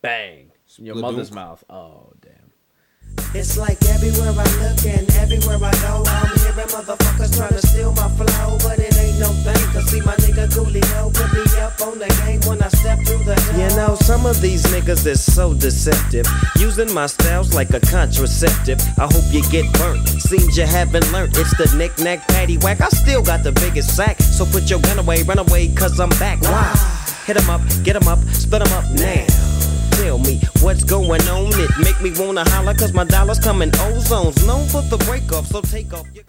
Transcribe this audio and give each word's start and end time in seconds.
Bang. 0.00 0.52
Your 0.76 0.96
mother's 0.96 1.30
dunk. 1.30 1.34
mouth. 1.34 1.64
Oh 1.68 2.12
damn. 2.20 2.34
It's 3.34 3.58
like 3.58 3.82
everywhere 3.86 4.30
I 4.30 4.46
look 4.62 4.86
and 4.86 5.10
everywhere 5.16 5.58
I 5.60 5.72
go, 5.82 6.04
I'm 6.06 6.38
hearing 6.38 6.68
motherfuckers 6.68 7.36
trying 7.36 7.50
to 7.50 7.66
steal 7.66 7.92
my 7.92 8.08
flow, 8.16 8.58
but 8.62 8.78
it 8.78 8.96
ain't 8.96 9.18
no 9.18 9.28
thing, 9.42 9.72
cause 9.72 9.86
see 9.90 10.00
my 10.02 10.14
nigga 10.16 10.46
Coolio 10.48 11.12
put 11.12 11.32
me 11.32 11.42
up 11.60 11.80
on 11.80 11.98
the 11.98 12.06
game 12.24 12.40
when 12.48 12.62
I 12.62 12.68
step 12.68 12.98
through 13.06 13.24
the 13.24 13.34
door. 13.34 13.60
You 13.60 13.68
know, 13.76 13.96
some 13.96 14.24
of 14.24 14.40
these 14.40 14.62
niggas 14.66 15.04
is 15.06 15.20
so 15.20 15.52
deceptive. 15.52 16.26
Using 16.58 16.92
my 16.94 17.06
styles 17.06 17.52
like 17.54 17.70
a 17.70 17.80
contraceptive. 17.80 18.80
I 18.98 19.08
hope 19.10 19.24
you 19.32 19.42
get 19.50 19.70
burnt. 19.74 20.06
Seems 20.08 20.56
you 20.56 20.64
haven't 20.66 21.10
learned. 21.12 21.36
It's 21.36 21.56
the 21.56 21.74
knick-knack 21.76 22.20
paddywhack. 22.28 22.80
I 22.80 22.88
still 22.90 23.22
got 23.22 23.42
the 23.42 23.52
biggest 23.52 23.96
sack. 23.96 24.20
So 24.20 24.46
put 24.46 24.70
your 24.70 24.80
gun 24.80 24.98
away, 25.00 25.22
run 25.24 25.38
away, 25.38 25.74
cause 25.74 25.98
I'm 25.98 26.10
back. 26.20 26.40
Why? 26.42 26.72
Hit 27.26 27.36
'em 27.36 27.50
up, 27.50 27.60
get 27.82 27.96
'em 27.96 28.06
up, 28.06 28.20
split 28.32 28.62
'em 28.62 28.72
up 28.72 28.84
now. 28.92 29.47
Tell 29.98 30.18
me 30.18 30.38
what's 30.60 30.84
going 30.84 31.22
on. 31.22 31.50
It 31.54 31.70
make 31.80 32.00
me 32.00 32.12
wanna 32.16 32.48
holler 32.50 32.72
cause 32.72 32.94
my 32.94 33.02
dollars 33.02 33.40
come 33.40 33.62
in 33.62 33.70
ozones. 33.72 34.46
Known 34.46 34.68
for 34.68 34.80
the 34.82 34.96
break 34.98 35.32
off, 35.32 35.46
so 35.46 35.60
take 35.60 35.92
off 35.92 36.06
your. 36.14 36.22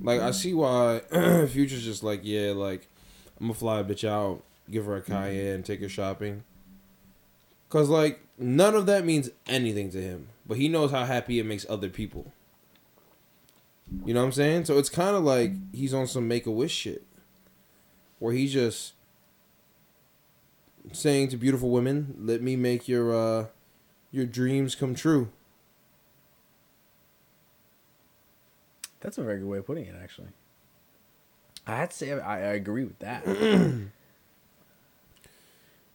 Like 0.00 0.22
I 0.22 0.30
see 0.30 0.54
why 0.54 1.00
Future's 1.50 1.84
just 1.84 2.02
like, 2.02 2.20
yeah, 2.22 2.52
like 2.52 2.88
I'm 3.38 3.48
gonna 3.48 3.54
fly 3.54 3.80
a 3.80 3.84
bitch 3.84 4.08
out, 4.08 4.42
give 4.70 4.86
her 4.86 4.96
a 4.96 5.02
Cayenne, 5.02 5.56
mm-hmm. 5.56 5.62
take 5.64 5.82
her 5.82 5.88
shopping. 5.90 6.44
Cause 7.68 7.90
like 7.90 8.20
none 8.38 8.74
of 8.74 8.86
that 8.86 9.04
means 9.04 9.28
anything 9.46 9.90
to 9.90 10.00
him, 10.00 10.28
but 10.46 10.56
he 10.56 10.68
knows 10.68 10.90
how 10.90 11.04
happy 11.04 11.38
it 11.38 11.44
makes 11.44 11.66
other 11.68 11.90
people. 11.90 12.32
You 14.06 14.14
know 14.14 14.20
what 14.20 14.26
I'm 14.28 14.32
saying? 14.32 14.64
So 14.64 14.78
it's 14.78 14.88
kind 14.88 15.14
of 15.14 15.24
like 15.24 15.52
he's 15.74 15.92
on 15.92 16.06
some 16.06 16.26
make 16.26 16.46
a 16.46 16.50
wish 16.50 16.72
shit, 16.72 17.04
where 18.18 18.32
he 18.32 18.48
just 18.48 18.94
saying 20.92 21.28
to 21.28 21.36
beautiful 21.36 21.70
women, 21.70 22.14
"Let 22.18 22.42
me 22.42 22.56
make 22.56 22.88
your 22.88 23.14
uh 23.14 23.46
your 24.10 24.26
dreams 24.26 24.74
come 24.74 24.94
true." 24.94 25.30
That's 29.00 29.16
a 29.18 29.22
very 29.22 29.38
good 29.38 29.48
way 29.48 29.58
of 29.58 29.66
putting 29.66 29.86
it, 29.86 29.94
actually. 30.00 30.28
I 31.66 31.76
had 31.76 31.90
to 31.90 31.96
say 31.96 32.12
I, 32.12 32.36
I 32.36 32.52
agree 32.52 32.84
with 32.84 32.98
that. 32.98 33.24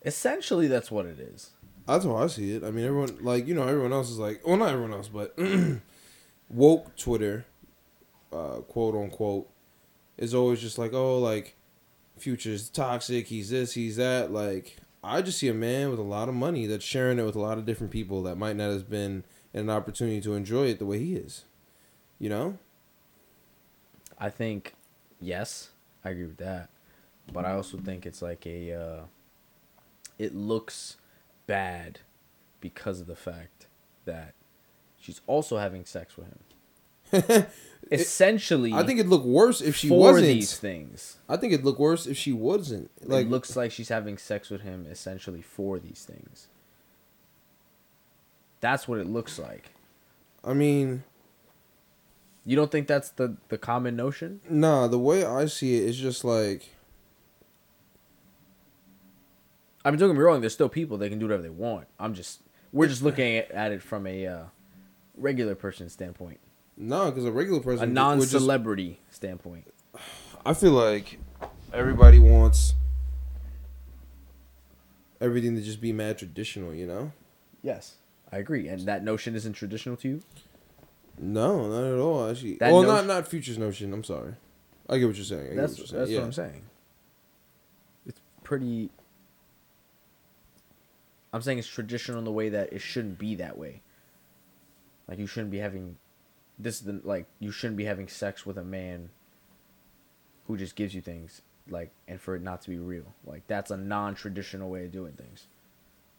Essentially, 0.05 0.67
that's 0.67 0.91
what 0.91 1.05
it 1.05 1.19
is. 1.19 1.51
That's 1.87 2.05
how 2.05 2.15
I 2.15 2.27
see 2.27 2.55
it. 2.55 2.63
I 2.63 2.71
mean, 2.71 2.85
everyone 2.85 3.17
like 3.21 3.47
you 3.47 3.53
know 3.53 3.67
everyone 3.67 3.93
else 3.93 4.09
is 4.09 4.17
like, 4.17 4.45
well, 4.45 4.57
not 4.57 4.69
everyone 4.69 4.93
else, 4.93 5.07
but 5.07 5.37
woke 6.49 6.95
Twitter, 6.95 7.45
uh, 8.31 8.57
quote 8.67 8.95
unquote, 8.95 9.47
is 10.17 10.33
always 10.33 10.61
just 10.61 10.77
like, 10.77 10.93
oh, 10.93 11.19
like 11.19 11.55
Future's 12.17 12.69
toxic. 12.69 13.27
He's 13.27 13.49
this. 13.49 13.73
He's 13.73 13.97
that. 13.97 14.31
Like, 14.31 14.77
I 15.05 15.21
just 15.21 15.37
see 15.37 15.47
a 15.47 15.53
man 15.53 15.91
with 15.91 15.99
a 15.99 16.03
lot 16.03 16.29
of 16.29 16.35
money 16.35 16.65
that's 16.65 16.83
sharing 16.83 17.19
it 17.19 17.23
with 17.23 17.35
a 17.35 17.39
lot 17.39 17.57
of 17.57 17.65
different 17.65 17.91
people 17.91 18.23
that 18.23 18.37
might 18.37 18.55
not 18.55 18.71
have 18.71 18.89
been 18.89 19.23
an 19.53 19.69
opportunity 19.69 20.19
to 20.21 20.33
enjoy 20.33 20.67
it 20.67 20.79
the 20.79 20.85
way 20.85 20.99
he 20.99 21.15
is. 21.15 21.45
You 22.17 22.29
know? 22.29 22.57
I 24.17 24.29
think, 24.29 24.73
yes, 25.21 25.69
I 26.03 26.09
agree 26.09 26.25
with 26.25 26.37
that, 26.37 26.69
but 27.31 27.45
I 27.45 27.51
also 27.51 27.77
think 27.77 28.05
it's 28.05 28.21
like 28.21 28.47
a, 28.47 28.73
uh, 28.73 29.01
it 30.17 30.33
looks 30.33 30.97
bad 31.45 31.99
because 32.61 32.99
of 33.01 33.07
the 33.07 33.15
fact 33.15 33.67
that 34.05 34.33
she's 34.97 35.21
also 35.27 35.57
having 35.57 35.85
sex 35.85 36.15
with 36.17 36.27
him. 36.27 37.45
Essentially, 37.91 38.73
I 38.73 38.83
think 38.83 38.99
it'd 38.99 39.09
look 39.11 39.23
worse 39.23 39.61
if 39.61 39.75
she 39.75 39.89
for 39.89 39.99
wasn't. 39.99 40.25
these 40.27 40.57
things. 40.57 41.17
I 41.29 41.37
think 41.37 41.53
it'd 41.53 41.65
look 41.65 41.77
worse 41.79 42.07
if 42.07 42.17
she 42.17 42.33
wasn't. 42.33 42.89
Like, 43.07 43.27
it 43.27 43.29
looks 43.29 43.55
like 43.55 43.71
she's 43.71 43.89
having 43.89 44.17
sex 44.17 44.49
with 44.49 44.61
him 44.61 44.87
essentially 44.89 45.41
for 45.43 45.77
these 45.77 46.03
things. 46.03 46.47
That's 48.59 48.87
what 48.87 48.97
it 48.99 49.05
looks 49.07 49.37
like. 49.37 49.69
I 50.43 50.53
mean, 50.53 51.03
You 52.43 52.55
don't 52.55 52.71
think 52.71 52.87
that's 52.87 53.09
the 53.09 53.37
the 53.49 53.57
common 53.59 53.95
notion? 53.95 54.41
nah. 54.49 54.87
The 54.87 54.99
way 54.99 55.23
I 55.23 55.45
see 55.45 55.75
it 55.77 55.83
is 55.83 55.97
just 55.97 56.23
like. 56.23 56.69
I 59.83 59.91
mean, 59.91 59.99
don't 59.99 60.09
get 60.09 60.15
me 60.17 60.21
wrong. 60.23 60.41
There's 60.41 60.53
still 60.53 60.69
people 60.69 60.97
that 60.97 61.09
can 61.09 61.19
do 61.19 61.25
whatever 61.25 61.43
they 61.43 61.49
want. 61.49 61.87
I'm 61.99 62.13
just 62.15 62.41
we're 62.73 62.87
just 62.87 63.03
looking 63.03 63.37
at, 63.37 63.51
at 63.51 63.71
it 63.71 63.81
from 63.83 64.07
a 64.07 64.25
uh, 64.25 64.43
regular 65.15 65.53
person 65.55 65.89
standpoint, 65.89 66.39
No, 66.77 67.05
because 67.09 67.25
a 67.25 67.31
regular 67.31 67.59
person, 67.61 67.87
just- 67.87 67.93
non-celebrity 67.93 68.99
standpoint. 69.09 69.71
I 70.45 70.53
feel 70.53 70.71
like 70.71 71.19
everybody 71.73 72.19
wants 72.19 72.73
everything 75.21 75.55
to 75.55 75.61
just 75.61 75.81
be 75.81 75.91
mad 75.93 76.17
traditional, 76.17 76.73
you 76.73 76.85
know? 76.85 77.11
Yes, 77.61 77.95
I 78.31 78.37
agree. 78.37 78.67
And 78.67 78.81
that 78.81 79.03
notion 79.03 79.35
isn't 79.35 79.53
traditional 79.53 79.95
to 79.97 80.07
you. 80.07 80.21
No, 81.17 81.67
not 81.69 81.93
at 81.93 81.99
all. 81.99 82.29
Actually, 82.29 82.55
That 82.55 82.73
well, 82.73 82.83
not 82.83 83.07
not 83.07 83.27
Future's 83.27 83.57
notion. 83.57 83.93
I'm 83.93 84.03
sorry. 84.03 84.33
I 84.89 84.97
get 84.97 85.07
what 85.07 85.15
you're 85.15 85.23
saying. 85.25 85.53
I 85.53 85.55
That's 85.55 85.79
what 85.79 85.87
that's 85.87 85.89
saying. 85.89 85.99
what 86.01 86.09
yeah. 86.09 86.21
I'm 86.21 86.31
saying. 86.33 86.61
It's 88.05 88.19
pretty. 88.43 88.89
I'm 91.31 91.41
saying 91.41 91.57
it's 91.57 91.67
traditional 91.67 92.19
in 92.19 92.25
the 92.25 92.31
way 92.33 92.49
that 92.49 92.73
it 92.73 92.79
shouldn't 92.79 93.17
be 93.17 93.35
that 93.35 93.57
way. 93.57 93.81
Like 95.07 95.17
you 95.17 95.25
shouldn't 95.27 95.51
be 95.51 95.57
having, 95.59 95.97
this 96.57 96.75
is 96.75 96.81
the 96.81 97.01
like 97.03 97.25
you 97.39 97.51
shouldn't 97.51 97.77
be 97.77 97.85
having 97.85 98.07
sex 98.07 98.45
with 98.45 98.57
a 98.57 98.63
man. 98.63 99.09
Who 100.47 100.57
just 100.57 100.75
gives 100.75 100.93
you 100.93 101.01
things 101.01 101.41
like 101.69 101.91
and 102.07 102.21
for 102.21 102.35
it 102.35 102.41
not 102.41 102.61
to 102.61 102.69
be 102.69 102.77
real 102.77 103.13
like 103.25 103.47
that's 103.47 103.71
a 103.71 103.77
non-traditional 103.77 104.69
way 104.69 104.85
of 104.85 104.91
doing 104.91 105.13
things. 105.13 105.47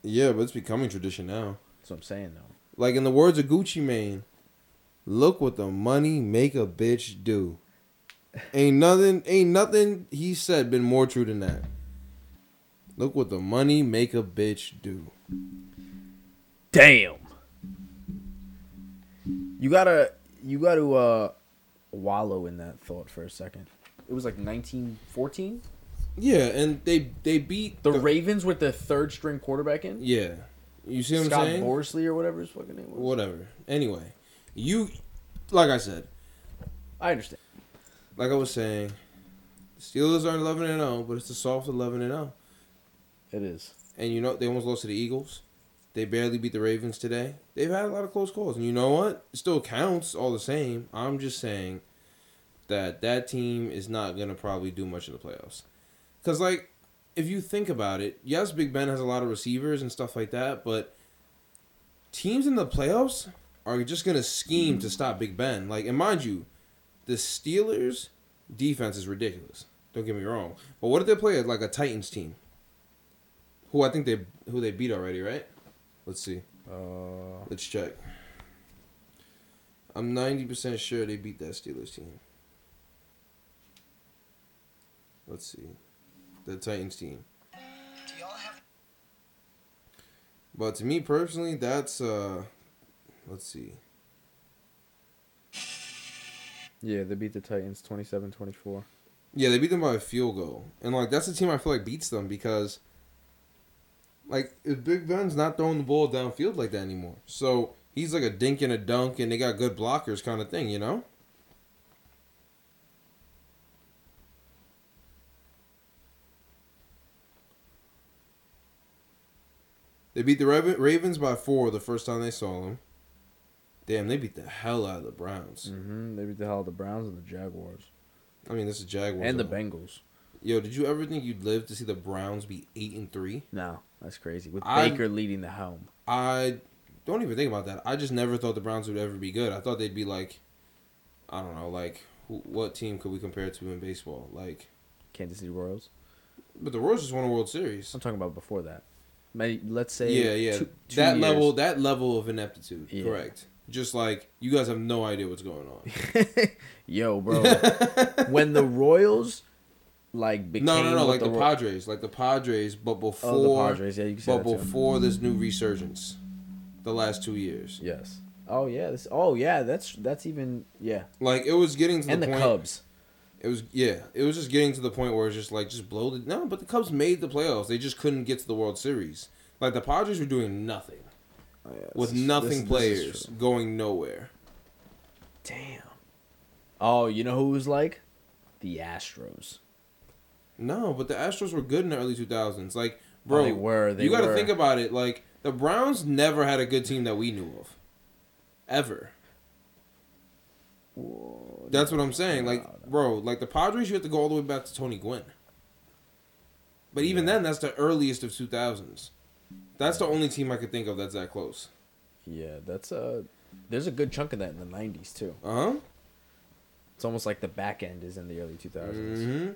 Yeah, 0.03 0.33
but 0.33 0.43
it's 0.43 0.53
becoming 0.53 0.89
tradition 0.89 1.27
now. 1.27 1.59
That's 1.81 1.91
what 1.91 1.97
I'm 1.97 2.03
saying 2.03 2.33
though. 2.35 2.55
Like 2.77 2.95
in 2.95 3.05
the 3.05 3.11
words 3.11 3.39
of 3.39 3.47
Gucci 3.47 3.81
Mane, 3.81 4.25
look 5.07 5.41
what 5.41 5.57
the 5.57 5.69
money 5.69 6.21
make 6.21 6.55
a 6.55 6.67
bitch 6.67 7.23
do. 7.23 7.59
Ain't 8.53 8.77
nothing, 8.77 9.23
ain't 9.27 9.51
nothing 9.51 10.07
he 10.11 10.35
said 10.35 10.71
been 10.71 10.83
more 10.83 11.07
true 11.07 11.25
than 11.25 11.41
that. 11.41 11.63
Look 12.97 13.15
what 13.15 13.31
the 13.31 13.39
money 13.39 13.83
make 13.83 14.15
a 14.15 14.23
bitch 14.23 14.75
do. 14.83 15.11
Damn. 16.73 17.15
You 19.59 19.71
gotta 19.71 20.13
you 20.47 20.59
gotta 20.61 20.93
uh 20.95 21.33
wallow 21.91 22.47
in 22.47 22.57
that 22.59 22.81
thought 22.81 23.11
for 23.11 23.25
a 23.25 23.31
second. 23.31 23.67
It 24.09 24.15
was 24.15 24.25
like 24.25 24.39
1914. 24.39 25.62
Yeah, 26.19 26.47
and 26.47 26.81
they 26.84 27.11
they 27.25 27.39
beat 27.39 27.83
The 27.83 27.93
Ravens 27.93 28.45
with 28.45 28.61
the 28.61 28.73
third 28.73 29.12
string 29.12 29.39
quarterback 29.39 29.85
in. 29.85 29.99
Yeah, 30.01 30.35
you 30.87 31.03
see 31.03 31.19
what 31.19 31.27
Scott 31.27 31.41
I'm 31.41 31.47
saying? 31.47 31.65
Borsley 31.65 32.06
or 32.06 32.15
whatever 32.15 32.41
his 32.41 32.51
fucking 32.51 32.77
name 32.77 32.91
was. 32.91 32.99
Whatever. 33.01 33.49
Anyway, 33.69 34.12
you, 34.55 34.89
like 35.51 35.69
I 35.69 35.77
said, 35.79 36.06
I 37.01 37.11
understand. 37.11 37.41
like 38.17 38.31
I 38.31 38.35
was 38.35 38.51
saying, 38.51 38.93
the 39.77 39.83
Steelers 39.83 40.25
are 40.25 40.37
11 40.37 40.71
and 40.71 40.81
0, 40.81 41.03
but 41.03 41.19
it's 41.19 41.29
a 41.29 41.35
soft 41.35 41.69
11 41.69 42.01
and 42.01 42.11
0. 42.12 42.33
It 43.33 43.43
is. 43.43 43.75
And 43.99 44.12
you 44.12 44.21
know 44.21 44.37
they 44.37 44.47
almost 44.47 44.67
lost 44.67 44.83
to 44.83 44.87
the 44.87 44.95
Eagles. 44.95 45.43
They 45.97 46.05
barely 46.05 46.37
beat 46.37 46.53
the 46.53 46.61
Ravens 46.61 46.99
today. 46.99 47.37
They've 47.55 47.71
had 47.71 47.87
a 47.87 47.89
lot 47.89 48.05
of 48.05 48.12
close 48.12 48.31
calls, 48.31 48.57
and 48.57 48.67
you 48.67 48.71
know 48.71 48.91
what? 48.91 49.25
It 49.33 49.39
still 49.39 49.62
counts 49.62 50.15
all 50.15 50.31
the 50.31 50.39
same. 50.39 50.91
I'm 50.93 51.19
just 51.19 51.39
saying 51.39 51.81
that 52.67 53.01
that 53.01 53.27
team 53.29 53.71
is 53.71 53.89
not 53.89 54.19
gonna 54.19 54.35
probably 54.35 54.71
do 54.71 54.85
much 54.85 55.09
in 55.09 55.15
the 55.15 55.19
playoffs. 55.19 55.62
Cause 56.23 56.39
like, 56.39 56.69
if 57.17 57.29
you 57.29 57.41
think 57.41 57.71
about 57.71 58.03
it, 58.03 58.21
yes, 58.23 58.53
Big 58.53 58.75
Ben 58.75 58.89
has 58.89 59.01
a 59.01 59.06
lot 59.06 59.23
of 59.23 59.31
receivers 59.31 59.81
and 59.81 59.91
stuff 59.91 60.15
like 60.15 60.33
that, 60.33 60.65
but 60.65 60.95
teams 62.12 62.47
in 62.47 62.56
the 62.56 62.67
playoffs 62.67 63.33
are 63.65 63.83
just 63.83 64.05
gonna 64.05 64.23
scheme 64.23 64.79
to 64.81 64.91
stop 64.91 65.19
Big 65.19 65.35
Ben. 65.35 65.67
Like, 65.67 65.87
and 65.87 65.97
mind 65.97 66.27
you, 66.27 66.45
the 67.06 67.15
Steelers' 67.15 68.11
defense 68.55 68.99
is 68.99 69.09
ridiculous. 69.09 69.65
Don't 69.95 70.05
get 70.05 70.15
me 70.15 70.25
wrong, 70.25 70.56
but 70.79 70.89
what 70.89 71.01
if 71.01 71.09
they 71.09 71.17
play 71.17 71.43
like 71.43 71.62
a 71.62 71.69
Titans 71.69 72.11
team? 72.11 72.35
Who 73.73 73.81
I 73.81 73.89
think 73.89 74.05
they 74.05 74.21
who 74.51 74.61
they 74.61 74.73
beat 74.73 74.93
already, 74.93 75.23
right? 75.23 75.47
Let's 76.06 76.22
see. 76.22 76.43
Uh, 76.70 77.44
Let's 77.50 77.64
check. 77.64 77.93
I'm 79.94 80.14
ninety 80.14 80.44
percent 80.44 80.79
sure 80.79 81.05
they 81.06 81.17
beat 81.17 81.38
that 81.41 81.50
Steelers 81.53 81.94
team. 81.94 82.20
Let's 85.26 85.47
see. 85.47 85.69
The 86.44 86.56
Titans 86.56 86.97
team. 86.97 87.25
But 90.58 90.75
to 90.76 90.85
me 90.85 91.00
personally, 91.00 91.55
that's 91.56 92.00
uh 92.00 92.44
let's 93.29 93.47
see. 93.47 93.75
yeah, 96.81 97.03
they 97.03 97.14
beat 97.14 97.32
the 97.32 97.41
Titans 97.41 97.82
27-24. 97.87 98.85
Yeah, 99.35 99.50
they 99.50 99.58
beat 99.58 99.70
them 99.70 99.81
by 99.82 99.94
a 99.94 100.00
field 100.00 100.37
goal. 100.37 100.70
And 100.81 100.94
like 100.94 101.11
that's 101.11 101.26
the 101.26 101.35
team 101.35 101.50
I 101.50 101.58
feel 101.58 101.73
like 101.73 101.85
beats 101.85 102.08
them 102.08 102.26
because 102.29 102.79
like 104.28 104.55
if 104.64 104.82
Big 104.84 105.06
Ben's 105.06 105.37
not 105.37 105.56
throwing 105.56 105.78
the 105.78 105.84
ball 105.84 106.11
downfield 106.11 106.56
like 106.56 106.70
that 106.73 106.78
anymore. 106.78 107.17
So 107.26 107.75
he's 107.94 108.12
like 108.12 108.23
a 108.23 108.31
dink 108.31 108.62
and 108.62 108.73
a 108.73 108.78
dunk 108.78 109.19
and 109.19 109.31
they 109.31 109.38
got 109.38 109.56
good 109.56 109.76
blockers 109.76 110.23
kind 110.23 110.40
of 110.40 110.50
thing, 110.50 110.69
you 110.69 110.78
know? 110.78 111.05
They 120.14 120.23
beat 120.23 120.38
the 120.38 120.46
Ravens 120.46 121.19
by 121.19 121.34
four 121.34 121.70
the 121.70 121.79
first 121.79 122.06
time 122.06 122.22
they 122.22 122.31
saw 122.31 122.62
them. 122.62 122.79
Damn, 123.84 124.08
they 124.08 124.17
beat 124.17 124.34
the 124.34 124.49
hell 124.49 124.87
out 124.87 125.00
of 125.00 125.05
the 125.05 125.11
Browns. 125.12 125.70
Mm-hmm. 125.70 126.17
They 126.17 126.25
beat 126.25 126.38
the 126.38 126.46
hell 126.46 126.55
out 126.55 126.61
of 126.61 126.67
the 126.67 126.72
Browns 126.72 127.06
and 127.06 127.19
the 127.19 127.29
Jaguars 127.31 127.90
I 128.49 128.55
mean, 128.55 128.67
this 128.67 128.79
is 128.79 128.84
Jaguars. 128.87 129.29
and 129.29 129.38
the. 129.38 129.44
Bengals. 129.44 130.00
Yo, 130.43 130.61
did 130.61 130.76
you 130.76 130.87
ever 130.87 131.05
think 131.05 131.25
you'd 131.25 131.44
live 131.44 131.67
to 131.67 131.75
see 131.75 131.84
the 131.84 131.94
Browns 131.94 132.46
be 132.46 132.67
eight 132.76 132.94
and 132.94 133.11
three? 133.11 133.43
No, 133.52 133.81
that's 134.02 134.19
crazy. 134.19 134.50
With 134.50 134.62
I- 134.66 134.88
Baker 134.88 135.08
leading 135.08 135.40
the 135.40 135.50
helm. 135.50 135.88
I 136.08 136.58
don't 137.04 137.22
even 137.22 137.37
think 137.37 137.48
about 137.50 137.66
that. 137.66 137.82
I 137.84 137.96
just 137.96 138.12
never 138.12 138.37
thought 138.37 138.54
the 138.54 138.60
Browns 138.60 138.88
would 138.88 138.96
ever 138.96 139.14
be 139.14 139.32
good. 139.32 139.52
I 139.52 139.60
thought 139.60 139.78
they'd 139.78 139.94
be 139.94 140.04
like, 140.04 140.40
I 141.28 141.40
don't 141.43 141.54
know, 141.56 141.69
like 141.69 142.02
who, 142.28 142.38
what 142.44 142.75
team 142.75 142.98
could 142.98 143.10
we 143.12 143.19
compare 143.19 143.50
to 143.50 143.72
in 143.72 143.78
baseball? 143.81 144.28
Like, 144.32 144.69
Kansas 145.12 145.38
City 145.38 145.50
Royals. 145.50 145.88
but 146.60 146.72
the 146.72 146.81
Royals 146.81 147.00
just 147.02 147.12
won 147.12 147.25
a 147.25 147.28
World 147.28 147.48
Series. 147.48 147.93
I'm 147.94 148.00
talking 148.00 148.16
about 148.16 148.34
before 148.34 148.62
that. 148.62 148.82
Maybe, 149.34 149.60
let's 149.69 149.93
say 149.93 150.12
Yeah, 150.12 150.32
yeah, 150.34 150.58
two- 150.58 150.69
two 150.88 150.96
that 150.96 151.16
years. 151.16 151.22
level, 151.22 151.52
that 151.54 151.81
level 151.81 152.19
of 152.19 152.28
ineptitude. 152.28 152.88
Yeah. 152.90 153.04
Correct. 153.04 153.46
Just 153.69 153.94
like 153.94 154.31
you 154.40 154.50
guys 154.52 154.69
have 154.69 154.78
no 154.78 155.04
idea 155.04 155.26
what's 155.28 155.43
going 155.43 155.66
on. 155.69 156.26
Yo, 156.87 157.20
bro. 157.20 157.43
when 158.28 158.52
the 158.52 158.64
Royals 158.64 159.43
like 160.17 160.51
became 160.53 160.67
no, 160.67 160.83
no, 160.83 160.95
no, 160.95 161.07
like 161.07 161.21
the, 161.21 161.31
Ro- 161.31 161.39
Padres, 161.39 161.87
like 161.87 162.01
the 162.01 162.09
Padres, 162.09 162.75
but 162.77 162.95
before 162.95 163.31
Oh, 163.31 163.43
the 163.67 163.69
Padres. 163.75 163.99
Yeah, 163.99 164.05
you 164.05 164.15
can 164.15 164.23
say 164.23 164.37
but 164.39 164.45
before 164.45 164.99
this 165.01 165.21
new 165.21 165.35
resurgence, 165.35 166.17
the 166.85 166.93
last 166.95 167.23
two 167.23 167.37
years, 167.37 167.81
Yes. 167.83 168.21
Oh 168.49 168.67
yeah. 168.67 168.91
This. 168.93 169.09
Oh 169.11 169.35
yeah. 169.35 169.63
That's 169.65 169.93
that's 169.97 170.25
even 170.25 170.65
yeah. 170.81 171.03
like 171.21 171.47
it 171.47 171.53
was 171.55 171.75
getting 171.75 172.03
to 172.03 172.11
And 172.13 172.23
the 172.23 172.27
the 172.27 172.33
point. 172.33 172.43
Cubs. 172.45 172.83
It 173.41 173.49
was 173.49 173.65
yeah, 173.73 173.99
it 174.15 174.23
was 174.23 174.37
just 174.37 174.51
getting 174.51 174.73
to 174.75 174.81
the 174.81 174.91
point 174.91 175.15
where 175.15 175.27
it's 175.27 175.35
just 175.37 175.51
like 175.53 175.69
just 175.69 175.89
blow 175.89 176.11
the 176.11 176.19
no, 176.29 176.47
but 176.47 176.61
the 176.61 176.65
Cubs 176.65 176.91
made 176.93 177.21
the 177.21 177.29
playoffs. 177.29 177.67
They 177.67 177.77
just 177.79 177.99
couldn't 177.99 178.25
get 178.25 178.39
to 178.39 178.47
the 178.47 178.55
World 178.55 178.79
Series. 178.79 179.29
Like 179.61 179.75
the 179.75 179.81
Padres 179.81 180.21
were 180.21 180.27
doing 180.27 180.65
nothing 180.65 181.01
Oh, 181.69 181.73
yeah, 181.75 181.87
with 181.97 182.11
this 182.11 182.21
is- 182.21 182.25
nothing 182.27 182.49
this- 182.51 182.59
this 182.61 182.69
players 182.69 183.25
true. 183.27 183.35
going 183.35 183.77
nowhere. 183.77 184.31
Damn. 185.43 185.83
Oh, 186.81 187.07
you 187.07 187.25
know 187.25 187.35
who 187.37 187.51
was 187.51 187.67
like? 187.67 188.01
The 188.61 188.79
Astros. 188.79 189.59
No, 190.58 190.93
but 190.94 191.08
the 191.08 191.14
Astros 191.14 191.53
were 191.53 191.62
good 191.62 191.85
in 191.85 191.91
the 191.91 191.99
early 191.99 192.14
2000s. 192.14 192.75
Like, 192.75 193.00
bro, 193.25 193.41
Oh, 193.41 193.44
they 193.44 193.53
were, 193.53 193.94
they 193.94 194.05
you 194.05 194.11
got 194.11 194.23
to 194.23 194.35
think 194.35 194.49
about 194.49 194.79
it. 194.79 194.93
Like, 194.93 195.23
the 195.43 195.53
Browns 195.53 196.05
never 196.05 196.44
had 196.44 196.61
a 196.61 196.67
good 196.67 196.85
team 196.85 197.05
that 197.05 197.17
we 197.17 197.31
knew 197.31 197.53
of, 197.61 197.76
ever. 198.69 199.11
That's 201.69 201.91
what 201.93 202.00
I'm 202.00 202.12
saying. 202.12 202.47
Like, 202.47 202.87
bro, 202.87 203.17
like 203.17 203.41
the 203.41 203.47
Padres, 203.47 203.88
you 203.91 203.94
have 203.94 204.03
to 204.03 204.08
go 204.08 204.19
all 204.19 204.29
the 204.29 204.37
way 204.37 204.41
back 204.41 204.64
to 204.64 204.75
Tony 204.75 204.97
Gwynn. 204.97 205.25
But 206.94 207.05
even 207.05 207.26
then, 207.26 207.43
that's 207.43 207.58
the 207.58 207.75
earliest 207.75 208.23
of 208.23 208.31
2000s. 208.31 209.11
That's 209.76 209.99
the 209.99 210.06
only 210.06 210.31
team 210.31 210.50
I 210.50 210.56
could 210.56 210.73
think 210.73 210.88
of 210.88 210.97
that's 210.97 211.12
that 211.12 211.31
close. 211.31 211.69
Yeah, 212.26 212.56
that's 212.67 212.93
a. 212.93 213.25
There's 213.69 213.87
a 213.87 213.91
good 213.91 214.11
chunk 214.11 214.32
of 214.32 214.38
that 214.38 214.50
in 214.50 214.58
the 214.58 214.64
'90s 214.67 215.14
too. 215.14 215.35
Uh 215.44 215.55
huh. 215.55 215.75
It's 216.94 217.05
almost 217.05 217.26
like 217.26 217.41
the 217.41 217.49
back 217.49 217.82
end 217.82 218.03
is 218.03 218.17
in 218.17 218.26
the 218.26 218.41
early 218.41 218.55
2000s. 218.55 219.25
hmm 219.25 219.49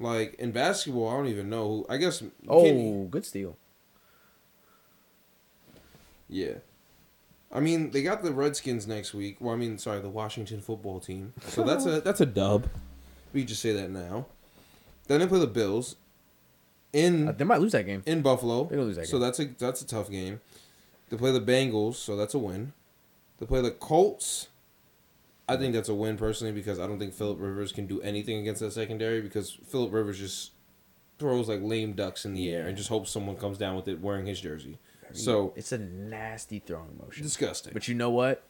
Like 0.00 0.34
in 0.34 0.50
basketball, 0.52 1.08
I 1.08 1.16
don't 1.16 1.28
even 1.28 1.48
know 1.48 1.68
who. 1.68 1.86
I 1.88 1.96
guess. 1.98 2.22
Oh, 2.48 2.64
Kenny- 2.64 3.06
good 3.10 3.24
steal. 3.24 3.56
Yeah. 6.28 6.54
I 7.52 7.60
mean, 7.60 7.90
they 7.90 8.02
got 8.02 8.22
the 8.22 8.32
Redskins 8.32 8.86
next 8.86 9.14
week. 9.14 9.36
Well, 9.40 9.54
I 9.54 9.56
mean, 9.56 9.78
sorry, 9.78 10.00
the 10.00 10.08
Washington 10.08 10.60
football 10.60 10.98
team. 10.98 11.32
So 11.48 11.62
that's 11.62 11.86
a 11.86 12.00
that's 12.04 12.20
a 12.20 12.26
dub. 12.26 12.66
We 13.32 13.44
just 13.44 13.62
say 13.62 13.72
that 13.72 13.90
now. 13.90 14.26
Then 15.06 15.20
they 15.20 15.26
play 15.26 15.38
the 15.40 15.46
Bills 15.46 15.96
in 16.92 17.28
Uh, 17.28 17.32
they 17.32 17.44
might 17.44 17.60
lose 17.60 17.72
that 17.72 17.84
game. 17.86 18.02
in 18.06 18.22
Buffalo. 18.22 18.64
They're 18.64 18.78
gonna 18.78 18.86
lose 18.88 18.96
that 18.96 19.06
So 19.06 19.18
that's 19.18 19.38
a 19.38 19.44
that's 19.44 19.82
a 19.82 19.86
tough 19.86 20.10
game. 20.10 20.40
They 21.10 21.16
play 21.16 21.30
the 21.30 21.40
Bengals, 21.40 21.94
so 21.96 22.16
that's 22.16 22.34
a 22.34 22.38
win. 22.38 22.72
They 23.38 23.46
play 23.46 23.60
the 23.60 23.70
Colts. 23.70 24.48
I 25.48 25.56
think 25.56 25.74
that's 25.74 25.88
a 25.88 25.94
win 25.94 26.16
personally 26.16 26.52
because 26.52 26.78
I 26.80 26.86
don't 26.86 26.98
think 26.98 27.12
Philip 27.14 27.38
Rivers 27.40 27.70
can 27.72 27.86
do 27.86 28.00
anything 28.00 28.38
against 28.38 28.60
that 28.60 28.72
secondary 28.72 29.20
because 29.20 29.50
Philip 29.68 29.92
Rivers 29.92 30.18
just 30.18 30.52
throws 31.18 31.48
like 31.48 31.60
lame 31.62 31.92
ducks 31.92 32.24
in 32.24 32.34
the 32.34 32.50
air 32.52 32.66
and 32.66 32.76
just 32.76 32.88
hopes 32.88 33.10
someone 33.10 33.36
comes 33.36 33.58
down 33.58 33.76
with 33.76 33.86
it 33.88 34.00
wearing 34.00 34.26
his 34.26 34.40
jersey. 34.40 34.78
So 35.12 35.52
it's 35.54 35.70
a 35.70 35.78
nasty 35.78 36.58
throwing 36.58 36.98
motion. 37.00 37.22
disgusting. 37.22 37.72
But 37.72 37.86
you 37.88 37.94
know 37.94 38.10
what? 38.10 38.42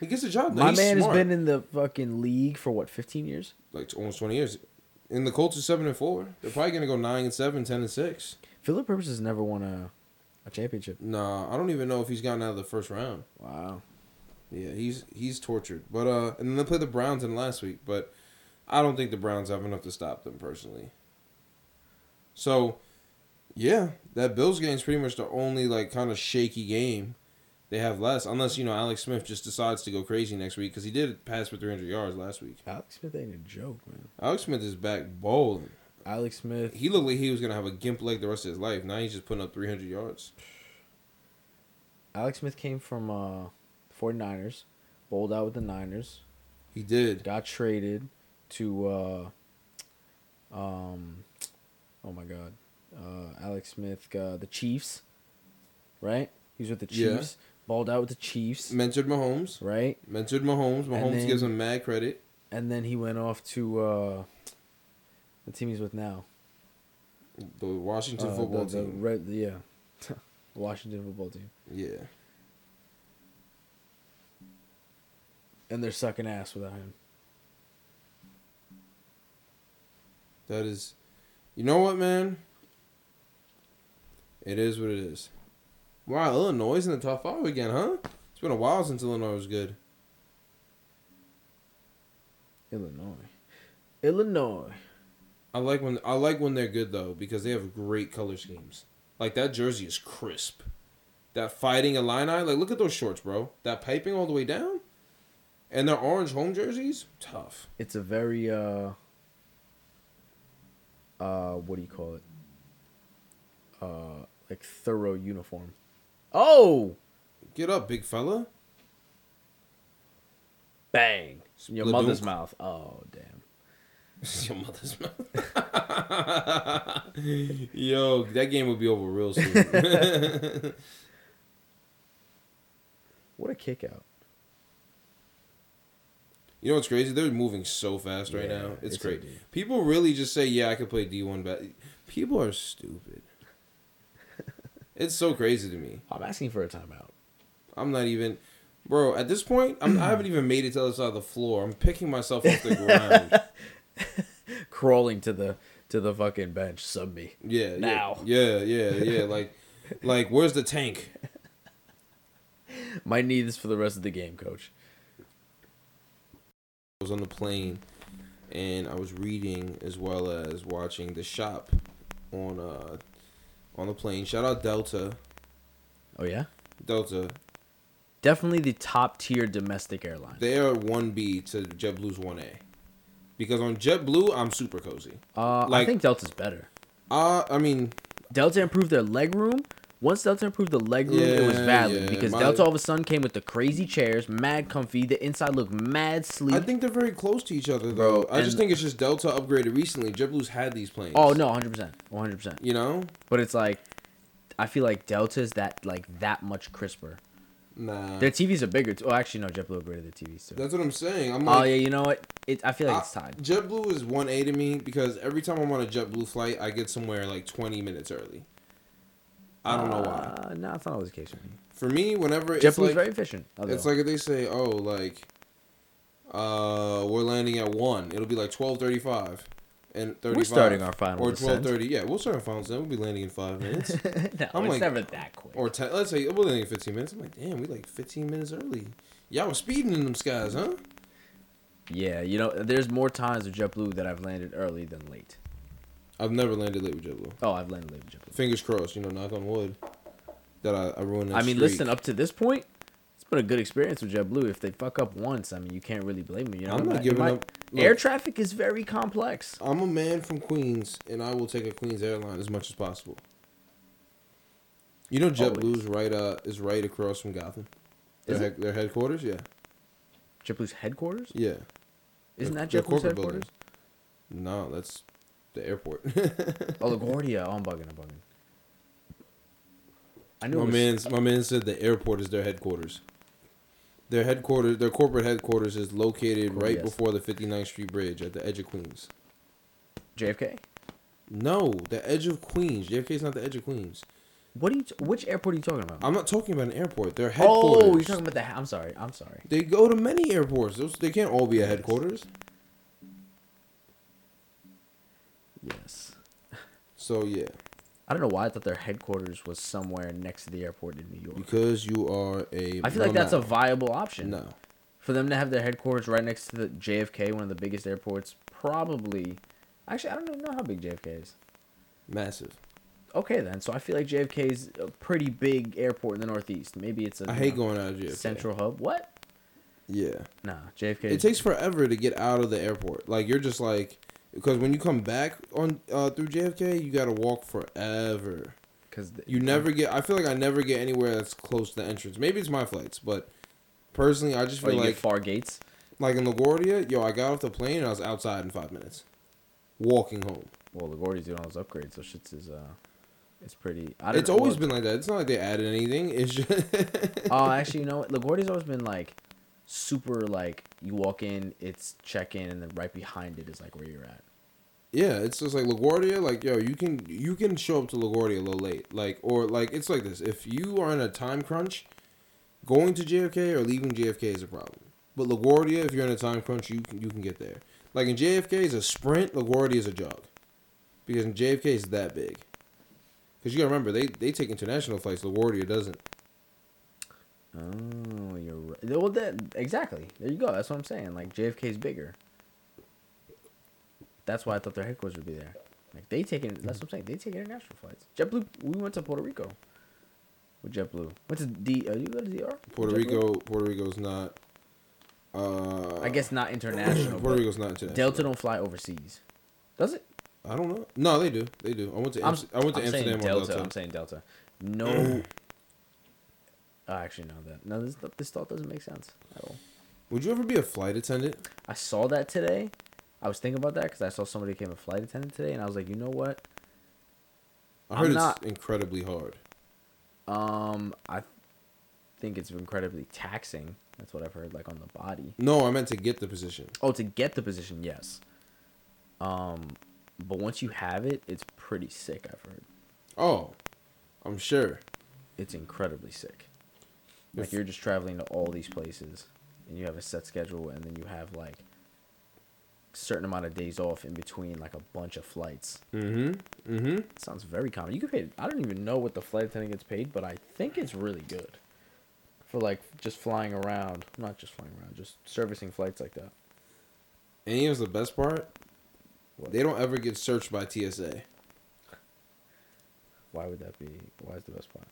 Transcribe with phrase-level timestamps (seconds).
[0.00, 0.54] He gets a job.
[0.54, 1.14] My He's man smart.
[1.16, 3.52] has been in the fucking league for what, 15 years?
[3.72, 4.56] like almost twenty years.
[5.10, 6.28] And the Colts are seven and four.
[6.40, 8.36] They're probably gonna go nine and seven, 10 and six.
[8.62, 9.90] Philip Rivers has never won a,
[10.46, 10.98] a championship.
[11.00, 13.24] Nah, I don't even know if he's gotten out of the first round.
[13.38, 13.82] Wow.
[14.50, 15.84] Yeah, he's he's tortured.
[15.90, 17.78] But uh, and then they played the Browns in last week.
[17.84, 18.12] But
[18.66, 20.90] I don't think the Browns have enough to stop them personally.
[22.34, 22.78] So,
[23.54, 27.16] yeah, that Bills game is pretty much the only like kind of shaky game
[27.70, 30.72] they have less, unless you know Alex Smith just decides to go crazy next week
[30.72, 32.56] because he did pass for three hundred yards last week.
[32.66, 34.08] Alex Smith ain't a joke, man.
[34.20, 35.70] Alex Smith is back bowling.
[36.06, 36.72] Alex Smith.
[36.72, 38.84] He looked like he was gonna have a gimp leg the rest of his life.
[38.84, 40.32] Now he's just putting up 300 yards.
[42.14, 43.48] Alex Smith came from uh,
[43.98, 44.64] 49ers,
[45.10, 46.20] bowled out with the Niners,
[46.74, 47.24] He did.
[47.24, 48.08] got traded
[48.50, 49.30] to, uh,
[50.52, 51.24] um,
[52.04, 52.52] oh my God,
[52.96, 55.02] uh, Alex Smith, uh, the Chiefs,
[56.00, 56.30] right?
[56.56, 57.16] He's with the Yeah.
[57.18, 57.36] Chiefs,
[57.66, 59.60] balled out with the Chiefs, Mentored Mahomes.
[59.62, 59.98] right?
[60.10, 60.84] Mentored Mahomes.
[60.84, 62.22] Mahomes then- gives him mad credit.
[62.50, 64.24] And then he went off to uh,
[65.44, 66.24] the team he's with now.
[67.60, 69.00] The Washington Uh, football the, the team.
[69.02, 69.56] Red, yeah,
[70.54, 72.06] Washington football team, yeah.
[75.70, 76.94] And they're sucking ass without him.
[80.48, 80.94] That is.
[81.54, 82.38] You know what, man?
[84.42, 85.28] It is what it is.
[86.06, 87.96] Wow, Illinois is in the top five again, huh?
[88.32, 89.76] It's been a while since Illinois was good.
[92.72, 93.28] Illinois,
[94.02, 94.72] Illinois.
[95.52, 98.84] I like when I like when they're good though because they have great color schemes.
[99.18, 100.62] Like that jersey is crisp.
[101.34, 103.50] That fighting Illini, like look at those shorts, bro.
[103.64, 104.80] That piping all the way down,
[105.70, 107.68] and their orange home jerseys, tough.
[107.78, 108.90] It's a very uh,
[111.20, 112.22] uh, what do you call it?
[113.80, 115.74] Uh, like thorough uniform.
[116.32, 116.96] Oh,
[117.54, 118.46] Get up, big fella.
[120.92, 121.42] bang!
[121.66, 122.54] Your mother's mouth.
[122.60, 123.42] Oh, damn.
[124.42, 125.12] Your mother's mouth.
[127.72, 130.74] Yo, that game would be over real soon.
[133.36, 134.04] What a kick out.
[136.60, 137.12] You know what's crazy?
[137.12, 138.70] They're moving so fast right Yeah, now.
[138.82, 139.20] It's, it's great.
[139.22, 139.40] indeed.
[139.52, 141.62] People really just say, "Yeah, I could play D one." But
[142.06, 143.22] people are stupid.
[144.96, 146.00] it's so crazy to me.
[146.10, 147.10] I'm asking for a timeout.
[147.76, 148.38] I'm not even,
[148.88, 149.14] bro.
[149.14, 151.22] At this point, I'm, I haven't even made it to the other side of the
[151.22, 151.62] floor.
[151.64, 153.40] I'm picking myself off the ground.
[154.70, 155.56] Crawling to the
[155.90, 156.84] to the fucking bench.
[156.84, 157.34] Sub me.
[157.42, 158.18] Yeah, Now.
[158.24, 159.22] Yeah, yeah, yeah, yeah.
[159.24, 159.54] Like
[160.02, 161.12] Like, where's the tank?
[163.04, 164.70] Might need this for the rest of the game, coach.
[167.08, 167.78] Was on the plane,
[168.52, 171.70] and I was reading as well as watching the shop
[172.32, 172.98] on uh
[173.78, 174.26] on the plane.
[174.26, 175.12] Shout out Delta.
[176.18, 176.44] Oh yeah,
[176.84, 177.30] Delta.
[178.20, 180.36] definitely the top tier domestic airline.
[180.38, 182.58] They are one B to JetBlue's one A.
[183.38, 185.12] Because on JetBlue, I'm super cozy.
[185.34, 186.68] Uh, like, I think Delta's better.
[187.10, 187.94] Uh, I mean,
[188.34, 189.62] Delta improved their leg room.
[190.00, 192.74] Once Delta improved the leg room, it was valid yeah, because my- Delta all of
[192.74, 195.04] a sudden came with the crazy chairs, mad comfy.
[195.04, 196.54] The inside looked mad sleek.
[196.54, 198.22] I think they're very close to each other, though.
[198.22, 200.12] Bro, I just think it's just Delta upgraded recently.
[200.12, 201.14] JetBlue's had these planes.
[201.16, 202.60] oh no, hundred percent, one hundred percent.
[202.62, 203.02] You know?
[203.28, 203.80] But it's like,
[204.56, 207.18] I feel like Delta's that like that much crisper.
[207.76, 208.18] Nah.
[208.18, 208.92] Their TVs are bigger.
[208.94, 209.04] Too.
[209.06, 210.54] Oh, actually, no, JetBlue upgraded their TVs too.
[210.56, 211.32] That's what I'm saying.
[211.32, 212.24] I'm Oh yeah, you know what?
[212.46, 212.60] It.
[212.64, 213.32] I feel like I- it's time.
[213.40, 216.88] JetBlue is 1A to me because every time I'm on a JetBlue flight, I get
[216.90, 218.44] somewhere like 20 minutes early.
[219.64, 220.34] I don't know why.
[220.50, 221.52] Uh, no, it's not always the case for me.
[221.70, 223.46] For me, whenever it's JetBlue's like, very efficient.
[223.58, 223.72] although.
[223.72, 225.22] it's like if they say, "Oh, like,
[226.32, 229.40] uh, we're landing at one," it'll be like 12:35
[229.94, 230.36] and 35.
[230.36, 231.64] We're starting our final or descent.
[231.64, 231.88] 12:30.
[231.90, 232.80] Yeah, we'll start our final descent.
[232.80, 235.54] We'll be landing in five minutes no, I'm it's like- never that quick.
[235.56, 235.92] or 10.
[235.92, 237.12] Let's say we're landing in 15 minutes.
[237.12, 238.86] I'm like, damn, we like 15 minutes early.
[239.30, 240.74] Y'all was speeding in them skies, huh?
[241.90, 245.36] yeah, you know, there's more times with JetBlue that I've landed early than late.
[246.20, 247.32] I've never landed late with JetBlue.
[247.42, 248.34] Oh, I've landed late with JetBlue.
[248.34, 249.76] Fingers crossed, you know, knock on wood.
[250.62, 251.70] That I, I ruined that I mean, streak.
[251.70, 252.64] listen, up to this point,
[253.14, 254.50] it's been a good experience with JetBlue.
[254.50, 256.58] If they fuck up once, I mean, you can't really blame me.
[256.60, 257.52] You know, I'm not It giving might- up.
[257.76, 259.56] Air traffic is very complex.
[259.60, 262.74] I'm a man from Queens, and I will take a Queens airline as much as
[262.74, 263.16] possible.
[265.10, 267.66] You know, JetBlue's right uh is right across from Gotham.
[268.26, 268.60] Their, Is it?
[268.60, 269.36] their headquarters, yeah,
[270.44, 271.30] JetBlue's headquarters?
[271.34, 271.54] yeah.
[272.36, 273.44] Isn't Their- that JetBlue's headquarters?
[274.30, 274.44] building.
[274.44, 275.02] No, that's
[275.54, 276.02] the airport.
[276.80, 277.44] Oh, LaGuardia.
[277.48, 277.88] Oh, I'm bugging.
[277.88, 278.20] I'm bugging.
[280.40, 283.00] I knew my was, man, my man said the airport is their headquarters.
[284.10, 286.84] Their headquarters, their corporate headquarters, is located right yes.
[286.84, 289.08] before the 59th Street Bridge at the edge of Queens.
[290.16, 290.58] JFK.
[291.30, 292.88] No, the edge of Queens.
[292.88, 294.02] JFK is not the edge of Queens.
[294.54, 294.82] What are you?
[294.82, 295.98] T- which airport are you talking about?
[296.02, 297.16] I'm not talking about an airport.
[297.16, 297.84] Their headquarters.
[297.84, 298.56] oh, you're talking about the.
[298.56, 298.92] I'm sorry.
[298.96, 299.40] I'm sorry.
[299.46, 300.76] They go to many airports.
[300.76, 302.24] Those they can't all be at headquarters.
[305.82, 306.12] Yes.
[306.96, 307.46] So yeah,
[308.08, 311.06] I don't know why I thought their headquarters was somewhere next to the airport in
[311.10, 311.36] New York.
[311.36, 312.80] because you are a.
[312.84, 314.30] I feel like that's a viable option.
[314.30, 314.46] no.
[315.00, 317.86] For them to have their headquarters right next to the JFK, one of the biggest
[317.86, 319.38] airports, probably.
[319.88, 321.32] Actually, I don't even know how big JFK is.
[322.08, 322.52] Massive.
[323.14, 323.62] Okay, then.
[323.62, 326.76] So I feel like JFK is a pretty big airport in the Northeast.
[326.76, 328.16] Maybe it's a I hate know, going out of JFK.
[328.16, 328.80] central hub.
[328.80, 329.10] What?
[329.90, 331.04] Yeah, Nah, JFK.
[331.04, 333.08] it takes forever to get out of the airport.
[333.08, 333.96] Like you're just like
[334.38, 338.54] because when you come back on uh, through JFK, you gotta walk forever.
[338.88, 339.92] because You never get.
[339.92, 342.18] I feel like I never get anywhere that's close to the entrance.
[342.18, 343.28] Maybe it's my flights, but
[343.92, 345.60] personally, I just feel like far gates.
[345.98, 348.70] like in LaGuardia, yo, I got off the plane and I was outside in five
[348.72, 349.04] minutes,
[349.78, 350.46] walking home.
[350.72, 352.60] Well, LaGuardia's doing all those upgrades, so shit's is uh,
[353.40, 353.94] it's pretty.
[354.00, 354.94] I don't It's know, always been like that.
[354.96, 356.10] It's not like they added anything.
[356.10, 356.50] It's just
[357.30, 358.10] Oh, actually, you know what?
[358.10, 359.14] LaGuardia's always been like
[359.66, 363.74] super like you walk in, it's check in, and then right behind it is like
[363.76, 364.22] where you're at.
[364.92, 365.18] Yeah.
[365.18, 366.22] It's just like LaGuardia.
[366.22, 368.92] Like yo, you can you can show up to LaGuardia a little late.
[368.92, 370.20] Like or like it's like this.
[370.20, 371.86] If you are in a time crunch,
[372.66, 374.80] going to JFK or leaving JFK is a problem.
[375.16, 377.60] But LaGuardia, if you're in a time crunch, you can you can get there.
[377.94, 379.34] Like in JFK is a sprint.
[379.34, 380.22] LaGuardia is a jog,
[381.06, 382.38] because in JFK is that big.
[383.40, 385.22] Because you gotta remember they they take international flights.
[385.22, 385.96] LaGuardia doesn't.
[387.56, 388.84] Oh, you're right.
[388.84, 390.06] Well, that exactly.
[390.20, 390.52] There you go.
[390.52, 391.14] That's what I'm saying.
[391.14, 392.14] Like JFK is bigger.
[394.28, 395.54] That's why I thought their headquarters would be there.
[395.94, 396.62] Like they take it.
[396.62, 397.04] That's what I'm saying.
[397.04, 398.04] They take international flights.
[398.14, 398.46] JetBlue.
[398.62, 399.50] We went to Puerto Rico.
[400.62, 401.10] With JetBlue.
[401.30, 401.88] Went to D.
[401.88, 402.58] Uh, you go to DR?
[402.76, 403.32] Puerto Rico.
[403.36, 404.38] Puerto Rico's not.
[405.34, 407.18] Uh, I guess not international.
[407.20, 407.94] Puerto Rico's not international.
[407.94, 409.20] Delta don't fly overseas.
[409.78, 410.04] Does it?
[410.46, 410.86] I don't know.
[410.94, 411.46] No, they do.
[411.62, 411.90] They do.
[411.96, 413.46] I went to I'm, I went to I'm Amsterdam Delta.
[413.46, 413.62] Delta.
[413.62, 414.22] I'm saying Delta.
[414.60, 415.22] No.
[416.88, 417.34] oh, actually, no.
[417.46, 417.82] That no.
[417.82, 419.56] This this thought doesn't make sense at all.
[420.10, 421.48] Would you ever be a flight attendant?
[421.66, 422.70] I saw that today.
[423.20, 425.62] I was thinking about that because I saw somebody became a flight attendant today, and
[425.62, 426.40] I was like, you know what?
[427.90, 429.36] I I'm heard it's not- incredibly hard.
[430.28, 431.22] Um, I
[432.20, 433.76] think it's incredibly taxing.
[433.96, 435.34] That's what I've heard, like on the body.
[435.38, 436.68] No, I meant to get the position.
[436.82, 438.20] Oh, to get the position, yes.
[439.20, 439.68] Um,
[440.24, 442.26] but once you have it, it's pretty sick.
[442.32, 442.62] I've heard
[443.16, 443.52] Oh,
[444.24, 444.78] I'm sure.
[445.36, 446.48] it's incredibly sick.
[447.34, 449.24] Like If- you're just traveling to all these places,
[449.68, 451.56] and you have a set schedule, and then you have like
[452.92, 455.78] certain amount of days off in between like a bunch of flights.
[455.94, 456.74] Mm-hmm.
[456.74, 456.96] Mm-hmm.
[457.16, 457.92] Sounds very common.
[457.92, 458.30] You get paid.
[458.38, 461.22] I don't even know what the flight attendant gets paid, but I think it's really
[461.28, 461.58] good
[462.46, 464.04] for like just flying around.
[464.16, 466.30] Not just flying around, just servicing flights like that.
[467.46, 468.48] And here's the best part.
[469.36, 469.52] What?
[469.52, 471.22] They don't ever get searched by TSA.
[473.32, 473.88] Why would that be?
[474.24, 474.86] Why is the best part?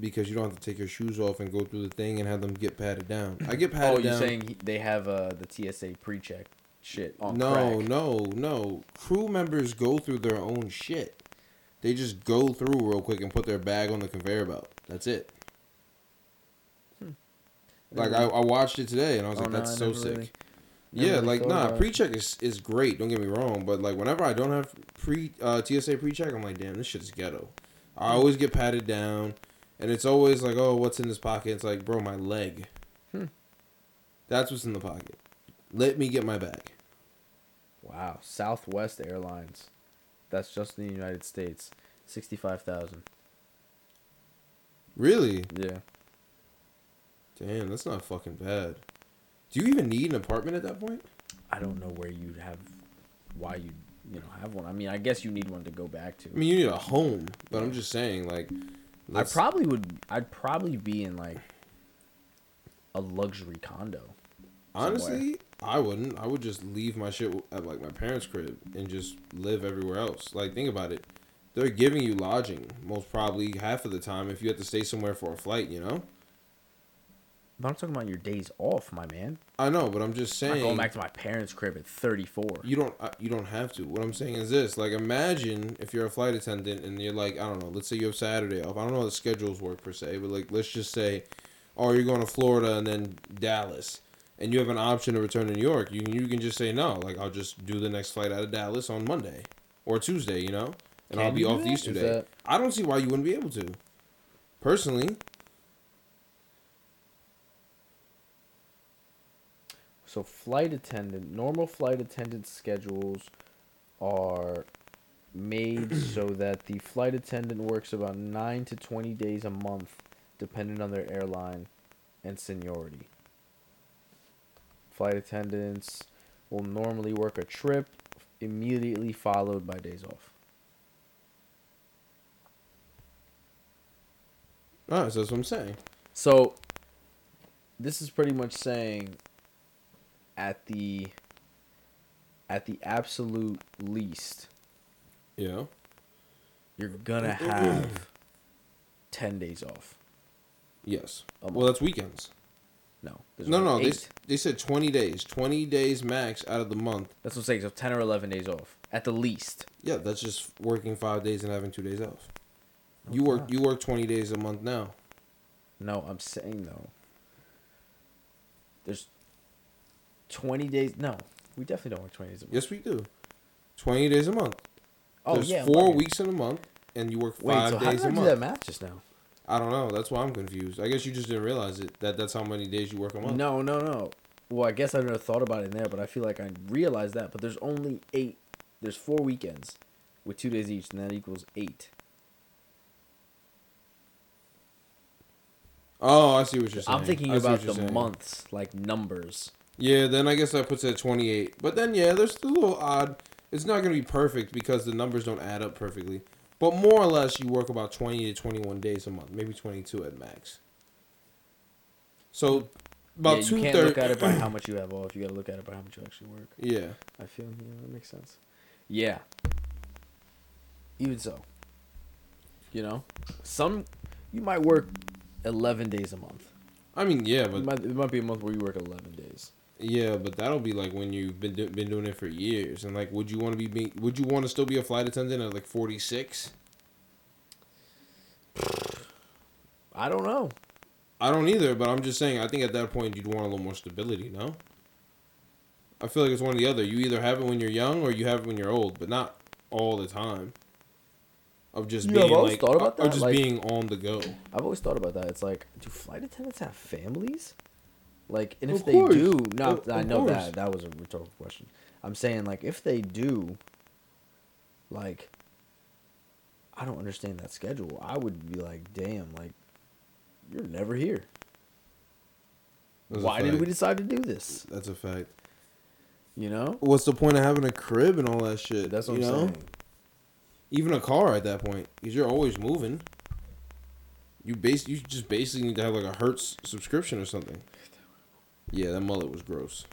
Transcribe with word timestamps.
Because 0.00 0.28
you 0.28 0.34
don't 0.36 0.44
have 0.44 0.58
to 0.58 0.60
take 0.70 0.78
your 0.78 0.86
shoes 0.88 1.18
off 1.18 1.40
and 1.40 1.50
go 1.52 1.60
through 1.64 1.82
the 1.82 1.94
thing 1.94 2.20
and 2.20 2.28
have 2.28 2.40
them 2.40 2.54
get 2.54 2.76
patted 2.76 3.08
down. 3.08 3.38
I 3.48 3.56
get 3.56 3.72
patted 3.72 3.96
Oh, 3.96 3.98
you're 4.00 4.12
down. 4.12 4.18
saying 4.20 4.40
he- 4.48 4.56
they 4.62 4.78
have 4.78 5.08
uh, 5.08 5.30
the 5.30 5.46
TSA 5.72 5.94
pre-check 6.00 6.46
shit 6.80 7.16
on 7.20 7.36
no, 7.36 7.52
crack. 7.52 7.88
no, 7.88 8.18
no. 8.36 8.82
Crew 8.96 9.26
members 9.28 9.74
go 9.74 9.98
through 9.98 10.18
their 10.20 10.38
own 10.38 10.68
shit. 10.68 11.22
They 11.80 11.94
just 11.94 12.24
go 12.24 12.48
through 12.48 12.78
real 12.80 13.00
quick 13.02 13.20
and 13.20 13.32
put 13.32 13.44
their 13.46 13.58
bag 13.58 13.90
on 13.90 13.98
the 14.00 14.08
conveyor 14.08 14.44
belt. 14.46 14.68
That's 14.88 15.06
it. 15.08 15.30
Like 17.92 18.12
I, 18.12 18.24
I 18.24 18.40
watched 18.40 18.78
it 18.78 18.88
today 18.88 19.18
and 19.18 19.26
I 19.26 19.30
was 19.30 19.38
Oh, 19.40 19.44
like, 19.44 19.52
that's 19.52 19.72
I 19.72 19.76
so 19.76 19.92
sick. 19.92 20.16
really- 20.16 20.30
yeah, 20.92 21.14
really 21.16 21.26
like 21.26 21.46
nah, 21.46 21.66
about 21.66 21.78
pre-check 21.78 22.16
is, 22.16 22.36
is 22.40 22.60
great. 22.60 22.98
Don't 22.98 23.08
get 23.08 23.20
me 23.20 23.26
wrong, 23.26 23.64
but 23.66 23.82
like 23.82 23.96
whenever 23.96 24.24
I 24.24 24.32
don't 24.32 24.50
have 24.52 24.72
pre 24.98 25.32
uh, 25.42 25.60
TSA 25.62 25.98
pre-check, 25.98 26.32
I'm 26.32 26.42
like, 26.42 26.58
damn, 26.58 26.74
this 26.74 26.86
shit's 26.86 27.10
ghetto. 27.10 27.48
I 27.96 28.12
always 28.12 28.36
get 28.36 28.52
patted 28.54 28.86
down, 28.86 29.34
and 29.78 29.90
it's 29.90 30.04
always 30.04 30.42
like, 30.42 30.56
oh, 30.56 30.74
what's 30.74 31.00
in 31.00 31.08
this 31.08 31.18
pocket? 31.18 31.52
It's 31.52 31.64
like, 31.64 31.84
bro, 31.84 32.00
my 32.00 32.16
leg. 32.16 32.66
Hmm. 33.12 33.26
That's 34.28 34.50
what's 34.50 34.64
in 34.64 34.72
the 34.72 34.80
pocket. 34.80 35.16
Let 35.72 35.98
me 35.98 36.08
get 36.08 36.24
my 36.24 36.38
bag. 36.38 36.72
Wow, 37.82 38.18
Southwest 38.20 39.00
Airlines. 39.04 39.70
That's 40.30 40.54
just 40.54 40.78
in 40.78 40.86
the 40.86 40.92
United 40.92 41.24
States. 41.24 41.70
Sixty-five 42.06 42.62
thousand. 42.62 43.02
Really? 44.96 45.44
Yeah. 45.58 45.78
Damn, 47.38 47.68
that's 47.68 47.86
not 47.86 48.04
fucking 48.04 48.34
bad. 48.34 48.76
Do 49.50 49.60
you 49.60 49.66
even 49.66 49.88
need 49.88 50.10
an 50.10 50.16
apartment 50.16 50.56
at 50.56 50.62
that 50.64 50.80
point? 50.80 51.02
I 51.50 51.60
don't 51.60 51.80
know 51.80 51.92
where 51.96 52.10
you'd 52.10 52.38
have, 52.38 52.58
why 53.38 53.54
you'd 53.54 53.72
you 54.12 54.20
know 54.20 54.26
have 54.40 54.54
one. 54.54 54.66
I 54.66 54.72
mean, 54.72 54.88
I 54.88 54.98
guess 54.98 55.24
you 55.24 55.30
need 55.30 55.48
one 55.48 55.64
to 55.64 55.70
go 55.70 55.86
back 55.86 56.18
to. 56.18 56.30
I 56.30 56.32
mean, 56.32 56.48
you 56.48 56.56
need 56.56 56.66
a 56.66 56.76
home, 56.76 57.26
but 57.50 57.62
I'm 57.62 57.72
just 57.72 57.90
saying, 57.90 58.28
like, 58.28 58.50
I 59.10 59.18
let's- 59.18 59.32
probably 59.32 59.66
would. 59.66 59.98
I'd 60.10 60.30
probably 60.30 60.76
be 60.76 61.04
in 61.04 61.16
like 61.16 61.38
a 62.94 63.00
luxury 63.00 63.56
condo. 63.60 64.14
honestly, 64.74 65.36
I 65.62 65.78
wouldn't. 65.78 66.18
I 66.18 66.26
would 66.26 66.42
just 66.42 66.62
leave 66.64 66.96
my 66.96 67.10
shit 67.10 67.34
at 67.52 67.66
like 67.66 67.80
my 67.80 67.90
parents' 67.90 68.26
crib 68.26 68.58
and 68.74 68.88
just 68.88 69.16
live 69.34 69.64
everywhere 69.64 69.98
else. 69.98 70.34
Like, 70.34 70.54
think 70.54 70.68
about 70.68 70.92
it. 70.92 71.04
They're 71.54 71.68
giving 71.70 72.02
you 72.02 72.14
lodging 72.14 72.66
most 72.84 73.10
probably 73.10 73.54
half 73.58 73.84
of 73.84 73.90
the 73.90 73.98
time 73.98 74.30
if 74.30 74.42
you 74.42 74.48
have 74.48 74.58
to 74.58 74.64
stay 74.64 74.84
somewhere 74.84 75.14
for 75.14 75.32
a 75.32 75.36
flight. 75.36 75.68
You 75.68 75.80
know. 75.80 76.02
But 77.60 77.68
I'm 77.70 77.74
talking 77.74 77.94
about 77.96 78.06
your 78.08 78.18
days 78.18 78.52
off, 78.58 78.92
my 78.92 79.04
man. 79.12 79.38
I 79.58 79.68
know, 79.68 79.88
but 79.88 80.00
I'm 80.00 80.12
just 80.14 80.40
I'm 80.42 80.50
saying. 80.52 80.62
going 80.62 80.76
back 80.76 80.92
to 80.92 80.98
my 80.98 81.08
parents' 81.08 81.52
crib 81.52 81.76
at 81.76 81.84
34. 81.86 82.46
you 82.62 82.76
don't 82.76 82.94
uh, 83.00 83.10
you 83.18 83.28
don't 83.28 83.46
have 83.46 83.72
to. 83.74 83.82
What 83.84 84.02
I'm 84.02 84.12
saying 84.12 84.34
is 84.36 84.50
this: 84.50 84.76
like, 84.78 84.92
imagine 84.92 85.76
if 85.80 85.92
you're 85.92 86.06
a 86.06 86.10
flight 86.10 86.34
attendant 86.34 86.84
and 86.84 87.02
you're 87.02 87.12
like, 87.12 87.34
I 87.34 87.48
don't 87.48 87.60
know, 87.60 87.68
let's 87.70 87.88
say 87.88 87.96
you 87.96 88.06
have 88.06 88.14
Saturday 88.14 88.62
off. 88.62 88.76
I 88.76 88.82
don't 88.82 88.92
know 88.92 89.00
how 89.00 89.04
the 89.06 89.10
schedules 89.10 89.60
work 89.60 89.82
per 89.82 89.92
se, 89.92 90.18
but 90.18 90.30
like, 90.30 90.52
let's 90.52 90.68
just 90.68 90.92
say, 90.92 91.24
oh, 91.76 91.92
you're 91.92 92.04
going 92.04 92.20
to 92.20 92.26
Florida 92.28 92.78
and 92.78 92.86
then 92.86 93.18
Dallas, 93.40 94.02
and 94.38 94.52
you 94.52 94.60
have 94.60 94.68
an 94.68 94.78
option 94.78 95.14
to 95.14 95.20
return 95.20 95.48
to 95.48 95.52
New 95.54 95.60
York. 95.62 95.90
You 95.90 96.02
can 96.02 96.12
you 96.14 96.28
can 96.28 96.38
just 96.40 96.56
say 96.58 96.70
no, 96.72 96.94
like 97.02 97.18
I'll 97.18 97.28
just 97.30 97.66
do 97.66 97.80
the 97.80 97.88
next 97.88 98.12
flight 98.12 98.30
out 98.30 98.44
of 98.44 98.52
Dallas 98.52 98.88
on 98.88 99.04
Monday 99.04 99.42
or 99.84 99.98
Tuesday, 99.98 100.38
you 100.38 100.52
know, 100.52 100.66
and 101.10 101.18
Can 101.18 101.20
I'll 101.22 101.32
be 101.32 101.40
you 101.40 101.48
do 101.48 101.54
off 101.54 101.64
these 101.64 101.82
that? 101.82 101.92
two 101.92 101.96
Is 101.98 102.02
days. 102.04 102.14
that- 102.14 102.26
I 102.46 102.56
don't 102.56 102.70
see 102.72 102.84
why 102.84 102.98
you 102.98 103.06
wouldn't 103.06 103.24
be 103.24 103.34
able 103.34 103.50
to. 103.50 103.66
Personally, 104.60 105.16
So 110.08 110.22
flight 110.22 110.72
attendant, 110.72 111.30
normal 111.30 111.66
flight 111.66 112.00
attendant 112.00 112.46
schedules 112.46 113.24
are 114.00 114.64
made 115.34 115.94
so 116.14 116.24
that 116.30 116.64
the 116.64 116.78
flight 116.78 117.14
attendant 117.14 117.60
works 117.60 117.92
about 117.92 118.16
9 118.16 118.64
to 118.64 118.76
20 118.76 119.12
days 119.12 119.44
a 119.44 119.50
month 119.50 119.94
depending 120.38 120.80
on 120.80 120.92
their 120.92 121.10
airline 121.12 121.66
and 122.24 122.40
seniority. 122.40 123.06
Flight 124.90 125.14
attendants 125.14 126.04
will 126.48 126.64
normally 126.64 127.12
work 127.12 127.36
a 127.36 127.44
trip 127.44 127.86
immediately 128.40 129.12
followed 129.12 129.66
by 129.66 129.76
days 129.76 130.04
off. 130.04 130.30
ah, 134.90 135.10
so 135.10 135.18
that's 135.20 135.30
what 135.30 135.36
I'm 135.36 135.44
saying. 135.44 135.76
So 136.14 136.54
this 137.78 138.00
is 138.00 138.08
pretty 138.08 138.32
much 138.32 138.54
saying 138.54 139.14
at 140.38 140.64
the 140.66 141.08
at 142.48 142.64
the 142.64 142.78
absolute 142.82 143.60
least 143.82 144.46
Yeah. 145.36 145.64
you're 146.78 146.88
gonna 146.88 147.36
mm-hmm. 147.38 147.50
have 147.50 148.08
10 149.10 149.38
days 149.38 149.62
off. 149.62 149.96
Yes. 150.84 151.24
Well, 151.42 151.66
that's 151.66 151.80
weekends. 151.80 152.30
No. 153.02 153.20
No, 153.38 153.62
no, 153.62 153.78
they, 153.78 153.88
eight. 153.88 154.08
they 154.26 154.36
said 154.36 154.58
20 154.58 154.90
days. 154.90 155.22
20 155.24 155.66
days 155.66 156.02
max 156.02 156.44
out 156.48 156.60
of 156.60 156.70
the 156.70 156.76
month. 156.76 157.12
That's 157.22 157.36
what 157.36 157.42
I'm 157.42 157.44
saying. 157.44 157.62
So 157.62 157.68
10 157.68 157.92
or 157.92 158.00
11 158.00 158.30
days 158.30 158.48
off 158.48 158.76
at 158.92 159.04
the 159.04 159.12
least. 159.12 159.66
Yeah, 159.82 159.96
that's 159.96 160.20
just 160.20 160.50
working 160.60 160.96
5 160.96 161.22
days 161.22 161.44
and 161.44 161.52
having 161.52 161.70
2 161.70 161.82
days 161.82 162.00
off. 162.00 162.28
You 163.10 163.24
work 163.24 163.50
you 163.50 163.60
work 163.60 163.80
20 163.80 164.06
days 164.06 164.32
a 164.32 164.38
month 164.38 164.62
now. 164.62 164.92
No, 165.80 166.04
I'm 166.08 166.18
saying 166.18 166.66
though. 166.66 166.88
There's 168.84 169.06
20 170.28 170.68
days. 170.68 170.96
No, 170.96 171.16
we 171.56 171.64
definitely 171.64 171.96
don't 171.96 172.02
work 172.02 172.12
20 172.12 172.30
days 172.32 172.42
a 172.42 172.44
month. 172.46 172.54
Yes, 172.54 172.70
we 172.70 172.78
do. 172.78 173.04
20 173.76 174.08
days 174.08 174.28
a 174.28 174.32
month. 174.32 174.60
oh, 175.26 175.34
There's 175.34 175.50
yeah. 175.50 175.64
4 175.64 175.92
weeks 175.92 176.20
in 176.20 176.28
a 176.28 176.32
month 176.32 176.66
and 176.96 177.10
you 177.10 177.18
work 177.18 177.36
5 177.36 177.44
Wait, 177.44 177.54
so 177.70 177.78
how 177.78 177.90
days 177.90 178.00
did 178.02 178.06
I 178.06 178.08
a 178.08 178.10
do 178.10 178.16
month. 178.16 178.26
that 178.28 178.38
math 178.38 178.64
just 178.66 178.82
now? 178.82 179.02
I 179.46 179.58
don't 179.58 179.70
know. 179.70 179.88
That's 179.90 180.10
why 180.10 180.22
I'm 180.22 180.32
confused. 180.32 180.78
I 180.80 180.88
guess 180.88 181.06
you 181.06 181.12
just 181.12 181.28
didn't 181.28 181.42
realize 181.44 181.80
it 181.80 181.98
that 182.00 182.16
that's 182.16 182.34
how 182.34 182.42
many 182.42 182.66
days 182.66 182.92
you 182.92 182.98
work 182.98 183.14
a 183.14 183.20
month. 183.20 183.36
No, 183.36 183.62
no, 183.62 183.78
no. 183.78 184.10
Well, 184.50 184.68
I 184.68 184.72
guess 184.72 184.94
I 184.94 185.00
never 185.00 185.16
thought 185.18 185.42
about 185.42 185.60
it 185.62 185.66
in 185.66 185.70
there, 185.72 185.88
but 185.88 186.00
I 186.00 186.06
feel 186.06 186.22
like 186.22 186.40
I 186.40 186.50
realized 186.68 187.14
that. 187.14 187.32
But 187.32 187.40
there's 187.40 187.56
only 187.58 188.00
eight. 188.12 188.36
There's 188.82 188.96
four 188.96 189.18
weekends 189.18 189.76
with 190.24 190.36
two 190.38 190.50
days 190.50 190.70
each, 190.70 190.88
and 190.90 191.00
that 191.00 191.12
equals 191.12 191.44
eight. 191.56 191.88
Oh, 196.00 196.34
I 196.36 196.44
see 196.44 196.58
what 196.60 196.72
you're 196.74 196.82
saying. 196.82 196.98
I'm 196.98 197.04
thinking 197.04 197.34
about 197.34 197.60
the 197.62 197.74
saying. 197.74 197.92
months, 197.92 198.44
like 198.52 198.72
numbers. 198.74 199.50
Yeah, 199.78 200.08
then 200.08 200.26
I 200.26 200.34
guess 200.34 200.50
that 200.52 200.68
puts 200.68 200.84
it 200.84 200.92
at 200.92 200.98
28. 200.98 201.54
But 201.62 201.76
then, 201.76 201.94
yeah, 201.94 202.12
there's 202.12 202.32
still 202.32 202.50
a 202.50 202.52
little 202.52 202.76
odd. 202.76 203.16
It's 203.52 203.64
not 203.64 203.82
going 203.82 203.94
to 203.94 204.00
be 204.00 204.02
perfect 204.02 204.52
because 204.52 204.84
the 204.84 204.92
numbers 204.92 205.24
don't 205.24 205.40
add 205.40 205.62
up 205.62 205.74
perfectly. 205.76 206.22
But 206.58 206.74
more 206.74 207.00
or 207.00 207.06
less, 207.06 207.38
you 207.38 207.46
work 207.48 207.68
about 207.68 207.92
20 207.92 208.32
to 208.32 208.34
21 208.34 208.80
days 208.80 209.06
a 209.06 209.10
month, 209.10 209.30
maybe 209.30 209.54
22 209.54 210.04
at 210.04 210.18
max. 210.18 210.58
So, 212.32 212.68
about 213.18 213.38
yeah, 213.38 213.42
two 213.44 213.56
you 213.56 213.62
can't 213.62 213.74
thirds. 213.76 213.88
look 213.88 213.98
at 213.98 214.10
it 214.10 214.20
by 214.20 214.32
how 214.32 214.48
much 214.48 214.68
you 214.68 214.74
have 214.76 214.92
off. 214.92 215.14
You 215.14 215.22
got 215.22 215.28
to 215.28 215.34
look 215.34 215.48
at 215.48 215.58
it 215.58 215.64
by 215.64 215.74
how 215.74 215.82
much 215.82 215.96
you 215.96 216.02
actually 216.04 216.28
work. 216.28 216.48
Yeah. 216.58 216.88
I 217.20 217.26
feel 217.26 217.46
yeah, 217.46 217.80
that 217.82 217.92
makes 217.92 218.08
sense. 218.08 218.36
Yeah. 218.88 219.18
Even 220.98 221.18
so, 221.18 221.40
you 222.72 222.82
know, 222.82 223.04
some 223.44 223.84
you 224.32 224.40
might 224.40 224.62
work 224.62 224.88
eleven 225.44 225.88
days 225.88 226.12
a 226.12 226.16
month. 226.16 226.48
I 226.96 227.04
mean, 227.04 227.24
yeah, 227.24 227.42
It 227.44 227.52
but 227.52 227.64
might, 227.64 227.80
it 227.80 227.94
might 227.94 228.10
be 228.10 228.18
a 228.18 228.22
month 228.22 228.42
where 228.42 228.52
you 228.52 228.58
work 228.58 228.76
eleven 228.76 229.12
days. 229.12 229.52
Yeah, 229.80 230.16
but 230.16 230.36
that'll 230.36 230.58
be 230.60 230.72
like 230.72 230.92
when 230.92 231.12
you've 231.12 231.38
been 231.40 231.54
do- 231.54 231.68
been 231.70 231.88
doing 231.88 232.06
it 232.06 232.16
for 232.16 232.26
years, 232.26 232.84
and 232.84 232.94
like, 232.94 233.10
would 233.12 233.30
you 233.30 233.38
want 233.38 233.52
to 233.52 233.58
be, 233.58 233.66
be 233.66 233.92
would 234.00 234.18
you 234.18 234.24
want 234.24 234.44
to 234.44 234.48
still 234.48 234.66
be 234.66 234.78
a 234.78 234.82
flight 234.82 235.06
attendant 235.08 235.42
at 235.42 235.54
like 235.54 235.66
46? 235.66 236.50
I 239.94 240.08
don't 240.08 240.24
know. 240.24 240.50
I 241.20 241.30
don't 241.32 241.48
either, 241.48 241.74
but 241.74 241.88
I'm 241.88 242.00
just 242.00 242.18
saying. 242.18 242.38
I 242.38 242.46
think 242.46 242.62
at 242.62 242.72
that 242.72 242.92
point 242.92 243.16
you'd 243.16 243.26
want 243.26 243.40
a 243.40 243.42
little 243.48 243.58
more 243.58 243.74
stability. 243.74 244.30
No. 244.32 244.54
I 246.00 246.06
feel 246.06 246.22
like 246.22 246.30
it's 246.32 246.42
one 246.42 246.54
or 246.54 246.58
the 246.58 246.66
other. 246.66 246.84
You 246.84 246.98
either 247.00 247.20
have 247.20 247.40
it 247.40 247.44
when 247.44 247.60
you're 247.60 247.70
young 247.70 248.02
or 248.02 248.12
you 248.12 248.24
have 248.26 248.40
it 248.40 248.46
when 248.46 248.56
you're 248.56 248.70
old, 248.70 249.00
but 249.00 249.08
not 249.08 249.34
all 249.70 249.96
the 249.96 250.06
time. 250.06 250.52
Of 251.74 251.88
just 251.88 252.08
Yeah, 252.08 252.22
being 252.22 252.32
like, 252.34 252.62
or 252.62 252.92
just 253.08 253.20
like- 253.20 253.36
being 253.36 253.58
on 253.70 253.88
the 253.88 253.96
go. 253.96 254.20
I've 254.52 254.62
always 254.62 254.78
thought 254.80 254.96
about 254.96 255.14
that. 255.14 255.26
It's 255.26 255.42
like, 255.42 255.66
do 255.80 255.90
flight 255.90 256.22
attendants 256.22 256.60
have 256.60 256.74
families? 256.74 257.54
Like, 258.28 258.56
and 258.60 258.70
if 258.70 258.84
they 258.84 258.92
do, 258.92 259.38
no, 259.54 259.64
Of- 259.78 259.88
I 259.90 260.02
know 260.02 260.18
course. 260.18 260.32
that 260.32 260.52
that 260.54 260.72
was 260.72 260.84
a 260.84 260.88
rhetorical 260.88 261.32
question. 261.40 261.66
I'm 262.02 262.14
saying 262.14 262.44
like, 262.44 262.62
if 262.62 262.82
they 262.82 263.00
do, 263.00 263.56
like, 264.90 265.30
I 266.76 266.84
don't 266.84 266.98
understand 266.98 267.40
that 267.40 267.52
schedule. 267.52 267.98
I 268.02 268.18
would 268.18 268.52
be 268.52 268.60
like, 268.60 268.92
damn, 268.92 269.32
like, 269.38 269.52
you're 270.52 270.64
never 270.64 270.94
here. 270.94 271.22
That's 273.10 273.22
Why 273.22 273.42
did 273.42 273.58
we 273.58 273.66
decide 273.66 273.96
to 273.98 274.04
do 274.04 274.18
this? 274.18 274.66
That's 274.70 274.88
a 274.88 274.94
fact. 274.94 275.26
You 276.36 276.50
know? 276.50 276.76
What's 276.80 277.04
the 277.04 277.12
point 277.12 277.36
of 277.36 277.42
having 277.42 277.64
a 277.64 277.72
crib 277.72 278.18
and 278.18 278.28
all 278.28 278.40
that 278.44 278.60
shit? 278.60 278.90
That's 278.90 279.08
what 279.08 279.18
you 279.18 279.26
I'm 279.26 279.32
know? 279.32 279.38
saying. 279.38 279.56
Even 280.70 280.92
a 280.92 281.00
car 281.00 281.34
at 281.34 281.44
that 281.44 281.64
point, 281.64 281.88
because 282.00 282.14
you're 282.14 282.28
always 282.28 282.58
moving. 282.58 283.00
You 284.44 284.54
base 284.54 284.86
you 284.86 284.98
just 284.98 285.28
basically 285.28 285.66
need 285.68 285.76
to 285.76 285.82
have 285.82 285.94
like 285.94 286.04
a 286.04 286.16
Hertz 286.22 286.56
subscription 286.64 287.20
or 287.20 287.24
something. 287.24 287.60
Yeah, 288.70 288.92
that 288.92 289.00
mullet 289.00 289.30
was 289.30 289.42
gross. 289.42 289.84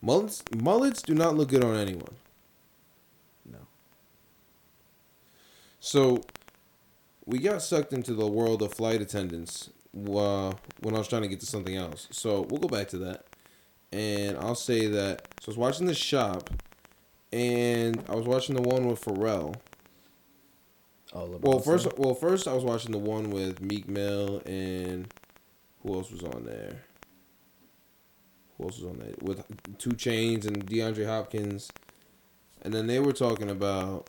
Mullets 0.00 0.42
mullets 0.54 1.02
do 1.02 1.14
not 1.14 1.36
look 1.36 1.48
good 1.48 1.64
on 1.64 1.76
anyone. 1.76 2.14
No. 3.50 3.58
So, 5.80 6.20
we 7.26 7.38
got 7.38 7.62
sucked 7.62 7.92
into 7.92 8.12
the 8.14 8.26
world 8.26 8.62
of 8.62 8.74
flight 8.74 9.00
attendants 9.00 9.70
uh, 9.96 10.52
when 10.80 10.94
I 10.94 10.98
was 10.98 11.08
trying 11.08 11.22
to 11.22 11.28
get 11.28 11.40
to 11.40 11.46
something 11.46 11.76
else. 11.76 12.08
So 12.10 12.42
we'll 12.50 12.60
go 12.60 12.68
back 12.68 12.88
to 12.88 12.98
that, 12.98 13.26
and 13.92 14.36
I'll 14.38 14.54
say 14.54 14.86
that. 14.88 15.28
So 15.40 15.48
I 15.48 15.50
was 15.50 15.56
watching 15.56 15.86
the 15.86 15.94
shop, 15.94 16.50
and 17.32 18.02
I 18.08 18.14
was 18.14 18.26
watching 18.26 18.54
the 18.54 18.62
one 18.62 18.86
with 18.86 19.02
Pharrell. 19.02 19.56
Oh, 21.12 21.28
LeBron 21.28 21.40
Well, 21.42 21.58
first, 21.60 21.98
well, 21.98 22.14
first 22.14 22.48
I 22.48 22.52
was 22.52 22.64
watching 22.64 22.90
the 22.90 22.98
one 22.98 23.30
with 23.30 23.60
Meek 23.60 23.88
Mill 23.88 24.42
and 24.46 25.12
who 25.82 25.94
else 25.94 26.10
was 26.10 26.24
on 26.24 26.44
there? 26.44 26.82
Who 28.58 28.64
else 28.64 28.78
was 28.78 28.90
on 28.90 28.98
there? 28.98 29.14
With 29.20 29.44
Two 29.78 29.90
Chainz 29.90 30.46
and 30.46 30.66
DeAndre 30.66 31.06
Hopkins, 31.06 31.70
and 32.62 32.72
then 32.72 32.86
they 32.86 33.00
were 33.00 33.12
talking 33.12 33.50
about 33.50 34.08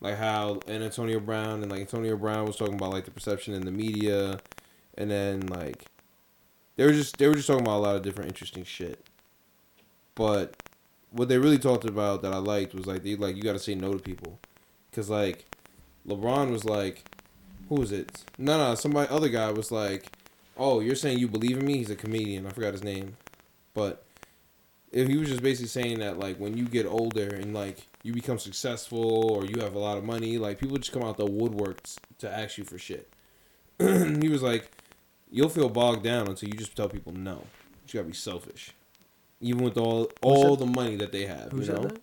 like 0.00 0.16
how 0.16 0.60
and 0.66 0.82
Antonio 0.82 1.20
Brown 1.20 1.62
and 1.62 1.70
like 1.70 1.80
Antonio 1.80 2.16
Brown 2.16 2.46
was 2.46 2.56
talking 2.56 2.74
about 2.74 2.92
like 2.92 3.04
the 3.04 3.10
perception 3.10 3.54
in 3.54 3.64
the 3.64 3.70
media, 3.70 4.40
and 4.96 5.10
then 5.10 5.46
like 5.46 5.86
they 6.76 6.84
were 6.84 6.92
just 6.92 7.18
they 7.18 7.28
were 7.28 7.34
just 7.34 7.46
talking 7.46 7.62
about 7.62 7.78
a 7.78 7.84
lot 7.84 7.96
of 7.96 8.02
different 8.02 8.28
interesting 8.28 8.64
shit. 8.64 9.04
But 10.14 10.54
what 11.10 11.28
they 11.28 11.38
really 11.38 11.58
talked 11.58 11.84
about 11.84 12.22
that 12.22 12.32
I 12.32 12.38
liked 12.38 12.74
was 12.74 12.86
like 12.86 13.02
they 13.02 13.16
like 13.16 13.36
you 13.36 13.42
got 13.42 13.52
to 13.52 13.58
say 13.58 13.74
no 13.74 13.92
to 13.92 13.98
people, 13.98 14.38
cause 14.92 15.10
like 15.10 15.46
LeBron 16.06 16.50
was 16.50 16.64
like, 16.64 17.04
who 17.68 17.76
was 17.76 17.92
it? 17.92 18.24
No, 18.38 18.58
no, 18.58 18.74
somebody 18.74 19.08
other 19.10 19.28
guy 19.28 19.50
was 19.50 19.72
like, 19.72 20.06
oh, 20.56 20.80
you're 20.80 20.94
saying 20.94 21.18
you 21.18 21.28
believe 21.28 21.58
in 21.58 21.66
me? 21.66 21.78
He's 21.78 21.90
a 21.90 21.96
comedian. 21.96 22.46
I 22.46 22.50
forgot 22.50 22.72
his 22.72 22.84
name, 22.84 23.16
but 23.76 24.06
if 24.90 25.06
he 25.06 25.18
was 25.18 25.28
just 25.28 25.42
basically 25.42 25.68
saying 25.68 25.98
that 25.98 26.18
like 26.18 26.38
when 26.38 26.56
you 26.56 26.64
get 26.64 26.86
older 26.86 27.34
and 27.34 27.52
like 27.52 27.86
you 28.02 28.14
become 28.14 28.38
successful 28.38 29.30
or 29.30 29.44
you 29.44 29.60
have 29.60 29.74
a 29.74 29.78
lot 29.78 29.98
of 29.98 30.04
money, 30.04 30.38
like 30.38 30.58
people 30.58 30.78
just 30.78 30.92
come 30.92 31.02
out 31.02 31.18
the 31.18 31.26
woodworks 31.26 31.98
to 32.18 32.30
ask 32.30 32.56
you 32.56 32.64
for 32.64 32.78
shit. 32.78 33.12
he 33.78 34.28
was 34.28 34.42
like, 34.42 34.70
you'll 35.30 35.50
feel 35.50 35.68
bogged 35.68 36.02
down 36.02 36.26
until 36.28 36.48
you 36.48 36.54
just 36.54 36.74
tell 36.74 36.88
people 36.88 37.12
no. 37.12 37.44
You 37.86 38.00
gotta 38.00 38.08
be 38.08 38.14
selfish, 38.14 38.72
even 39.40 39.62
with 39.62 39.76
all 39.76 40.10
all 40.22 40.56
the 40.56 40.66
money 40.66 40.96
that 40.96 41.12
they 41.12 41.26
have. 41.26 41.52
Who 41.52 41.60
you 41.60 41.72
know? 41.72 41.82
that? 41.82 41.98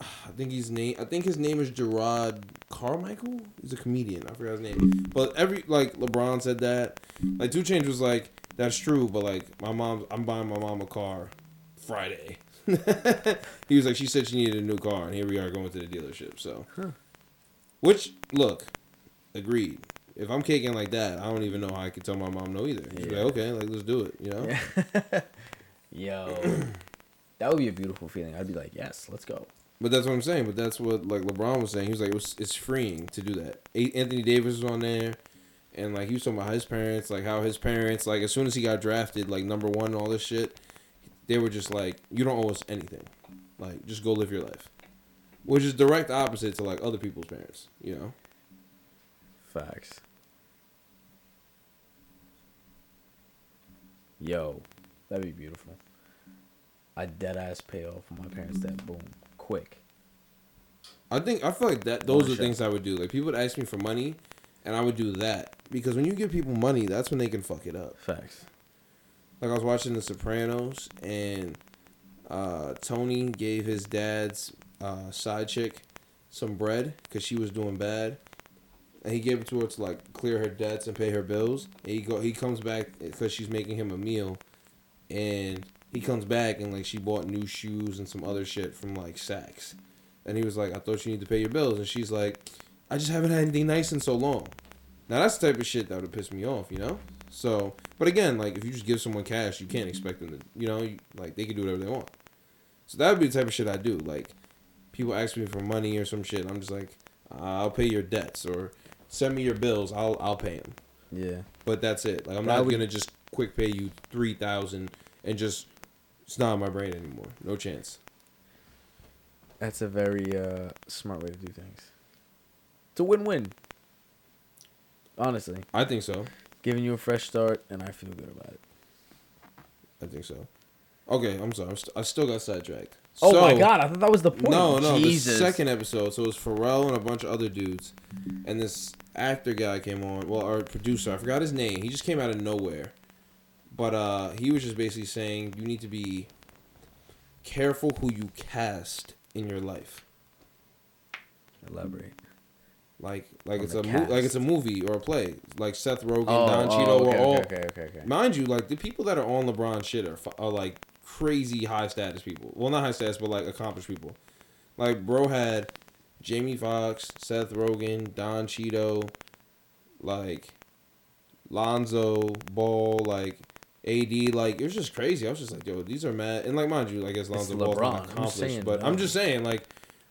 I 0.00 0.32
think 0.36 0.50
his 0.50 0.70
name. 0.70 0.96
I 0.98 1.04
think 1.04 1.24
his 1.24 1.38
name 1.38 1.60
is 1.60 1.70
Jerrod 1.70 2.42
Carmichael. 2.70 3.40
He's 3.62 3.72
a 3.72 3.76
comedian. 3.76 4.24
I 4.28 4.34
forgot 4.34 4.58
his 4.58 4.60
name. 4.60 5.06
But 5.14 5.36
every 5.36 5.62
like 5.68 5.94
LeBron 5.94 6.42
said 6.42 6.58
that. 6.58 6.98
Like 7.38 7.52
Two 7.52 7.62
Chainz 7.62 7.86
was 7.86 8.00
like, 8.00 8.32
"That's 8.60 8.76
true," 8.76 9.08
but 9.08 9.22
like 9.24 9.60
my 9.62 9.72
mom, 9.72 10.06
I'm 10.10 10.24
buying 10.24 10.48
my 10.48 10.58
mom 10.58 10.80
a 10.82 10.86
car 10.86 11.28
Friday. 11.86 12.36
he 13.68 13.76
was 13.76 13.86
like, 13.86 13.96
she 13.96 14.06
said 14.06 14.28
she 14.28 14.36
needed 14.36 14.56
a 14.56 14.60
new 14.60 14.76
car, 14.76 15.06
and 15.06 15.14
here 15.14 15.26
we 15.26 15.38
are 15.38 15.50
going 15.50 15.70
to 15.70 15.78
the 15.78 15.86
dealership. 15.86 16.38
So, 16.38 16.66
which 17.80 18.12
look, 18.32 18.66
agreed. 19.34 19.78
If 20.16 20.28
I'm 20.30 20.42
kicking 20.42 20.74
like 20.74 20.90
that, 20.90 21.18
I 21.18 21.24
don't 21.30 21.42
even 21.44 21.62
know 21.62 21.68
how 21.74 21.80
I 21.82 21.90
could 21.90 22.04
tell 22.04 22.16
my 22.16 22.28
mom 22.28 22.52
no 22.52 22.66
either. 22.66 22.84
She's 22.96 23.06
Yeah. 23.06 23.22
like, 23.22 23.32
okay, 23.32 23.52
like 23.52 23.68
let's 23.70 23.82
do 23.82 24.02
it. 24.02 24.14
You 24.20 24.30
know. 24.30 25.20
Yo, 25.92 26.36
that 27.38 27.48
would 27.48 27.58
be 27.58 27.68
a 27.68 27.72
beautiful 27.72 28.08
feeling. 28.08 28.34
I'd 28.36 28.46
be 28.46 28.52
like, 28.54 28.72
yes, 28.74 29.08
let's 29.10 29.24
go. 29.24 29.46
But 29.80 29.90
that's 29.90 30.06
what 30.06 30.12
I'm 30.12 30.22
saying. 30.22 30.44
But 30.44 30.56
that's 30.56 30.78
what 30.78 31.06
like 31.08 31.22
LeBron 31.22 31.62
was 31.62 31.70
saying. 31.72 31.86
He 31.86 31.90
was 31.92 32.00
like, 32.02 32.10
it 32.10 32.14
was, 32.14 32.36
it's 32.38 32.54
freeing 32.54 33.06
to 33.08 33.22
do 33.22 33.32
that. 33.40 33.60
A- 33.74 33.90
Anthony 33.98 34.22
Davis 34.22 34.60
was 34.60 34.70
on 34.70 34.80
there, 34.80 35.14
and 35.74 35.94
like 35.94 36.08
he 36.08 36.14
was 36.14 36.24
talking 36.24 36.38
about 36.38 36.52
his 36.52 36.64
parents, 36.64 37.10
like 37.10 37.24
how 37.24 37.42
his 37.42 37.58
parents, 37.58 38.06
like 38.06 38.22
as 38.22 38.32
soon 38.32 38.46
as 38.46 38.54
he 38.54 38.62
got 38.62 38.80
drafted, 38.80 39.28
like 39.28 39.44
number 39.44 39.68
one, 39.68 39.86
and 39.86 39.94
all 39.94 40.08
this 40.08 40.22
shit, 40.22 40.58
they 41.26 41.38
were 41.38 41.48
just 41.48 41.72
like, 41.72 41.96
you 42.10 42.24
don't 42.24 42.44
owe 42.44 42.50
us 42.50 42.62
anything, 42.68 43.04
like 43.58 43.84
just 43.86 44.02
go 44.02 44.12
live 44.12 44.32
your 44.32 44.42
life, 44.42 44.68
which 45.44 45.62
is 45.62 45.74
direct 45.74 46.10
opposite 46.10 46.54
to 46.56 46.64
like 46.64 46.82
other 46.82 46.98
people's 46.98 47.26
parents, 47.26 47.68
you 47.82 47.94
know. 47.94 48.12
Facts. 49.46 50.00
Yo, 54.20 54.60
that'd 55.08 55.24
be 55.24 55.32
beautiful. 55.32 55.76
I 56.96 57.06
dead 57.06 57.36
ass 57.36 57.60
pay 57.60 57.86
off 57.86 58.02
my 58.18 58.26
parents 58.26 58.60
that 58.60 58.84
boom 58.86 59.00
quick. 59.38 59.78
I 61.10 61.18
think 61.18 61.42
I 61.42 61.50
feel 61.50 61.68
like 61.68 61.84
that 61.84 62.06
those 62.06 62.30
are 62.30 62.36
things 62.36 62.60
I 62.60 62.68
would 62.68 62.84
do. 62.84 62.96
Like 62.96 63.10
people 63.10 63.26
would 63.26 63.34
ask 63.34 63.56
me 63.56 63.64
for 63.64 63.78
money, 63.78 64.14
and 64.64 64.76
I 64.76 64.80
would 64.80 64.96
do 64.96 65.12
that 65.12 65.56
because 65.70 65.96
when 65.96 66.04
you 66.04 66.12
give 66.12 66.32
people 66.32 66.54
money, 66.54 66.86
that's 66.86 67.10
when 67.10 67.18
they 67.18 67.28
can 67.28 67.42
fuck 67.42 67.66
it 67.66 67.76
up. 67.76 67.98
Facts. 67.98 68.44
like 69.40 69.50
I 69.50 69.54
was 69.54 69.62
watching 69.64 69.94
The 69.94 70.02
Sopranos, 70.02 70.88
and 71.02 71.56
uh, 72.28 72.74
Tony 72.80 73.30
gave 73.30 73.66
his 73.66 73.84
dad's 73.84 74.52
uh, 74.80 75.10
side 75.10 75.48
chick 75.48 75.82
some 76.28 76.54
bread 76.54 76.94
because 77.02 77.22
she 77.22 77.36
was 77.36 77.50
doing 77.50 77.76
bad, 77.76 78.18
and 79.04 79.12
he 79.12 79.20
gave 79.20 79.40
it 79.40 79.46
to 79.48 79.60
her 79.60 79.66
to 79.66 79.82
like 79.82 80.12
clear 80.12 80.38
her 80.38 80.48
debts 80.48 80.86
and 80.86 80.96
pay 80.96 81.10
her 81.10 81.22
bills. 81.22 81.68
And 81.84 81.92
he 81.92 82.00
go 82.00 82.20
he 82.20 82.32
comes 82.32 82.60
back 82.60 82.98
because 82.98 83.32
she's 83.32 83.48
making 83.48 83.76
him 83.76 83.90
a 83.90 83.98
meal, 83.98 84.36
and 85.08 85.64
he 85.92 86.00
comes 86.00 86.24
back 86.24 86.60
and 86.60 86.72
like 86.72 86.84
she 86.84 86.98
bought 86.98 87.26
new 87.26 87.46
shoes 87.46 87.98
and 87.98 88.08
some 88.08 88.24
other 88.24 88.44
shit 88.44 88.74
from 88.74 88.94
like 88.94 89.16
Saks, 89.16 89.74
and 90.26 90.36
he 90.36 90.44
was 90.44 90.56
like, 90.56 90.74
"I 90.74 90.78
thought 90.78 91.04
you 91.06 91.12
need 91.12 91.20
to 91.20 91.26
pay 91.26 91.40
your 91.40 91.48
bills," 91.48 91.78
and 91.78 91.88
she's 91.88 92.10
like, 92.10 92.38
"I 92.90 92.98
just 92.98 93.10
haven't 93.10 93.30
had 93.30 93.42
anything 93.42 93.66
nice 93.66 93.92
in 93.92 94.00
so 94.00 94.14
long." 94.14 94.48
Now 95.08 95.20
that's 95.20 95.38
the 95.38 95.50
type 95.52 95.60
of 95.60 95.66
shit 95.66 95.88
that 95.88 96.00
would 96.00 96.12
piss 96.12 96.30
me 96.32 96.44
off, 96.46 96.70
you 96.70 96.78
know. 96.78 96.98
So, 97.30 97.74
but 97.98 98.08
again, 98.08 98.38
like 98.38 98.56
if 98.58 98.64
you 98.64 98.72
just 98.72 98.86
give 98.86 99.00
someone 99.00 99.24
cash, 99.24 99.60
you 99.60 99.66
can't 99.66 99.88
expect 99.88 100.20
them 100.20 100.30
to, 100.30 100.38
you 100.56 100.66
know, 100.66 100.82
you, 100.82 100.98
like 101.16 101.36
they 101.36 101.44
can 101.44 101.56
do 101.56 101.62
whatever 101.62 101.82
they 101.82 101.90
want. 101.90 102.10
So 102.86 102.98
that 102.98 103.10
would 103.10 103.20
be 103.20 103.28
the 103.28 103.38
type 103.38 103.46
of 103.46 103.54
shit 103.54 103.68
I 103.68 103.76
do. 103.76 103.98
Like 103.98 104.28
people 104.92 105.14
ask 105.14 105.36
me 105.36 105.46
for 105.46 105.60
money 105.60 105.96
or 105.96 106.04
some 106.04 106.22
shit, 106.22 106.48
I'm 106.50 106.58
just 106.58 106.70
like, 106.72 106.90
I'll 107.30 107.70
pay 107.70 107.84
your 107.86 108.02
debts 108.02 108.44
or 108.46 108.72
send 109.08 109.34
me 109.36 109.42
your 109.42 109.54
bills. 109.54 109.92
I'll 109.92 110.16
I'll 110.20 110.36
pay 110.36 110.58
them. 110.58 110.72
Yeah. 111.12 111.42
But 111.64 111.80
that's 111.82 112.04
it. 112.04 112.26
Like 112.26 112.36
I'm 112.36 112.46
That 112.46 112.56
not 112.56 112.64
would- 112.66 112.72
gonna 112.72 112.86
just 112.86 113.10
quick 113.32 113.56
pay 113.56 113.68
you 113.68 113.90
three 114.10 114.34
thousand 114.34 114.90
and 115.24 115.38
just 115.38 115.66
it's 116.22 116.38
not 116.38 116.54
in 116.54 116.60
my 116.60 116.68
brain 116.68 116.94
anymore. 116.94 117.26
No 117.44 117.54
chance. 117.56 117.98
That's 119.58 119.82
a 119.82 119.88
very 119.88 120.36
uh, 120.36 120.70
smart 120.88 121.22
way 121.22 121.28
to 121.30 121.38
do 121.38 121.52
things. 121.52 121.90
It's 123.00 123.04
a 123.06 123.08
win-win. 123.08 123.46
Honestly, 125.16 125.62
I 125.72 125.86
think 125.86 126.02
so. 126.02 126.26
giving 126.62 126.84
you 126.84 126.92
a 126.92 126.98
fresh 126.98 127.24
start, 127.28 127.64
and 127.70 127.82
I 127.82 127.92
feel 127.92 128.10
good 128.10 128.28
about 128.28 128.52
it. 128.52 128.60
I 130.02 130.06
think 130.06 130.22
so. 130.22 130.46
Okay, 131.08 131.38
I'm 131.42 131.50
sorry. 131.54 131.70
I'm 131.70 131.76
st- 131.78 131.96
I 131.96 132.02
still 132.02 132.26
got 132.26 132.42
sidetracked. 132.42 132.98
Oh 133.22 133.40
my 133.40 133.58
god, 133.58 133.80
I 133.80 133.88
thought 133.88 134.00
that 134.00 134.12
was 134.12 134.20
the 134.20 134.30
point. 134.30 134.50
No, 134.50 134.78
no, 134.78 134.98
Jesus. 134.98 135.38
the 135.38 135.44
second 135.46 135.68
episode. 135.68 136.12
So 136.12 136.24
it 136.24 136.26
was 136.26 136.36
Pharrell 136.36 136.88
and 136.88 136.96
a 136.96 137.00
bunch 137.00 137.24
of 137.24 137.30
other 137.30 137.48
dudes, 137.48 137.94
and 138.44 138.60
this 138.60 138.92
actor 139.16 139.54
guy 139.54 139.78
came 139.78 140.04
on. 140.04 140.28
Well, 140.28 140.44
our 140.44 140.62
producer, 140.62 141.14
I 141.14 141.16
forgot 141.16 141.40
his 141.40 141.54
name. 141.54 141.80
He 141.80 141.88
just 141.88 142.04
came 142.04 142.20
out 142.20 142.28
of 142.28 142.42
nowhere, 142.42 142.92
but 143.74 143.94
uh, 143.94 144.30
he 144.38 144.50
was 144.50 144.62
just 144.62 144.76
basically 144.76 145.06
saying 145.06 145.54
you 145.56 145.64
need 145.64 145.80
to 145.80 145.88
be 145.88 146.26
careful 147.44 147.92
who 147.98 148.12
you 148.12 148.28
cast 148.36 149.14
in 149.34 149.48
your 149.48 149.60
life. 149.60 150.04
Elaborate. 151.66 152.12
Like, 153.02 153.28
like 153.46 153.62
it's 153.62 153.72
a 153.74 153.82
mo- 153.82 154.06
like 154.10 154.24
it's 154.24 154.34
a 154.34 154.40
movie 154.40 154.82
or 154.82 154.94
a 154.96 155.00
play. 155.00 155.34
Like 155.58 155.74
Seth 155.74 156.04
Rogen, 156.04 156.26
Oh, 156.28 156.46
Don 156.46 156.66
oh, 156.70 156.78
Cheadle 156.78 157.08
okay, 157.08 157.18
were 157.18 157.24
all. 157.24 157.36
okay, 157.38 157.56
okay, 157.56 157.64
okay, 157.70 157.82
okay. 157.98 158.02
Mind 158.06 158.36
you, 158.36 158.44
like 158.44 158.68
the 158.68 158.76
people 158.76 159.04
that 159.06 159.16
are 159.16 159.24
on 159.24 159.46
LeBron 159.46 159.82
shit 159.84 160.06
are, 160.06 160.18
are 160.38 160.50
like 160.50 160.80
crazy 161.04 161.64
high 161.64 161.86
status 161.88 162.20
people. 162.22 162.52
Well, 162.54 162.70
not 162.70 162.82
high 162.84 162.90
status, 162.90 163.16
but 163.16 163.30
like 163.30 163.46
accomplished 163.46 163.88
people. 163.88 164.14
Like 164.76 165.06
bro 165.06 165.28
had 165.28 165.72
Jamie 166.20 166.56
Foxx, 166.58 167.08
Seth 167.18 167.54
Rogen, 167.54 168.14
Don 168.14 168.46
Cheadle, 168.46 169.08
like 170.02 170.48
Lonzo 171.48 172.28
Ball, 172.52 173.00
like 173.06 173.38
AD. 173.86 174.34
Like 174.34 174.60
it 174.60 174.64
was 174.64 174.74
just 174.74 174.94
crazy. 174.94 175.26
I 175.26 175.30
was 175.30 175.38
just 175.38 175.52
like, 175.52 175.66
yo, 175.66 175.82
these 175.82 176.04
are 176.04 176.12
mad. 176.12 176.44
And 176.46 176.56
like 176.56 176.68
mind 176.68 176.90
you, 176.90 177.00
like 177.00 177.16
as 177.16 177.30
Lonzo 177.30 177.56
Ball's 177.56 177.76
LeBron. 177.76 177.80
not 177.80 177.94
I'm 178.00 178.04
accomplished, 178.10 178.36
saying, 178.36 178.62
but. 178.62 178.84
I'm 178.84 178.96
just 178.96 179.12
saying, 179.12 179.42
like, 179.44 179.64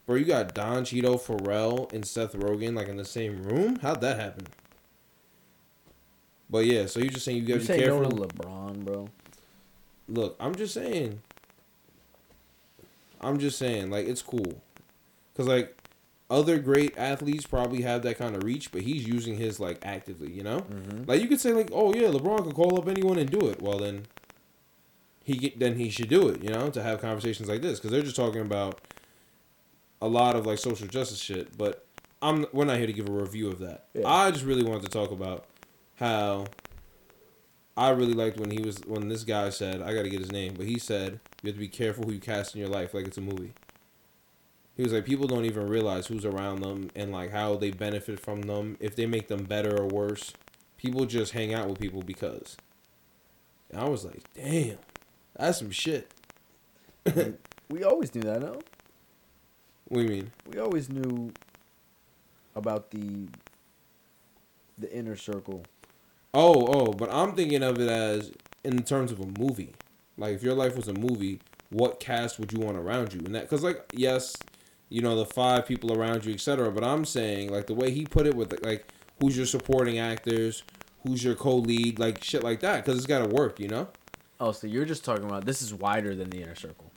bro, 0.10 0.17
you 0.17 0.26
got 0.26 0.56
Don 0.56 0.84
Cheadle, 0.84 1.19
Pharrell, 1.19 1.93
and 1.93 2.04
Seth 2.04 2.34
Rogen 2.34 2.76
like 2.76 2.88
in 2.88 2.98
the 2.98 3.06
same 3.06 3.43
room. 3.43 3.76
How'd 3.76 4.02
that 4.02 4.19
happen? 4.19 4.48
But 6.50 6.65
yeah, 6.65 6.88
so 6.88 7.00
you're 7.00 7.12
just 7.12 7.26
saying 7.26 7.38
you 7.38 7.45
gotta 7.45 7.60
be 7.60 7.80
careful. 7.80 8.02
no 8.02 8.26
LeBron, 8.26 8.86
bro. 8.86 9.10
Look, 10.08 10.36
I'm 10.39 10.56
just 10.56 10.74
saying. 10.74 11.22
I'm 13.22 13.38
just 13.38 13.60
saying, 13.60 13.91
like 13.91 14.08
it's 14.08 14.24
cool, 14.24 14.60
cause 15.38 15.45
like 15.45 15.78
other 16.28 16.58
great 16.58 16.98
athletes 16.98 17.45
probably 17.45 17.84
have 17.84 18.02
that 18.02 18.17
kind 18.17 18.36
of 18.36 18.43
reach, 18.43 18.72
but 18.72 18.82
he's 18.82 19.08
using 19.08 19.38
his 19.38 19.60
like 19.60 19.78
actively, 19.84 20.32
you 20.32 20.41
know. 20.41 20.62
Mm-hmm. 20.62 21.04
Like 21.06 21.22
you 21.22 21.28
could 21.28 21.39
say 21.39 21.54
like, 21.54 21.69
oh 21.72 21.93
yeah, 21.93 22.08
LeBron 22.08 22.45
could 22.45 22.56
call 22.56 22.80
up 22.80 22.88
anyone 22.88 23.19
and 23.19 23.30
do 23.30 23.48
it. 23.48 23.62
Well 23.62 23.78
then, 23.78 24.08
he 25.24 25.36
get, 25.36 25.60
then 25.60 25.76
he 25.76 25.91
should 25.91 26.10
do 26.10 26.30
it. 26.30 26.43
You 26.43 26.50
know, 26.50 26.72
to 26.72 26.82
have 26.82 27.00
conversations 27.00 27.48
like 27.48 27.62
this 27.62 27.78
because 27.78 27.91
they're 27.91 28.02
just 28.02 28.15
talking 28.15 28.41
about 28.41 28.82
a 30.01 30.07
lot 30.07 30.35
of 30.35 30.45
like 30.45 30.57
social 30.57 30.88
justice 30.88 31.19
shit. 31.19 31.57
But 31.57 31.85
I'm 32.21 32.45
we're 32.51 32.65
not 32.65 32.77
here 32.77 32.88
to 32.88 32.93
give 32.93 33.07
a 33.09 33.12
review 33.12 33.49
of 33.49 33.59
that. 33.59 33.85
Yeah. 33.93 34.07
I 34.07 34.31
just 34.31 34.45
really 34.45 34.63
wanted 34.63 34.83
to 34.83 34.89
talk 34.89 35.12
about 35.12 35.45
how 35.95 36.45
I 37.77 37.89
really 37.89 38.13
liked 38.13 38.38
when 38.38 38.51
he 38.51 38.62
was 38.62 38.79
when 38.85 39.07
this 39.09 39.23
guy 39.23 39.49
said 39.49 39.81
I 39.81 39.93
got 39.93 40.03
to 40.03 40.09
get 40.09 40.19
his 40.19 40.31
name, 40.31 40.53
but 40.55 40.65
he 40.65 40.79
said 40.79 41.19
you 41.41 41.47
have 41.47 41.55
to 41.55 41.59
be 41.59 41.67
careful 41.67 42.05
who 42.05 42.13
you 42.13 42.19
cast 42.19 42.55
in 42.55 42.62
your 42.62 42.69
life 42.69 42.93
like 42.93 43.07
it's 43.07 43.17
a 43.17 43.21
movie. 43.21 43.53
He 44.75 44.83
was 44.83 44.93
like 44.93 45.05
people 45.05 45.27
don't 45.27 45.45
even 45.45 45.67
realize 45.67 46.07
who's 46.07 46.25
around 46.25 46.62
them 46.62 46.89
and 46.95 47.12
like 47.12 47.31
how 47.31 47.55
they 47.55 47.71
benefit 47.71 48.19
from 48.19 48.43
them 48.43 48.77
if 48.79 48.95
they 48.95 49.05
make 49.05 49.27
them 49.27 49.43
better 49.43 49.77
or 49.77 49.88
worse. 49.88 50.33
People 50.77 51.05
just 51.05 51.33
hang 51.33 51.53
out 51.53 51.67
with 51.67 51.79
people 51.79 52.01
because. 52.01 52.55
And 53.69 53.79
I 53.79 53.88
was 53.88 54.03
like, 54.03 54.21
damn, 54.33 54.77
that's 55.35 55.59
some 55.59 55.71
shit. 55.71 56.12
We 57.69 57.83
always 57.83 58.09
do 58.09 58.21
that, 58.21 58.41
no? 58.41 58.59
What 59.89 59.97
do 59.97 60.04
you 60.04 60.10
mean? 60.10 60.32
We 60.45 60.60
always 60.60 60.88
knew 60.89 61.34
about 62.56 62.91
the 62.91 63.28
the 64.78 64.91
inner 64.95 65.15
circle. 65.15 65.63
Oh, 66.34 66.67
oh, 66.67 66.93
but 66.93 67.12
I'm 67.12 67.34
thinking 67.34 67.63
of 67.63 67.80
it 67.80 67.89
as 67.89 68.32
in 68.63 68.84
terms 68.84 69.12
of 69.12 69.19
a 69.19 69.25
movie. 69.39 69.73
Like 70.17 70.36
if 70.36 70.43
your 70.43 70.54
life 70.54 70.75
was 70.75 70.88
a 70.88 70.93
movie, 70.93 71.41
what 71.69 71.99
cast 71.99 72.39
would 72.39 72.54
you 72.54 72.60
want 72.60 72.78
around 72.78 73.13
you? 73.13 73.19
And 73.25 73.34
that 73.34 73.49
cuz 73.49 73.63
like 73.63 73.84
yes, 73.93 74.36
you 74.89 75.02
know, 75.02 75.15
the 75.15 75.25
five 75.25 75.65
people 75.65 75.91
around 75.91 76.23
you, 76.23 76.34
etc., 76.34 76.71
but 76.71 76.84
I'm 76.84 77.04
saying 77.04 77.52
like 77.52 77.65
the 77.65 77.73
way 77.73 77.89
he 77.91 78.06
put 78.06 78.28
it 78.28 78.36
with 78.36 78.63
like 78.63 78.86
who's 79.19 79.36
your 79.36 79.47
supporting 79.47 79.97
actors, 79.97 80.63
who's 81.06 81.23
your 81.23 81.36
co-lead, 81.36 81.97
like 81.97 82.23
shit 82.23 82.43
like 82.43 82.60
that 82.60 82.86
cuz 82.86 82.95
it's 82.95 83.08
got 83.08 83.28
to 83.28 83.36
work, 83.36 83.60
you 83.60 83.67
know? 83.67 83.88
Oh, 84.39 84.52
so 84.52 84.67
you're 84.67 84.86
just 84.86 85.04
talking 85.04 85.25
about 85.25 85.45
this 85.45 85.63
is 85.63 85.73
wider 85.73 86.13
than 86.15 86.30
the 86.30 86.41
inner 86.43 86.56
circle. 86.56 86.91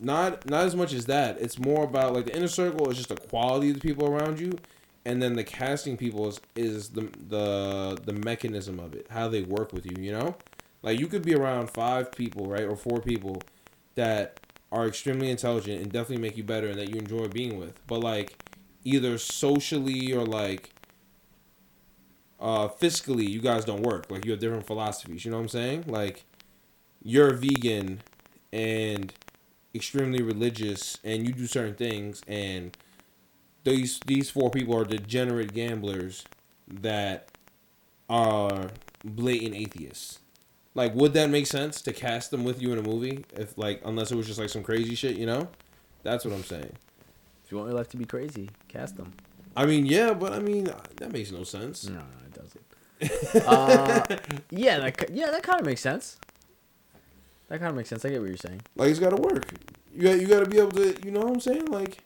Not 0.00 0.48
not 0.48 0.64
as 0.64 0.74
much 0.74 0.92
as 0.92 1.06
that. 1.06 1.40
It's 1.40 1.58
more 1.58 1.84
about 1.84 2.14
like 2.14 2.26
the 2.26 2.36
inner 2.36 2.48
circle 2.48 2.90
is 2.90 2.96
just 2.96 3.10
the 3.10 3.16
quality 3.16 3.68
of 3.70 3.74
the 3.74 3.80
people 3.80 4.08
around 4.08 4.40
you 4.40 4.58
and 5.04 5.22
then 5.22 5.34
the 5.34 5.44
casting 5.44 5.96
people 5.96 6.28
is, 6.28 6.40
is 6.54 6.90
the 6.90 7.08
the 7.28 7.98
the 8.04 8.12
mechanism 8.12 8.78
of 8.78 8.94
it, 8.94 9.06
how 9.10 9.28
they 9.28 9.42
work 9.42 9.72
with 9.72 9.86
you, 9.86 9.96
you 10.02 10.12
know? 10.12 10.36
Like 10.82 10.98
you 10.98 11.06
could 11.06 11.22
be 11.22 11.34
around 11.34 11.70
five 11.70 12.12
people, 12.12 12.46
right, 12.46 12.64
or 12.64 12.76
four 12.76 13.00
people 13.00 13.42
that 13.94 14.40
are 14.72 14.86
extremely 14.86 15.30
intelligent 15.30 15.82
and 15.82 15.90
definitely 15.90 16.22
make 16.22 16.36
you 16.36 16.44
better 16.44 16.68
and 16.68 16.78
that 16.78 16.88
you 16.88 16.96
enjoy 16.96 17.28
being 17.28 17.58
with. 17.58 17.74
But 17.86 18.00
like 18.00 18.36
either 18.84 19.18
socially 19.18 20.12
or 20.12 20.24
like 20.24 20.70
uh 22.38 22.68
fiscally 22.68 23.28
you 23.28 23.40
guys 23.40 23.64
don't 23.64 23.82
work. 23.82 24.10
Like 24.10 24.24
you 24.24 24.30
have 24.32 24.40
different 24.40 24.66
philosophies, 24.66 25.24
you 25.24 25.30
know 25.30 25.38
what 25.38 25.44
I'm 25.44 25.48
saying? 25.48 25.84
Like 25.86 26.24
you're 27.02 27.28
a 27.28 27.36
vegan 27.36 28.02
and 28.52 29.12
extremely 29.74 30.22
religious 30.22 30.98
and 31.04 31.26
you 31.26 31.32
do 31.32 31.46
certain 31.46 31.74
things 31.74 32.22
and 32.26 32.76
these 33.64 34.00
these 34.06 34.30
four 34.30 34.50
people 34.50 34.76
are 34.76 34.84
degenerate 34.84 35.52
gamblers 35.52 36.24
that 36.68 37.30
are 38.08 38.70
blatant 39.04 39.54
atheists. 39.54 40.18
Like, 40.74 40.94
would 40.94 41.14
that 41.14 41.30
make 41.30 41.46
sense 41.46 41.82
to 41.82 41.92
cast 41.92 42.30
them 42.30 42.44
with 42.44 42.62
you 42.62 42.72
in 42.72 42.78
a 42.78 42.82
movie? 42.82 43.24
If 43.34 43.58
like, 43.58 43.82
unless 43.84 44.12
it 44.12 44.16
was 44.16 44.26
just 44.26 44.38
like 44.38 44.48
some 44.48 44.62
crazy 44.62 44.94
shit, 44.94 45.16
you 45.16 45.26
know? 45.26 45.48
That's 46.02 46.24
what 46.24 46.32
I'm 46.32 46.44
saying. 46.44 46.72
If 47.44 47.50
you 47.50 47.58
want 47.58 47.70
your 47.70 47.78
life 47.78 47.88
to 47.90 47.96
be 47.96 48.04
crazy, 48.04 48.48
cast 48.68 48.96
them. 48.96 49.12
I 49.56 49.66
mean, 49.66 49.84
yeah, 49.84 50.14
but 50.14 50.32
I 50.32 50.38
mean 50.38 50.72
that 50.96 51.12
makes 51.12 51.32
no 51.32 51.44
sense. 51.44 51.88
No, 51.88 51.94
no, 51.94 52.04
it 52.26 52.34
doesn't. 52.34 53.46
uh, 53.46 54.16
yeah, 54.50 54.78
that 54.78 55.10
yeah, 55.12 55.30
that 55.30 55.42
kind 55.42 55.60
of 55.60 55.66
makes 55.66 55.80
sense. 55.80 56.18
That 57.50 57.58
kind 57.58 57.68
of 57.70 57.76
makes 57.76 57.88
sense. 57.90 58.04
I 58.04 58.08
get 58.10 58.20
what 58.20 58.28
you're 58.28 58.36
saying. 58.38 58.62
Like, 58.76 58.88
it's 58.90 58.98
got 59.00 59.10
to 59.10 59.20
work. 59.20 59.52
You 59.94 60.02
got 60.02 60.20
you 60.20 60.26
got 60.26 60.40
to 60.40 60.46
be 60.48 60.58
able 60.58 60.70
to, 60.72 60.96
you 61.04 61.10
know 61.10 61.20
what 61.20 61.32
I'm 61.34 61.40
saying? 61.40 61.66
Like, 61.66 61.98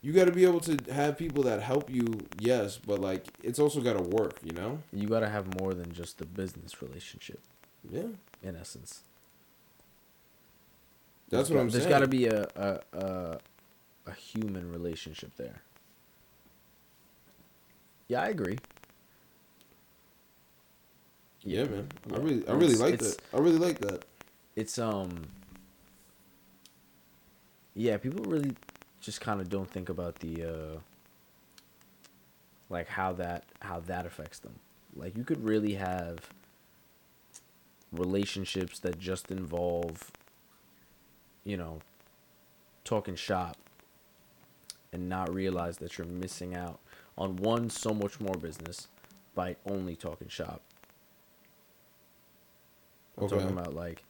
you 0.00 0.12
got 0.14 0.24
to 0.26 0.32
be 0.32 0.44
able 0.44 0.60
to 0.60 0.78
have 0.92 1.18
people 1.18 1.42
that 1.42 1.60
help 1.60 1.90
you. 1.90 2.20
Yes, 2.38 2.78
but 2.78 3.00
like, 3.00 3.26
it's 3.42 3.58
also 3.58 3.80
got 3.82 3.98
to 3.98 4.02
work. 4.02 4.38
You 4.44 4.52
know? 4.52 4.78
You 4.92 5.08
got 5.08 5.20
to 5.20 5.28
have 5.28 5.60
more 5.60 5.74
than 5.74 5.92
just 5.92 6.16
the 6.18 6.24
business 6.24 6.80
relationship, 6.80 7.40
Yeah, 7.90 8.04
in 8.42 8.56
essence. 8.56 9.02
that's 11.28 11.48
There's 11.48 11.50
what 11.50 11.56
got- 11.56 11.60
I'm 11.62 11.68
There's 11.70 11.82
saying. 11.82 11.90
There's 11.90 12.00
got 12.00 12.04
to 12.04 12.08
be 12.08 12.26
a, 12.26 12.48
a 12.54 12.98
a 12.98 13.38
a 14.06 14.14
human 14.14 14.70
relationship 14.72 15.32
there. 15.36 15.62
Yeah, 18.08 18.22
I 18.22 18.28
agree. 18.28 18.58
Yeah, 21.42 21.64
man. 21.64 21.88
I 22.12 22.16
really, 22.18 22.46
I 22.48 22.52
really 22.52 22.74
It's- 22.74 22.80
like 22.80 22.98
that. 23.00 23.16
I 23.34 23.38
really 23.38 23.58
like 23.58 23.78
that. 23.80 24.04
It's 24.60 24.78
um. 24.78 25.28
Yeah, 27.74 27.96
people 27.96 28.24
really 28.30 28.52
just 29.00 29.20
kind 29.22 29.40
of 29.40 29.48
don't 29.48 29.70
think 29.70 29.88
about 29.88 30.16
the 30.20 30.44
uh. 30.44 30.78
Like 32.68 32.88
how 32.88 33.14
that 33.14 33.44
how 33.60 33.80
that 33.80 34.06
affects 34.06 34.38
them. 34.40 34.54
Like 34.94 35.16
you 35.16 35.24
could 35.24 35.42
really 35.42 35.74
have 35.74 36.18
relationships 37.92 38.78
that 38.80 38.98
just 39.00 39.30
involve 39.30 40.12
you 41.44 41.56
know 41.56 41.80
talking 42.84 43.16
shop 43.16 43.56
and 44.92 45.08
not 45.08 45.32
realize 45.34 45.78
that 45.78 45.98
you're 45.98 46.06
missing 46.06 46.54
out 46.54 46.78
on 47.18 47.36
one 47.36 47.70
so 47.70 47.94
much 47.94 48.20
more 48.20 48.36
business 48.36 48.88
by 49.34 49.56
only 49.66 49.96
talking 49.96 50.28
shop. 50.28 50.62
I'm 53.18 53.24
Okay. 53.24 53.36
talking 53.36 53.50
about 53.50 53.74
like 53.74 54.04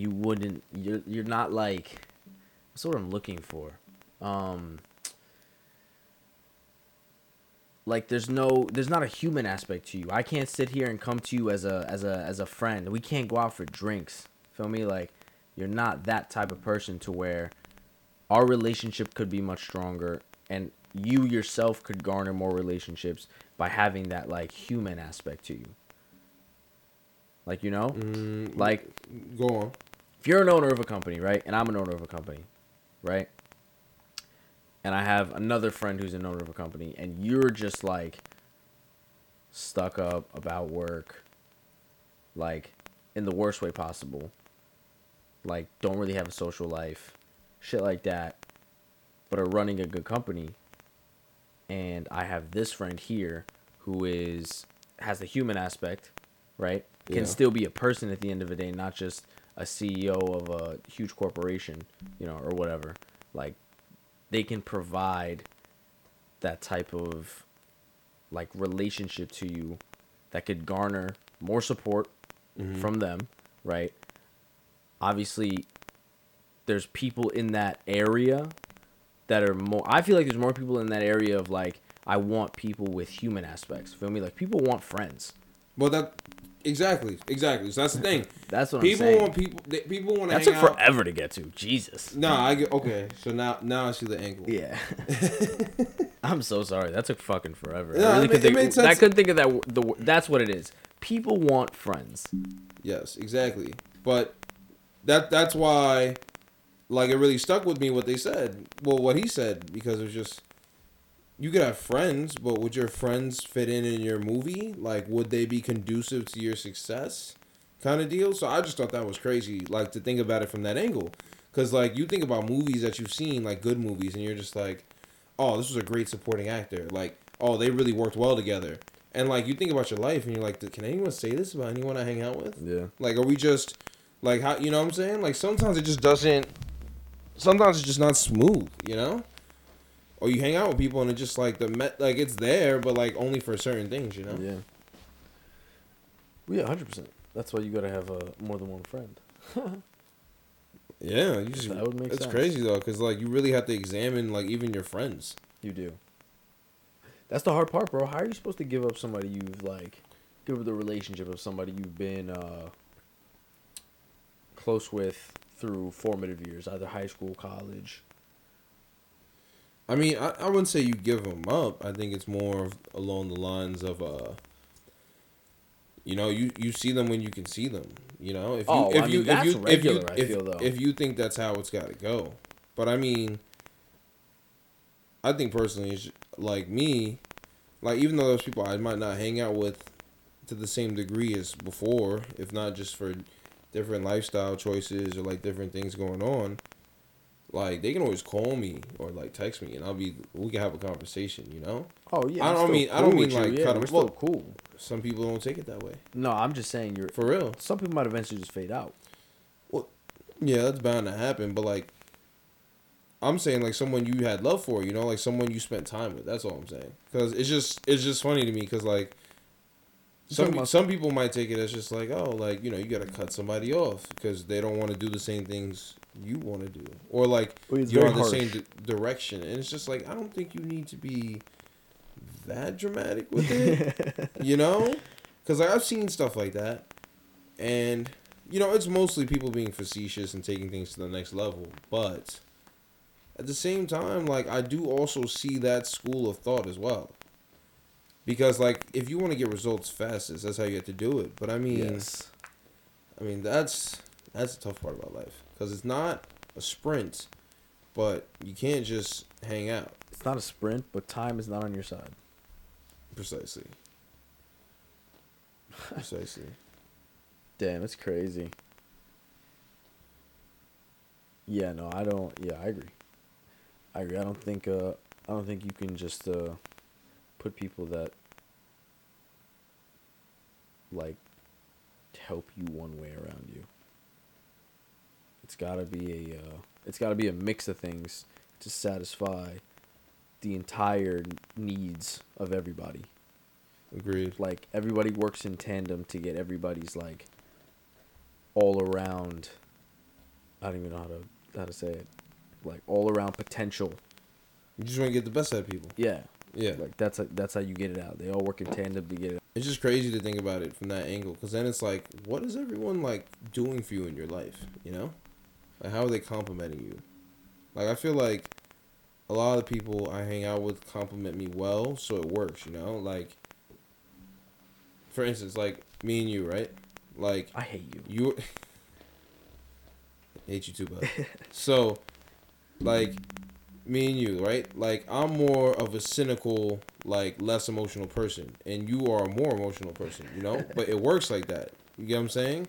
you 0.00 0.10
wouldn't 0.10 0.62
you're 0.74 1.02
you're 1.06 1.24
not 1.24 1.52
like 1.52 2.06
that's 2.72 2.84
what 2.84 2.94
I'm 2.94 3.10
looking 3.10 3.38
for. 3.38 3.78
Um 4.20 4.78
like 7.86 8.08
there's 8.08 8.28
no 8.28 8.66
there's 8.72 8.90
not 8.90 9.02
a 9.02 9.06
human 9.06 9.46
aspect 9.46 9.88
to 9.88 9.98
you. 9.98 10.08
I 10.10 10.22
can't 10.22 10.48
sit 10.48 10.70
here 10.70 10.88
and 10.88 11.00
come 11.00 11.20
to 11.20 11.36
you 11.36 11.50
as 11.50 11.64
a 11.64 11.86
as 11.88 12.04
a 12.04 12.24
as 12.26 12.40
a 12.40 12.46
friend. 12.46 12.88
We 12.88 13.00
can't 13.00 13.28
go 13.28 13.38
out 13.38 13.54
for 13.54 13.64
drinks. 13.64 14.28
Feel 14.52 14.68
me? 14.68 14.84
Like 14.84 15.12
you're 15.56 15.68
not 15.68 16.04
that 16.04 16.30
type 16.30 16.52
of 16.52 16.60
person 16.62 16.98
to 17.00 17.12
where 17.12 17.50
our 18.28 18.44
relationship 18.44 19.14
could 19.14 19.30
be 19.30 19.40
much 19.40 19.62
stronger 19.62 20.20
and 20.50 20.70
you 20.92 21.24
yourself 21.24 21.82
could 21.82 22.02
garner 22.02 22.32
more 22.32 22.50
relationships 22.50 23.28
by 23.56 23.68
having 23.68 24.04
that 24.04 24.28
like 24.28 24.52
human 24.52 24.98
aspect 24.98 25.44
to 25.46 25.54
you. 25.54 25.66
Like 27.46 27.62
you 27.62 27.70
know? 27.70 27.88
Mm, 27.90 28.56
Like 28.56 28.84
go 29.38 29.46
on. 29.48 29.72
if 30.20 30.26
you're 30.26 30.42
an 30.42 30.48
owner 30.48 30.68
of 30.68 30.80
a 30.80 30.84
company, 30.84 31.20
right, 31.20 31.42
and 31.46 31.54
I'm 31.54 31.68
an 31.68 31.76
owner 31.76 31.92
of 31.94 32.02
a 32.02 32.06
company, 32.06 32.40
right, 33.02 33.28
and 34.84 34.94
I 34.94 35.02
have 35.04 35.32
another 35.34 35.70
friend 35.70 36.00
who's 36.00 36.14
an 36.14 36.26
owner 36.26 36.38
of 36.42 36.48
a 36.48 36.52
company, 36.52 36.94
and 36.98 37.24
you're 37.24 37.50
just 37.50 37.84
like 37.84 38.18
stuck 39.52 39.98
up 39.98 40.28
about 40.34 40.70
work, 40.70 41.22
like 42.34 42.72
in 43.14 43.24
the 43.24 43.34
worst 43.34 43.62
way 43.62 43.70
possible, 43.70 44.30
like 45.44 45.66
don't 45.80 45.98
really 45.98 46.14
have 46.14 46.28
a 46.28 46.32
social 46.32 46.66
life, 46.68 47.12
shit 47.60 47.80
like 47.80 48.02
that, 48.02 48.36
but 49.30 49.38
are 49.38 49.44
running 49.46 49.78
a 49.80 49.86
good 49.86 50.04
company, 50.04 50.50
and 51.68 52.08
I 52.10 52.24
have 52.24 52.50
this 52.50 52.72
friend 52.72 52.98
here 52.98 53.44
who 53.80 54.04
is 54.04 54.66
has 54.98 55.20
the 55.20 55.26
human 55.26 55.56
aspect, 55.56 56.10
right? 56.58 56.84
Can 57.06 57.16
Yeah. 57.16 57.24
still 57.24 57.50
be 57.50 57.64
a 57.64 57.70
person 57.70 58.10
at 58.10 58.20
the 58.20 58.30
end 58.30 58.42
of 58.42 58.48
the 58.48 58.56
day, 58.56 58.72
not 58.72 58.94
just 58.94 59.24
a 59.56 59.64
CEO 59.64 60.16
of 60.16 60.48
a 60.48 60.78
huge 60.90 61.16
corporation, 61.16 61.82
you 62.18 62.26
know, 62.26 62.36
or 62.36 62.50
whatever. 62.50 62.94
Like 63.32 63.54
they 64.30 64.42
can 64.42 64.60
provide 64.60 65.44
that 66.40 66.60
type 66.60 66.92
of 66.92 67.44
like 68.30 68.48
relationship 68.54 69.30
to 69.32 69.46
you 69.46 69.78
that 70.30 70.46
could 70.46 70.66
garner 70.66 71.10
more 71.40 71.62
support 71.62 72.08
mm-hmm. 72.58 72.80
from 72.80 72.94
them, 72.94 73.20
right? 73.64 73.92
Obviously 75.00 75.64
there's 76.66 76.86
people 76.86 77.28
in 77.30 77.48
that 77.48 77.80
area 77.86 78.48
that 79.28 79.42
are 79.48 79.54
more 79.54 79.84
I 79.86 80.02
feel 80.02 80.16
like 80.16 80.26
there's 80.26 80.38
more 80.38 80.52
people 80.52 80.78
in 80.78 80.88
that 80.88 81.02
area 81.02 81.38
of 81.38 81.48
like 81.48 81.80
I 82.06 82.16
want 82.18 82.56
people 82.56 82.86
with 82.86 83.08
human 83.08 83.44
aspects. 83.44 83.92
Feel 83.92 84.10
me? 84.10 84.20
Like 84.20 84.36
people 84.36 84.60
want 84.60 84.82
friends. 84.82 85.32
Well, 85.76 85.90
that 85.90 86.22
exactly, 86.66 87.18
exactly. 87.28 87.70
So 87.72 87.80
that's 87.82 87.94
the 87.94 88.00
thing. 88.02 88.26
That's 88.48 88.72
what 88.72 88.80
people 88.82 89.06
I'm 89.06 89.12
saying. 89.12 89.22
want 89.22 89.34
people. 89.36 89.60
They, 89.66 89.80
people 89.80 90.14
want 90.16 90.30
to 90.30 90.36
that 90.38 90.44
took 90.44 90.54
out. 90.54 90.74
forever 90.76 91.02
to 91.02 91.10
get 91.10 91.32
to. 91.32 91.42
Jesus. 91.56 92.14
No, 92.14 92.32
I 92.32 92.54
get 92.54 92.70
okay. 92.72 93.08
So 93.18 93.32
now, 93.32 93.58
now 93.60 93.88
I 93.88 93.90
see 93.92 94.06
the 94.06 94.20
angle. 94.20 94.48
Yeah. 94.48 94.78
I'm 96.22 96.42
so 96.42 96.62
sorry. 96.62 96.90
That 96.92 97.06
took 97.06 97.20
fucking 97.20 97.54
forever. 97.54 97.94
No, 97.94 98.08
I 98.08 98.12
really 98.20 98.24
it 98.26 98.30
could 98.30 98.30
ma- 98.30 98.36
it 98.36 98.42
think. 98.42 98.54
made 98.54 98.66
I 98.66 98.70
sense. 98.70 98.98
couldn't 99.00 99.16
think 99.16 99.28
of 99.28 99.36
that. 99.36 99.74
The 99.74 99.94
that's 99.98 100.28
what 100.28 100.42
it 100.42 100.48
is. 100.48 100.70
People 101.00 101.38
want 101.38 101.74
friends. 101.74 102.26
Yes, 102.82 103.16
exactly. 103.16 103.74
But 104.04 104.34
that 105.04 105.30
that's 105.30 105.54
why, 105.56 106.14
like, 106.88 107.10
it 107.10 107.16
really 107.16 107.38
stuck 107.38 107.64
with 107.64 107.80
me 107.80 107.90
what 107.90 108.06
they 108.06 108.16
said. 108.16 108.66
Well, 108.82 108.98
what 108.98 109.16
he 109.16 109.26
said 109.26 109.72
because 109.72 109.98
it 110.00 110.04
was 110.04 110.14
just 110.14 110.42
you 111.38 111.50
could 111.50 111.62
have 111.62 111.78
friends, 111.78 112.34
but 112.34 112.58
would 112.58 112.76
your 112.76 112.88
friends 112.88 113.44
fit 113.44 113.68
in 113.68 113.84
in 113.84 114.00
your 114.00 114.18
movie? 114.18 114.74
Like, 114.76 115.06
would 115.08 115.30
they 115.30 115.46
be 115.46 115.60
conducive 115.60 116.26
to 116.32 116.40
your 116.40 116.56
success? 116.56 117.34
kind 117.86 118.00
of 118.00 118.08
deal. 118.08 118.32
So 118.32 118.46
I 118.46 118.60
just 118.60 118.76
thought 118.76 118.90
that 118.90 119.06
was 119.06 119.18
crazy, 119.18 119.60
like 119.68 119.92
to 119.92 120.00
think 120.00 120.20
about 120.20 120.42
it 120.42 120.50
from 120.50 120.62
that 120.64 120.76
angle, 120.76 121.10
because 121.50 121.72
like 121.72 121.96
you 121.96 122.06
think 122.06 122.22
about 122.22 122.48
movies 122.48 122.82
that 122.82 122.98
you've 122.98 123.12
seen, 123.12 123.44
like 123.44 123.62
good 123.62 123.78
movies, 123.78 124.14
and 124.14 124.22
you're 124.22 124.34
just 124.34 124.56
like, 124.56 124.84
oh, 125.38 125.56
this 125.56 125.68
was 125.68 125.76
a 125.76 125.82
great 125.82 126.08
supporting 126.08 126.48
actor. 126.48 126.88
Like, 126.90 127.18
oh, 127.40 127.56
they 127.56 127.70
really 127.70 127.92
worked 127.92 128.16
well 128.16 128.36
together. 128.36 128.78
And 129.12 129.28
like 129.28 129.46
you 129.46 129.54
think 129.54 129.70
about 129.70 129.90
your 129.90 129.98
life, 129.98 130.26
and 130.26 130.34
you're 130.34 130.44
like, 130.44 130.60
can 130.72 130.84
anyone 130.84 131.12
say 131.12 131.30
this 131.30 131.54
about 131.54 131.68
anyone 131.68 131.96
I 131.96 132.04
hang 132.04 132.22
out 132.22 132.42
with? 132.42 132.60
Yeah. 132.60 132.86
Like, 132.98 133.16
are 133.16 133.24
we 133.24 133.36
just 133.36 133.78
like 134.22 134.40
how 134.40 134.56
you 134.56 134.70
know 134.70 134.78
what 134.78 134.86
I'm 134.86 134.92
saying? 134.92 135.22
Like 135.22 135.34
sometimes 135.34 135.76
it 135.76 135.82
just 135.82 136.00
doesn't. 136.00 136.46
Sometimes 137.36 137.78
it's 137.78 137.86
just 137.86 138.00
not 138.00 138.16
smooth, 138.16 138.68
you 138.88 138.96
know. 138.96 139.22
Or 140.18 140.30
you 140.30 140.40
hang 140.40 140.56
out 140.56 140.68
with 140.68 140.78
people 140.78 141.02
and 141.02 141.10
it's 141.10 141.18
just 141.20 141.36
like 141.38 141.58
the 141.58 141.68
met 141.68 142.00
like 142.00 142.16
it's 142.16 142.36
there, 142.36 142.78
but 142.78 142.94
like 142.94 143.14
only 143.16 143.40
for 143.40 143.56
certain 143.56 143.88
things, 143.90 144.16
you 144.16 144.24
know. 144.24 144.36
Yeah. 144.40 144.54
Well, 146.48 146.58
yeah, 146.58 146.66
hundred 146.66 146.88
percent. 146.88 147.10
That's 147.34 147.52
why 147.52 147.60
you 147.60 147.70
gotta 147.70 147.90
have 147.90 148.10
uh, 148.10 148.20
more 148.40 148.56
than 148.58 148.68
one 148.68 148.82
friend. 148.84 149.20
Yeah, 150.98 151.40
you 151.40 151.50
just, 151.50 151.68
That 151.68 151.82
would 151.82 152.00
make 152.00 152.10
It's 152.10 152.22
sense. 152.22 152.32
crazy 152.32 152.62
though, 152.62 152.76
because 152.78 153.00
like 153.00 153.20
you 153.20 153.26
really 153.28 153.52
have 153.52 153.66
to 153.66 153.74
examine 153.74 154.32
like 154.32 154.46
even 154.46 154.72
your 154.72 154.82
friends. 154.82 155.36
You 155.60 155.72
do. 155.72 155.92
That's 157.28 157.42
the 157.42 157.52
hard 157.52 157.70
part, 157.70 157.90
bro. 157.90 158.06
How 158.06 158.20
are 158.20 158.24
you 158.24 158.32
supposed 158.32 158.56
to 158.58 158.64
give 158.64 158.82
up 158.84 158.96
somebody 158.96 159.28
you've 159.28 159.62
like, 159.62 159.98
give 160.46 160.58
up 160.58 160.64
the 160.64 160.72
relationship 160.72 161.28
of 161.28 161.38
somebody 161.38 161.72
you've 161.72 161.98
been 161.98 162.30
uh, 162.30 162.70
close 164.54 164.90
with 164.92 165.32
through 165.58 165.90
formative 165.90 166.46
years, 166.46 166.66
either 166.66 166.86
high 166.86 167.06
school, 167.06 167.34
college. 167.34 168.02
I 169.88 169.94
mean, 169.96 170.16
I, 170.18 170.30
I 170.40 170.46
wouldn't 170.46 170.68
say 170.68 170.80
you 170.80 170.94
give 170.94 171.24
them 171.24 171.44
up. 171.48 171.84
I 171.84 171.92
think 171.92 172.14
it's 172.14 172.28
more 172.28 172.64
of 172.66 172.74
along 172.94 173.28
the 173.28 173.40
lines 173.40 173.82
of 173.82 174.02
uh. 174.02 174.32
You 176.04 176.14
know, 176.16 176.28
you, 176.28 176.52
you 176.58 176.72
see 176.72 176.92
them 176.92 177.08
when 177.08 177.20
you 177.20 177.30
can 177.30 177.46
see 177.46 177.68
them. 177.68 177.92
You 178.20 178.32
know, 178.32 178.56
if 178.56 178.72
you 178.72 178.74
Oh, 178.74 178.90
if 178.90 179.04
I 179.04 179.06
you 179.06 179.18
mean, 179.18 179.24
that's 179.24 179.54
if 179.54 179.54
you 179.54 179.58
regular, 179.58 180.12
if 180.14 180.18
you 180.18 180.24
if, 180.24 180.28
feel, 180.28 180.44
though. 180.44 180.58
if 180.60 180.80
you 180.80 180.92
think 180.92 181.16
that's 181.16 181.36
how 181.36 181.54
it's 181.54 181.70
got 181.70 181.88
to 181.88 181.94
go, 181.94 182.34
but 182.76 182.88
I 182.88 182.96
mean, 182.96 183.38
I 185.24 185.32
think 185.32 185.52
personally, 185.52 185.92
it's 185.92 186.10
like 186.36 186.68
me, 186.68 187.18
like 187.82 187.98
even 187.98 188.16
though 188.16 188.28
those 188.28 188.42
people 188.42 188.66
I 188.66 188.76
might 188.76 188.98
not 188.98 189.18
hang 189.18 189.40
out 189.40 189.54
with 189.54 189.90
to 190.46 190.54
the 190.54 190.66
same 190.66 190.94
degree 190.94 191.34
as 191.34 191.54
before, 191.54 192.22
if 192.38 192.52
not 192.52 192.74
just 192.74 192.96
for 192.96 193.14
different 193.72 194.04
lifestyle 194.04 194.56
choices 194.56 195.16
or 195.16 195.22
like 195.22 195.42
different 195.42 195.72
things 195.72 195.94
going 195.94 196.22
on, 196.22 196.58
like 197.52 197.80
they 197.82 197.92
can 197.92 198.02
always 198.02 198.22
call 198.22 198.56
me 198.56 198.80
or 198.98 199.10
like 199.10 199.32
text 199.32 199.62
me 199.62 199.76
and 199.76 199.84
I'll 199.84 199.94
be 199.94 200.16
we 200.34 200.50
can 200.50 200.60
have 200.60 200.74
a 200.74 200.78
conversation, 200.78 201.48
you 201.52 201.60
know? 201.60 201.86
Oh 202.12 202.28
yeah. 202.28 202.44
I 202.48 202.52
don't 202.52 202.70
mean- 202.72 202.90
I 202.90 203.00
don't 203.00 203.14
mean, 203.14 203.30
like, 203.30 203.56
yeah, 203.56 203.64
cut 203.64 203.74
'em- 203.76 203.80
we're 203.80 203.86
still 203.86 204.08
cool. 204.10 204.44
Some 204.76 205.00
people 205.00 205.24
don't 205.24 205.42
take 205.42 205.56
it 205.58 205.66
that 205.66 205.82
way. 205.82 205.92
No, 206.14 206.30
I'm 206.32 206.52
just 206.52 206.70
saying 206.70 206.96
you're. 206.96 207.08
For 207.08 207.26
real. 207.26 207.54
Some 207.58 207.78
people 207.78 207.94
might 207.94 208.06
eventually 208.06 208.38
just 208.40 208.52
fade 208.52 208.70
out. 208.70 208.94
Well, 209.70 209.88
yeah, 210.40 210.62
that's 210.62 210.80
bound 210.80 211.06
to 211.06 211.12
happen, 211.12 211.52
but 211.54 211.64
like 211.64 211.88
I'm 213.22 213.38
saying 213.38 213.62
like 213.62 213.74
someone 213.74 214.04
you 214.06 214.26
had 214.26 214.42
love 214.42 214.64
for, 214.64 214.82
you 214.82 214.92
know, 214.92 215.06
like 215.06 215.18
someone 215.18 215.50
you 215.50 215.58
spent 215.60 215.86
time 215.86 216.14
with. 216.14 216.26
That's 216.26 216.44
all 216.44 216.52
I'm 216.58 216.68
saying. 216.68 216.92
Cuz 217.12 217.32
it's 217.32 217.48
just 217.48 217.80
it's 217.86 218.02
just 218.02 218.22
funny 218.22 218.44
to 218.44 218.52
me 218.52 218.66
cuz 218.66 218.82
like 218.84 219.16
some 220.28 220.48
about- 220.48 220.68
some 220.68 220.88
people 220.88 221.10
might 221.10 221.32
take 221.32 221.50
it 221.50 221.58
as 221.58 221.72
just 221.72 221.92
like, 221.92 222.10
oh, 222.10 222.30
like, 222.30 222.62
you 222.64 222.70
know, 222.70 222.76
you 222.76 222.84
got 222.86 223.02
to 223.02 223.06
cut 223.08 223.32
somebody 223.32 223.72
off 223.72 224.08
because 224.10 224.44
they 224.44 224.60
don't 224.60 224.76
want 224.78 224.90
to 224.90 224.96
do 224.96 225.08
the 225.08 225.20
same 225.20 225.44
things 225.44 225.94
you 226.24 226.38
want 226.38 226.62
to 226.62 226.68
do. 226.68 226.84
Or 227.10 227.26
like 227.26 227.54
Well, 227.70 227.80
you're 227.82 228.06
on 228.06 228.14
the 228.14 228.20
harsh. 228.20 228.30
same 228.30 228.48
di- 228.48 228.64
direction. 228.84 229.42
And 229.42 229.58
it's 229.58 229.70
just 229.70 229.88
like 229.88 230.08
I 230.08 230.14
don't 230.14 230.32
think 230.32 230.54
you 230.54 230.60
need 230.62 230.86
to 230.88 230.96
be 230.96 231.40
that 232.46 232.76
dramatic 232.76 233.30
with 233.30 233.50
it. 233.50 234.30
you 234.42 234.56
know? 234.56 234.94
Cuz 235.46 235.60
like 235.60 235.70
I've 235.70 235.84
seen 235.84 236.08
stuff 236.08 236.34
like 236.36 236.52
that 236.54 236.86
and 237.58 238.10
you 238.50 238.58
know, 238.60 238.72
it's 238.74 238.86
mostly 238.86 239.26
people 239.26 239.50
being 239.50 239.72
facetious 239.72 240.32
and 240.34 240.42
taking 240.44 240.70
things 240.70 240.92
to 240.94 241.00
the 241.00 241.08
next 241.08 241.32
level, 241.32 241.66
but 241.90 242.38
at 243.38 243.46
the 243.46 243.54
same 243.54 243.86
time, 243.88 244.24
like 244.26 244.48
I 244.48 244.60
do 244.60 244.86
also 244.86 245.24
see 245.26 245.58
that 245.58 245.86
school 245.86 246.28
of 246.30 246.38
thought 246.38 246.66
as 246.66 246.78
well. 246.78 247.10
Because 248.26 248.58
like 248.58 248.84
if 248.92 249.08
you 249.08 249.18
want 249.18 249.32
to 249.32 249.38
get 249.38 249.48
results 249.48 249.88
fastest, 249.88 250.44
that's 250.44 250.58
how 250.58 250.64
you 250.64 250.76
have 250.76 250.84
to 250.84 250.92
do 250.92 251.20
it. 251.20 251.36
But 251.36 251.48
I 251.48 251.58
mean, 251.58 251.78
yes. 251.78 252.30
I 253.18 253.24
mean 253.24 253.42
that's 253.42 253.96
that's 254.32 254.56
the 254.56 254.64
tough 254.64 254.82
part 254.82 254.98
about 254.98 255.14
life 255.14 255.42
because 255.54 255.72
it's 255.72 255.84
not 255.84 256.24
a 256.56 256.60
sprint, 256.60 257.28
but 257.94 258.26
you 258.44 258.52
can't 258.52 258.84
just 258.84 259.24
hang 259.46 259.70
out. 259.70 259.92
It's 260.12 260.24
not 260.24 260.36
a 260.36 260.40
sprint, 260.40 260.84
but 260.92 261.06
time 261.08 261.38
is 261.38 261.48
not 261.48 261.64
on 261.64 261.72
your 261.72 261.84
side. 261.84 262.10
Precisely. 263.14 263.66
Precisely. 265.70 266.48
Damn, 267.58 267.82
it's 267.82 267.94
crazy. 267.94 268.50
Yeah, 271.46 271.72
no, 271.72 271.90
I 271.94 272.02
don't. 272.02 272.32
Yeah, 272.42 272.54
I 272.60 272.66
agree. 272.66 272.88
I 273.94 274.00
agree. 274.00 274.18
I 274.18 274.24
don't 274.24 274.40
think. 274.40 274.66
Uh, 274.66 274.92
I 275.28 275.32
don't 275.32 275.46
think 275.46 275.64
you 275.64 275.70
can 275.70 275.96
just 275.96 276.28
uh, 276.28 276.50
put 277.46 277.54
people 277.56 277.86
that 277.86 278.10
like 280.90 281.16
help 282.26 282.50
you 282.56 282.64
one 282.72 283.00
way 283.00 283.12
around 283.12 283.48
you. 283.54 283.62
It's 285.44 285.54
gotta 285.54 285.84
be 285.84 286.12
a. 286.12 286.38
Uh, 286.38 286.56
it's 286.84 286.98
gotta 286.98 287.14
be 287.14 287.28
a 287.28 287.32
mix 287.32 287.68
of 287.68 287.76
things 287.76 288.24
to 288.60 288.70
satisfy 288.70 289.58
the 290.40 290.54
entire 290.54 291.22
needs 291.56 292.20
of 292.36 292.52
everybody 292.52 293.02
Agreed. 293.96 294.34
like 294.38 294.66
everybody 294.72 295.10
works 295.10 295.44
in 295.44 295.56
tandem 295.56 296.04
to 296.04 296.18
get 296.18 296.36
everybody's 296.36 296.94
like 296.94 297.26
all 298.54 298.82
around 298.82 299.48
I 300.62 300.66
don't 300.66 300.76
even 300.76 300.90
know 300.90 300.98
how 300.98 301.04
to 301.04 301.22
how 301.58 301.64
to 301.64 301.72
say 301.72 301.88
it. 301.88 302.06
Like 302.64 302.80
all 302.86 303.10
around 303.10 303.34
potential. 303.34 303.92
You 304.78 304.84
just 304.84 304.98
want 304.98 305.10
to 305.10 305.12
get 305.12 305.24
the 305.24 305.30
best 305.30 305.54
out 305.54 305.60
of 305.60 305.68
people. 305.68 305.90
Yeah. 305.96 306.20
Yeah. 306.56 306.74
Like 306.78 306.96
that's 306.96 307.18
a, 307.18 307.24
that's 307.24 307.54
how 307.54 307.60
you 307.60 307.74
get 307.74 307.90
it 307.90 307.98
out. 307.98 308.18
They 308.18 308.30
all 308.30 308.42
work 308.42 308.60
in 308.60 308.66
tandem 308.66 309.06
to 309.06 309.14
get 309.14 309.32
it. 309.32 309.42
It's 309.54 309.66
just 309.66 309.80
crazy 309.80 310.10
to 310.10 310.20
think 310.20 310.38
about 310.38 310.62
it 310.62 310.74
from 310.74 310.88
that 310.88 311.06
angle, 311.06 311.32
because 311.32 311.52
then 311.52 311.66
it's 311.66 311.82
like, 311.82 312.04
what 312.26 312.42
is 312.42 312.56
everyone 312.56 313.02
like 313.02 313.26
doing 313.52 313.82
for 313.82 313.94
you 313.94 314.06
in 314.06 314.16
your 314.16 314.26
life? 314.26 314.66
You 314.84 314.92
know, 314.92 315.12
like 315.82 315.92
how 315.92 316.04
are 316.04 316.08
they 316.08 316.18
complimenting 316.18 316.80
you? 316.80 316.98
Like 317.74 317.88
I 317.88 317.94
feel 317.94 318.14
like 318.14 318.44
a 319.28 319.34
lot 319.34 319.58
of 319.58 319.64
the 319.64 319.74
people 319.74 320.10
I 320.10 320.22
hang 320.22 320.44
out 320.44 320.62
with 320.62 320.90
compliment 320.92 321.36
me 321.36 321.46
well, 321.46 321.96
so 321.96 322.16
it 322.16 322.26
works. 322.26 322.66
You 322.66 322.72
know, 322.72 322.96
like 322.96 323.30
for 325.10 325.24
instance, 325.24 325.56
like 325.56 325.80
me 326.02 326.20
and 326.20 326.30
you, 326.30 326.46
right? 326.46 326.70
Like 327.16 327.48
I 327.54 327.62
hate 327.62 327.94
you. 328.08 328.26
you 328.26 328.36
hate 330.46 330.68
you 330.68 330.74
too, 330.74 330.86
bud. 330.86 331.08
so, 331.50 331.98
like 332.80 333.14
me 333.88 334.06
and 334.06 334.18
you, 334.18 334.44
right? 334.44 334.66
Like 334.76 335.04
I'm 335.08 335.36
more 335.36 335.74
of 335.74 335.94
a 335.94 336.00
cynical, 336.00 336.80
like 337.04 337.40
less 337.40 337.68
emotional 337.68 338.06
person, 338.06 338.56
and 338.64 338.88
you 338.88 339.06
are 339.12 339.24
a 339.24 339.28
more 339.28 339.54
emotional 339.54 339.92
person. 339.92 340.28
You 340.36 340.42
know, 340.42 340.64
but 340.74 340.88
it 340.88 341.00
works 341.00 341.30
like 341.30 341.46
that. 341.46 341.70
You 341.96 342.06
get 342.06 342.14
what 342.14 342.20
I'm 342.22 342.28
saying? 342.28 342.68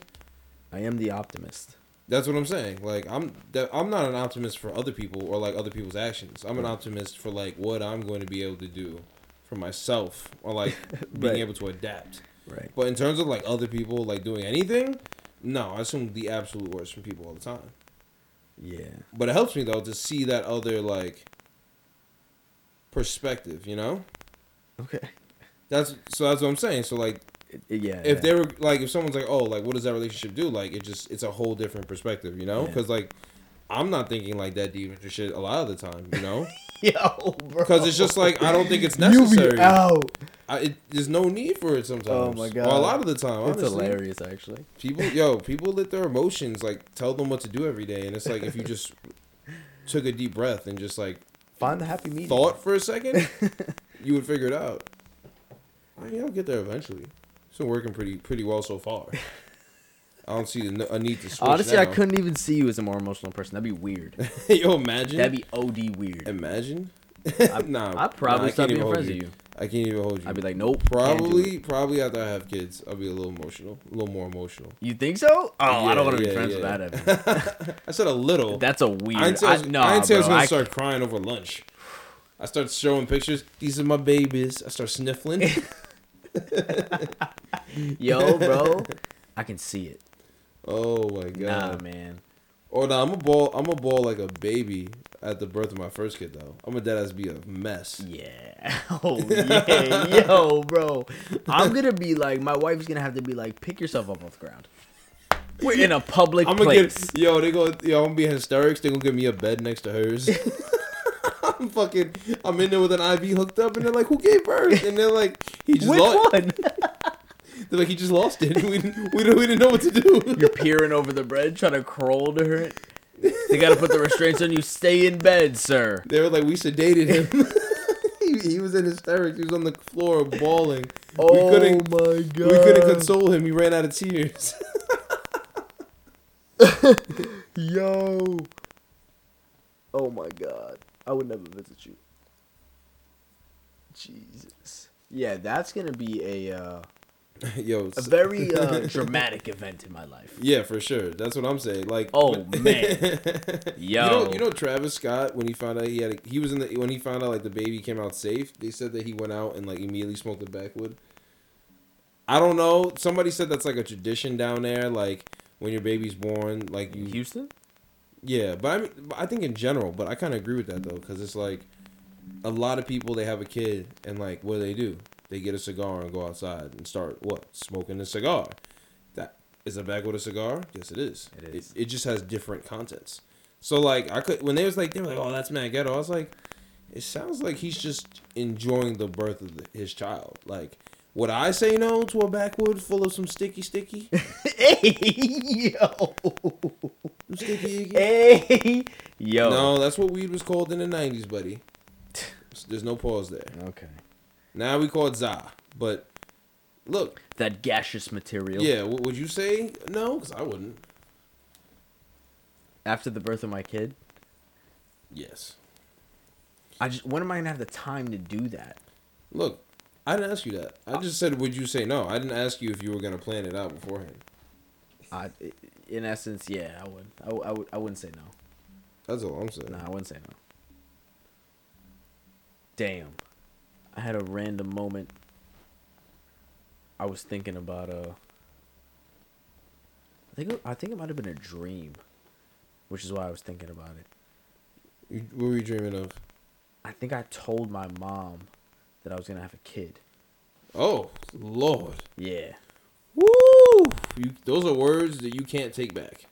I 0.71 0.79
am 0.79 0.97
the 0.97 1.11
optimist. 1.11 1.77
That's 2.09 2.27
what 2.27 2.37
I'm 2.37 2.45
saying. 2.45 2.79
Like 2.81 3.09
I'm, 3.09 3.33
that 3.51 3.69
I'm 3.73 3.89
not 3.89 4.07
an 4.07 4.15
optimist 4.15 4.59
for 4.59 4.75
other 4.77 4.91
people 4.91 5.27
or 5.27 5.37
like 5.37 5.55
other 5.55 5.69
people's 5.69 5.95
actions. 5.95 6.45
I'm 6.47 6.57
an 6.57 6.65
optimist 6.65 7.17
for 7.17 7.29
like 7.29 7.55
what 7.55 7.81
I'm 7.81 8.01
going 8.01 8.21
to 8.21 8.25
be 8.25 8.43
able 8.43 8.55
to 8.57 8.67
do 8.67 9.01
for 9.43 9.55
myself 9.55 10.29
or 10.43 10.53
like 10.53 10.75
being 11.19 11.37
able 11.37 11.53
to 11.55 11.67
adapt. 11.67 12.21
Right. 12.47 12.71
But 12.75 12.87
in 12.87 12.95
terms 12.95 13.19
of 13.19 13.27
like 13.27 13.43
other 13.45 13.67
people 13.67 14.05
like 14.05 14.23
doing 14.23 14.45
anything, 14.45 14.99
no, 15.43 15.73
I 15.75 15.81
assume 15.81 16.13
the 16.13 16.29
absolute 16.29 16.73
worst 16.73 16.93
from 16.93 17.03
people 17.03 17.25
all 17.25 17.33
the 17.33 17.41
time. 17.41 17.71
Yeah. 18.61 18.85
But 19.13 19.29
it 19.29 19.33
helps 19.33 19.55
me 19.55 19.63
though 19.63 19.81
to 19.81 19.93
see 19.93 20.23
that 20.25 20.45
other 20.45 20.81
like 20.81 21.25
perspective, 22.91 23.67
you 23.67 23.75
know? 23.75 24.03
Okay. 24.79 25.09
That's 25.69 25.95
so 26.09 26.29
that's 26.29 26.41
what 26.41 26.49
I'm 26.49 26.55
saying. 26.55 26.83
So 26.83 26.95
like 26.95 27.21
yeah. 27.69 28.01
if 28.03 28.05
yeah. 28.05 28.13
they 28.15 28.33
were 28.33 28.49
like 28.59 28.81
if 28.81 28.89
someone's 28.89 29.15
like, 29.15 29.25
"Oh, 29.27 29.43
like 29.43 29.63
what 29.63 29.75
does 29.75 29.83
that 29.83 29.93
relationship 29.93 30.35
do?" 30.35 30.49
like 30.49 30.73
it 30.73 30.83
just 30.83 31.09
it's 31.11 31.23
a 31.23 31.31
whole 31.31 31.55
different 31.55 31.87
perspective, 31.87 32.39
you 32.39 32.45
know? 32.45 32.67
Yeah. 32.67 32.73
Cuz 32.73 32.89
like 32.89 33.13
I'm 33.69 33.89
not 33.89 34.09
thinking 34.09 34.37
like 34.37 34.53
that 34.55 34.73
deep 34.73 34.91
into 34.91 35.09
shit 35.09 35.31
a 35.33 35.39
lot 35.39 35.61
of 35.61 35.67
the 35.67 35.91
time, 35.91 36.09
you 36.13 36.21
know? 36.21 36.47
Yo, 36.81 37.35
bro. 37.49 37.65
Cuz 37.65 37.87
it's 37.87 37.97
just 37.97 38.17
like 38.17 38.41
I 38.41 38.51
don't 38.51 38.67
think 38.67 38.83
it's 38.83 38.97
You 38.97 39.09
be 39.09 39.17
necessary. 39.17 39.59
out. 39.59 40.11
I, 40.49 40.59
it, 40.59 40.75
there's 40.89 41.09
no 41.09 41.23
need 41.23 41.57
for 41.57 41.75
it 41.75 41.85
sometimes. 41.85 42.09
Oh 42.09 42.33
my 42.33 42.49
God. 42.49 42.67
Or 42.67 42.75
a 42.75 42.79
lot 42.79 42.99
of 42.99 43.05
the 43.05 43.15
time, 43.15 43.49
It's 43.49 43.57
honestly. 43.57 43.85
hilarious, 43.85 44.21
actually. 44.21 44.65
People, 44.79 45.03
yo, 45.05 45.37
people 45.37 45.73
let 45.73 45.91
their 45.91 46.03
emotions 46.05 46.63
like 46.63 46.93
tell 46.95 47.13
them 47.13 47.29
what 47.29 47.41
to 47.41 47.49
do 47.49 47.67
every 47.67 47.85
day, 47.85 48.07
and 48.07 48.15
it's 48.15 48.27
like 48.27 48.43
if 48.43 48.55
you 48.55 48.63
just 48.63 48.93
took 49.87 50.05
a 50.05 50.11
deep 50.11 50.33
breath 50.35 50.65
and 50.67 50.77
just 50.79 50.97
like 50.97 51.19
Find 51.59 51.81
the 51.81 51.85
happy 51.85 52.09
medium. 52.09 52.29
thought 52.29 52.61
for 52.63 52.75
a 52.75 52.79
second, 52.79 53.27
you 54.03 54.13
would 54.13 54.25
figure 54.25 54.47
it 54.47 54.53
out. 54.53 54.83
I 56.01 56.05
mean, 56.05 56.21
I'll 56.21 56.29
get 56.29 56.45
there 56.45 56.59
eventually. 56.59 57.05
It's 57.49 57.57
been 57.57 57.67
working 57.67 57.93
pretty 57.93 58.17
pretty 58.17 58.43
well 58.43 58.61
so 58.61 58.77
far. 58.77 59.07
I 60.27 60.33
don't 60.35 60.47
see 60.47 60.67
the, 60.67 60.93
a 60.93 60.99
need 60.99 61.21
to 61.21 61.29
switch. 61.29 61.41
Honestly, 61.41 61.77
I 61.77 61.85
couldn't 61.85 62.19
even 62.19 62.35
see 62.35 62.55
you 62.55 62.67
as 62.69 62.77
a 62.77 62.81
more 62.81 62.97
emotional 62.97 63.31
person. 63.31 63.55
That'd 63.55 63.63
be 63.63 63.71
weird. 63.71 64.15
yo, 64.49 64.75
imagine. 64.75 65.17
That'd 65.17 65.31
be 65.31 65.45
OD 65.53 65.95
weird. 65.97 66.27
imagine. 66.27 66.91
I, 67.39 67.61
Nah, 67.67 68.03
I'd 68.05 68.15
probably 68.17 68.47
nah, 68.47 68.53
stop 68.53 68.55
can't 68.55 68.69
being 68.69 68.71
even 68.71 68.81
hold 68.81 68.93
friends 68.95 69.09
you. 69.09 69.15
with 69.15 69.23
you. 69.23 69.31
I 69.59 69.61
can't 69.67 69.87
even 69.87 70.03
hold 70.03 70.23
you. 70.23 70.29
I'd 70.29 70.35
be 70.35 70.41
like, 70.41 70.55
nope. 70.55 70.83
can't 70.89 70.89
do 70.91 70.97
it. 70.97 71.17
probably, 71.27 71.59
probably 71.59 72.01
after 72.01 72.21
I 72.21 72.27
have 72.27 72.47
kids, 72.47 72.83
I'll 72.87 72.95
be 72.95 73.07
a 73.07 73.11
little 73.11 73.29
emotional, 73.35 73.79
a 73.91 73.95
little 73.95 74.13
more 74.13 74.27
emotional. 74.27 74.71
You 74.81 74.93
think 74.93 75.17
so? 75.17 75.53
Oh, 75.59 75.85
I 75.87 75.95
don't 75.95 76.05
want 76.05 76.17
to 76.19 76.23
be 76.23 76.31
friends 76.31 76.53
yeah. 76.53 76.77
with 76.77 77.05
that. 77.05 77.81
I 77.87 77.91
said 77.91 78.07
a 78.07 78.11
little. 78.13 78.57
That's 78.59 78.81
a 78.81 78.87
weird. 78.87 79.21
I 79.21 79.25
didn't 79.25 79.39
say 79.39 79.47
I, 79.47 79.53
was, 79.53 79.65
no, 79.65 79.81
I, 79.81 79.95
I 79.95 79.97
was 79.99 80.09
gonna 80.09 80.33
I- 80.35 80.45
start 80.45 80.69
crying 80.71 81.01
over 81.01 81.17
lunch. 81.19 81.63
I 82.39 82.45
start 82.45 82.69
showing 82.69 83.07
pictures. 83.07 83.43
These 83.57 83.79
are 83.79 83.83
my 83.83 83.97
babies. 83.97 84.61
I 84.61 84.69
start 84.69 84.89
sniffling. 84.91 85.41
Yo, 87.99 88.37
bro, 88.37 88.83
I 89.35 89.43
can 89.43 89.57
see 89.57 89.87
it. 89.87 90.01
oh 90.67 91.09
my 91.09 91.29
Nah, 91.29 91.69
god. 91.71 91.81
man. 91.81 92.19
Oh, 92.71 92.81
or 92.81 92.87
no, 92.87 93.01
I'm 93.01 93.11
a 93.11 93.17
ball. 93.17 93.51
I'm 93.53 93.67
a 93.67 93.75
ball 93.75 94.03
like 94.03 94.19
a 94.19 94.27
baby 94.27 94.89
at 95.21 95.39
the 95.39 95.47
birth 95.47 95.71
of 95.71 95.77
my 95.79 95.89
first 95.89 96.19
kid 96.19 96.33
though. 96.33 96.55
I'm 96.65 96.75
a 96.75 96.81
dead 96.81 96.97
ass 96.97 97.11
be 97.11 97.27
a 97.29 97.35
mess. 97.45 98.01
Yeah. 98.05 98.29
Oh 99.03 99.19
yeah, 99.29 100.07
yo, 100.25 100.63
bro. 100.63 101.05
I'm 101.47 101.71
gonna 101.73 101.93
be 101.93 102.15
like, 102.15 102.41
my 102.41 102.55
wife's 102.57 102.85
gonna 102.87 103.01
have 103.01 103.15
to 103.15 103.21
be 103.21 103.33
like, 103.33 103.61
pick 103.61 103.79
yourself 103.79 104.09
up 104.09 104.23
off 104.23 104.39
the 104.39 104.47
ground. 104.47 104.67
We're 105.61 105.79
in 105.79 105.91
a 105.91 105.99
public 105.99 106.47
I'm 106.47 106.55
gonna 106.57 106.69
place. 106.69 107.11
get 107.11 107.21
yo. 107.21 107.39
They 107.39 107.51
go 107.51 107.67
yo. 107.83 107.99
I'm 107.99 108.05
gonna 108.05 108.15
be 108.15 108.27
hysterics. 108.27 108.79
They 108.79 108.89
gonna 108.89 109.01
give 109.01 109.15
me 109.15 109.25
a 109.25 109.33
bed 109.33 109.61
next 109.61 109.81
to 109.81 109.91
hers. 109.91 110.29
I'm 111.59 111.69
fucking. 111.69 112.15
I'm 112.45 112.59
in 112.61 112.69
there 112.69 112.79
with 112.79 112.91
an 112.91 113.01
IV 113.01 113.37
hooked 113.37 113.59
up, 113.59 113.77
and 113.77 113.85
they're 113.85 113.93
like, 113.93 114.07
"Who 114.07 114.17
gave 114.17 114.43
birth?" 114.43 114.83
And 114.83 114.97
they're 114.97 115.11
like, 115.11 115.41
"He 115.65 115.73
just 115.73 115.89
Which 115.89 115.99
lost." 115.99 116.33
one? 116.33 116.51
They're 117.69 117.79
like, 117.79 117.87
"He 117.87 117.95
just 117.95 118.11
lost 118.11 118.41
it. 118.41 118.63
We 118.63 118.79
didn't. 118.79 119.13
We 119.13 119.23
didn't, 119.23 119.39
we 119.39 119.47
didn't 119.47 119.59
know 119.59 119.69
what 119.69 119.81
to 119.81 119.91
do." 119.91 120.21
You're 120.39 120.49
peering 120.49 120.91
over 120.91 121.11
the 121.11 121.23
bread, 121.23 121.55
trying 121.55 121.73
to 121.73 121.83
crawl 121.83 122.33
to 122.33 122.45
her. 122.45 122.69
They 123.49 123.57
gotta 123.57 123.75
put 123.75 123.91
the 123.91 123.99
restraints 123.99 124.41
on 124.41 124.51
you. 124.51 124.61
Stay 124.61 125.07
in 125.07 125.17
bed, 125.17 125.57
sir. 125.57 126.03
They 126.05 126.21
were 126.21 126.29
like, 126.29 126.43
"We 126.43 126.55
sedated 126.55 127.07
him." 127.07 127.47
he, 128.43 128.51
he 128.51 128.59
was 128.59 128.75
in 128.75 128.85
hysterics. 128.85 129.37
He 129.37 129.43
was 129.43 129.53
on 129.53 129.63
the 129.63 129.73
floor 129.73 130.23
bawling. 130.23 130.85
Oh 131.17 131.33
we 131.33 131.51
couldn't. 131.51 131.89
my 131.89 132.21
god. 132.21 132.51
We 132.51 132.57
couldn't 132.59 132.93
console 132.93 133.31
him. 133.31 133.43
He 133.43 133.51
ran 133.51 133.73
out 133.73 133.85
of 133.85 133.95
tears. 133.95 134.53
Yo. 137.55 138.37
Oh 139.93 140.11
my 140.11 140.29
god. 140.29 140.79
I 141.05 141.13
would 141.13 141.27
never 141.27 141.43
visit 141.43 141.85
you. 141.85 141.95
Jesus. 143.95 144.89
Yeah, 145.09 145.35
that's 145.37 145.71
gonna 145.71 145.93
be 145.93 146.23
a 146.23 146.55
uh, 146.55 146.81
Yo, 147.55 147.91
a 147.97 148.01
very 148.01 148.53
uh, 148.53 148.79
dramatic 148.87 149.47
event 149.47 149.83
in 149.83 149.91
my 149.93 150.05
life. 150.05 150.37
yeah, 150.41 150.63
for 150.63 150.79
sure. 150.79 151.09
That's 151.11 151.35
what 151.35 151.45
I'm 151.45 151.59
saying. 151.59 151.87
Like, 151.87 152.09
Oh, 152.13 152.43
man. 152.45 153.19
You 153.77 153.95
Yo. 153.95 154.07
know, 154.07 154.31
you 154.33 154.39
know 154.39 154.49
Travis 154.49 154.93
Scott 154.95 155.35
when 155.35 155.47
he 155.47 155.53
found 155.53 155.79
out 155.79 155.87
he 155.87 156.01
had 156.01 156.13
a, 156.13 156.29
he 156.29 156.39
was 156.39 156.51
in 156.51 156.59
the 156.59 156.67
when 156.77 156.89
he 156.89 156.97
found 156.99 157.23
out 157.23 157.29
like 157.29 157.43
the 157.43 157.49
baby 157.49 157.79
came 157.79 157.99
out 157.99 158.15
safe. 158.15 158.53
They 158.57 158.71
said 158.71 158.91
that 158.93 159.05
he 159.05 159.13
went 159.13 159.31
out 159.33 159.55
and 159.55 159.65
like 159.65 159.79
immediately 159.79 160.15
smoked 160.15 160.43
the 160.43 160.49
backwood. 160.51 160.95
I 162.27 162.39
don't 162.39 162.57
know. 162.57 162.91
Somebody 162.97 163.31
said 163.31 163.49
that's 163.49 163.65
like 163.65 163.77
a 163.77 163.83
tradition 163.83 164.35
down 164.37 164.63
there. 164.63 164.89
Like 164.89 165.29
when 165.59 165.71
your 165.71 165.81
baby's 165.81 166.15
born, 166.15 166.65
like 166.67 166.95
you 166.95 167.05
Houston? 167.05 167.49
Yeah, 168.23 168.55
but 168.55 168.67
I 168.71 168.77
mean, 168.81 168.91
I 169.15 169.25
think 169.27 169.43
in 169.43 169.53
general, 169.53 169.91
but 169.91 170.07
I 170.07 170.15
kind 170.15 170.33
of 170.33 170.41
agree 170.41 170.55
with 170.57 170.67
that 170.67 170.83
though, 170.83 170.97
because 170.97 171.21
it's 171.21 171.35
like 171.35 171.61
a 172.43 172.49
lot 172.49 172.79
of 172.79 172.85
people 172.87 173.13
they 173.15 173.25
have 173.25 173.41
a 173.41 173.45
kid 173.45 173.87
and 174.05 174.19
like 174.19 174.43
what 174.43 174.55
do 174.55 174.59
they 174.59 174.73
do? 174.73 174.97
They 175.29 175.39
get 175.39 175.53
a 175.53 175.59
cigar 175.59 176.01
and 176.01 176.13
go 176.13 176.25
outside 176.25 176.73
and 176.77 176.87
start 176.87 177.21
what 177.21 177.45
smoking 177.55 177.99
a 177.99 178.05
cigar. 178.05 178.47
That 179.15 179.37
is 179.65 179.77
a 179.77 179.83
bag 179.83 180.05
with 180.05 180.15
a 180.15 180.19
cigar. 180.19 180.63
Yes, 180.73 180.91
it 180.91 180.97
is. 180.97 181.29
It 181.37 181.55
is. 181.55 181.73
It, 181.75 181.85
just 181.85 182.05
has 182.05 182.21
different 182.21 182.65
contents. 182.65 183.21
So 183.59 183.79
like 183.79 184.11
I 184.11 184.21
could 184.21 184.41
when 184.41 184.55
they 184.55 184.63
was 184.63 184.77
like 184.77 184.93
they 184.93 185.01
were 185.01 185.07
like 185.07 185.17
oh 185.17 185.31
that's 185.31 185.51
man 185.51 185.71
ghetto. 185.71 185.93
I 185.93 185.97
was 185.97 186.09
like, 186.09 186.35
it 186.93 187.03
sounds 187.03 187.43
like 187.43 187.57
he's 187.57 187.77
just 187.77 188.21
enjoying 188.35 188.93
the 188.93 189.07
birth 189.07 189.41
of 189.41 189.57
the, 189.57 189.65
his 189.77 189.93
child. 189.93 190.39
Like. 190.45 190.77
Would 191.15 191.31
I 191.31 191.49
say 191.49 191.77
no 191.77 192.03
to 192.03 192.19
a 192.19 192.29
backwood 192.29 192.79
full 192.79 193.03
of 193.03 193.11
some 193.11 193.25
sticky 193.25 193.63
sticky? 193.63 194.07
hey, 194.55 194.95
yo. 195.73 196.13
Sticky 197.33 197.81
icky? 197.81 197.97
Hey, 197.97 198.83
yo. 199.17 199.49
No, 199.49 199.79
that's 199.79 199.97
what 199.97 200.11
weed 200.11 200.29
was 200.29 200.43
called 200.43 200.71
in 200.71 200.77
the 200.77 200.85
'90s, 200.85 201.27
buddy. 201.27 201.57
There's 202.67 202.83
no 202.83 202.95
pause 202.95 203.29
there. 203.29 203.47
Okay. 203.63 203.87
Now 204.57 204.79
we 204.79 204.87
call 204.87 205.07
it 205.07 205.15
za. 205.15 205.51
But 205.77 206.07
look, 206.87 207.21
That 207.37 207.61
gaseous 207.61 208.11
material. 208.11 208.63
yeah, 208.63 208.79
w- 208.79 208.97
would 209.03 209.15
you 209.15 209.27
say 209.27 209.71
no? 209.89 210.15
Because 210.15 210.31
I 210.33 210.41
wouldn't. 210.41 210.77
After 212.85 213.09
the 213.09 213.19
birth 213.19 213.43
of 213.43 213.49
my 213.49 213.61
kid, 213.61 213.93
Yes. 215.13 215.55
I 216.81 216.89
just 216.89 217.05
when 217.05 217.21
am 217.23 217.31
I 217.31 217.37
gonna 217.37 217.49
have 217.49 217.57
the 217.59 217.65
time 217.65 218.07
to 218.09 218.17
do 218.17 218.49
that? 218.49 218.77
Look, 219.31 219.63
I 220.05 220.15
didn't 220.15 220.31
ask 220.31 220.45
you 220.45 220.51
that. 220.53 220.75
I 220.85 220.93
uh, 220.93 221.01
just 221.01 221.17
said, 221.19 221.39
would 221.39 221.55
you 221.55 221.65
say 221.65 221.85
no? 221.85 222.07
I 222.07 222.19
didn't 222.19 222.37
ask 222.37 222.61
you 222.61 222.69
if 222.71 222.83
you 222.83 222.91
were 222.91 222.99
gonna 222.99 223.17
plan 223.17 223.45
it 223.45 223.55
out 223.55 223.79
beforehand. 223.79 224.23
I, 225.11 225.29
in 225.87 226.03
essence, 226.03 226.49
yeah, 226.49 226.81
I 226.83 226.87
would. 226.89 227.05
I, 227.23 227.29
I 227.49 227.51
would. 227.51 227.67
I 227.73 227.77
wouldn't 227.77 227.97
say 227.97 228.09
no. 228.15 228.23
That's 229.05 229.23
all 229.23 229.39
I'm 229.39 229.49
saying. 229.49 229.71
No, 229.71 229.77
I 229.77 229.87
wouldn't 229.89 230.07
say 230.07 230.17
no. 230.17 230.35
Damn, 232.75 233.13
I 233.97 234.01
had 234.01 234.15
a 234.15 234.23
random 234.23 234.73
moment. 234.73 235.09
I 236.99 237.05
was 237.07 237.23
thinking 237.23 237.57
about 237.57 237.89
uh. 237.89 238.11
I 240.31 240.35
think 240.35 240.51
it- 240.53 240.61
I 240.63 240.73
think 240.75 240.91
it 240.93 240.97
might 240.99 241.09
have 241.09 241.15
been 241.17 241.27
a 241.27 241.33
dream, 241.33 241.93
which 242.89 243.03
is 243.03 243.11
why 243.11 243.25
I 243.27 243.31
was 243.31 243.41
thinking 243.41 243.69
about 243.71 243.91
it. 243.97 245.23
What 245.33 245.47
were 245.49 245.55
you 245.55 245.61
dreaming 245.63 245.95
of? 245.95 246.11
I 246.85 246.91
think 246.91 247.11
I 247.11 247.23
told 247.31 247.71
my 247.71 247.87
mom 247.99 248.41
that 249.03 249.11
I 249.11 249.15
was 249.15 249.27
gonna 249.27 249.41
have 249.41 249.53
a 249.53 249.59
kid. 249.63 249.99
Oh 250.75 251.09
Lord. 251.33 252.03
Yeah. 252.15 252.53
Woo! 253.15 253.85
You, 254.15 254.33
those 254.45 254.63
are 254.65 254.73
words 254.73 255.17
that 255.19 255.33
you 255.33 255.41
can't 255.41 255.73
take 255.73 255.93
back. 255.95 256.25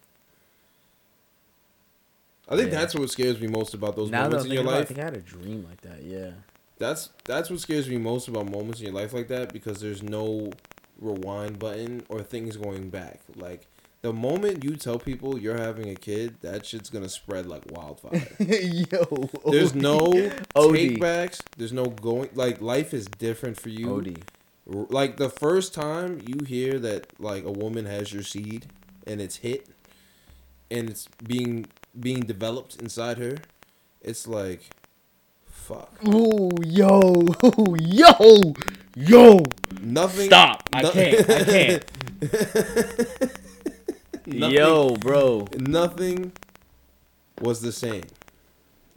I 2.47 2.55
think 2.55 2.71
Yeah. 2.71 2.79
that's 2.79 2.93
what 2.93 3.09
scares 3.09 3.39
me 3.41 3.47
most 3.47 3.73
about 3.73 3.95
those 3.95 4.11
now 4.11 4.23
moments 4.23 4.45
in 4.45 4.51
your 4.51 4.63
life. 4.63 4.73
about 4.73 4.81
I 4.81 4.85
think 4.85 4.99
I 4.99 5.03
had 5.05 5.15
a 5.17 5.21
dream 5.21 5.65
like 5.67 5.81
that. 5.81 6.03
Yeah. 6.03 6.31
That's 6.77 7.09
that's 7.23 7.49
what 7.49 7.59
scares 7.59 7.87
me 7.87 7.97
most 7.97 8.27
about 8.27 8.49
moments 8.49 8.79
in 8.79 8.87
your 8.87 8.95
life 8.95 9.13
like 9.13 9.27
that 9.29 9.53
because 9.53 9.79
there's 9.79 10.03
no 10.03 10.51
rewind 10.99 11.59
button 11.59 12.03
or 12.09 12.21
things 12.21 12.57
going 12.57 12.89
back. 12.89 13.21
Like 13.35 13.67
the 14.01 14.13
moment 14.13 14.63
you 14.63 14.75
tell 14.75 14.99
people 14.99 15.39
you're 15.39 15.57
having 15.57 15.89
a 15.89 15.95
kid, 15.95 16.35
that 16.41 16.65
shit's 16.65 16.89
gonna 16.89 17.09
spread 17.09 17.47
like 17.47 17.63
wildfire. 17.71 18.27
Yo. 18.39 19.29
There's 19.49 19.73
no 19.73 20.31
OD. 20.55 20.75
take 20.75 20.99
backs. 20.99 21.41
There's 21.57 21.73
no 21.73 21.85
going. 21.85 22.29
Like 22.33 22.61
life 22.61 22.93
is 22.93 23.07
different 23.07 23.59
for 23.59 23.69
you. 23.69 23.95
OD. 23.95 24.91
Like 24.91 25.17
the 25.17 25.29
first 25.29 25.73
time 25.73 26.21
you 26.27 26.45
hear 26.45 26.77
that 26.79 27.19
like 27.19 27.45
a 27.45 27.51
woman 27.51 27.85
has 27.85 28.11
your 28.11 28.23
seed 28.23 28.67
and 29.07 29.21
it's 29.21 29.37
hit 29.37 29.69
and 30.69 30.89
it's 30.89 31.07
being 31.25 31.67
being 31.99 32.21
developed 32.21 32.75
inside 32.81 33.17
her, 33.17 33.37
it's 34.01 34.27
like 34.27 34.69
fuck. 35.65 35.89
Ooh, 36.07 36.51
yo, 36.63 37.23
yo, 37.79 38.53
yo. 38.95 39.43
Nothing. 39.81 40.25
Stop. 40.27 40.69
I 40.73 40.81
can't. 40.83 41.29
I 41.29 41.43
can't. 41.43 41.83
Nothing- 44.27 44.55
Yo, 44.55 44.95
bro. 44.95 45.47
Nothing 45.57 46.31
was 47.41 47.61
the 47.61 47.71
same 47.71 48.03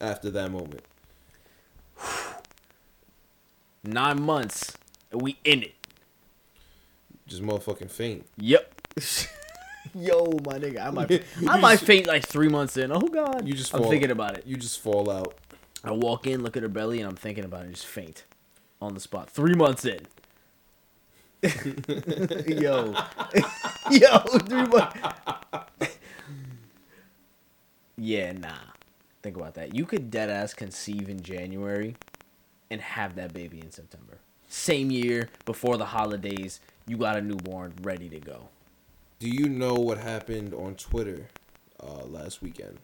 after 0.00 0.30
that 0.30 0.50
moment. 0.50 0.82
Nine 3.84 4.22
months. 4.22 4.76
and 5.12 5.22
We 5.22 5.38
in 5.44 5.62
it. 5.62 5.74
Just 7.26 7.42
motherfucking 7.42 7.90
faint. 7.90 8.26
Yep. 8.38 8.74
Yo, 9.94 10.24
my 10.46 10.58
nigga, 10.58 10.86
I 10.86 10.90
might, 10.90 11.22
I 11.48 11.56
might 11.60 11.80
faint 11.80 12.06
like 12.06 12.26
three 12.26 12.48
months 12.48 12.76
in. 12.76 12.90
Oh 12.92 13.00
God, 13.00 13.46
You 13.46 13.54
just 13.54 13.74
I'm 13.74 13.84
thinking 13.84 14.10
about 14.10 14.36
it. 14.38 14.46
You 14.46 14.56
just 14.56 14.80
fall 14.80 15.10
out. 15.10 15.34
I 15.88 15.92
walk 15.92 16.26
in, 16.26 16.42
look 16.42 16.54
at 16.54 16.62
her 16.62 16.68
belly, 16.68 17.00
and 17.00 17.08
I'm 17.08 17.16
thinking 17.16 17.44
about 17.44 17.64
it. 17.64 17.70
Just 17.70 17.86
faint 17.86 18.24
on 18.80 18.92
the 18.92 19.00
spot. 19.00 19.30
Three 19.30 19.54
months 19.54 19.86
in. 19.86 20.00
yo, 22.46 22.94
yo, 23.90 24.18
three 24.18 24.66
months. 24.66 24.98
yeah, 27.96 28.32
nah. 28.32 28.52
Think 29.22 29.36
about 29.36 29.54
that. 29.54 29.74
You 29.74 29.86
could 29.86 30.10
dead 30.10 30.28
ass 30.28 30.52
conceive 30.52 31.08
in 31.08 31.22
January, 31.22 31.96
and 32.70 32.82
have 32.82 33.14
that 33.14 33.32
baby 33.32 33.60
in 33.60 33.70
September. 33.70 34.18
Same 34.46 34.90
year 34.90 35.30
before 35.46 35.78
the 35.78 35.86
holidays, 35.86 36.60
you 36.86 36.98
got 36.98 37.16
a 37.16 37.22
newborn 37.22 37.72
ready 37.82 38.10
to 38.10 38.20
go. 38.20 38.48
Do 39.20 39.28
you 39.28 39.48
know 39.48 39.74
what 39.74 39.98
happened 39.98 40.52
on 40.52 40.74
Twitter 40.74 41.28
uh, 41.82 42.04
last 42.04 42.42
weekend 42.42 42.78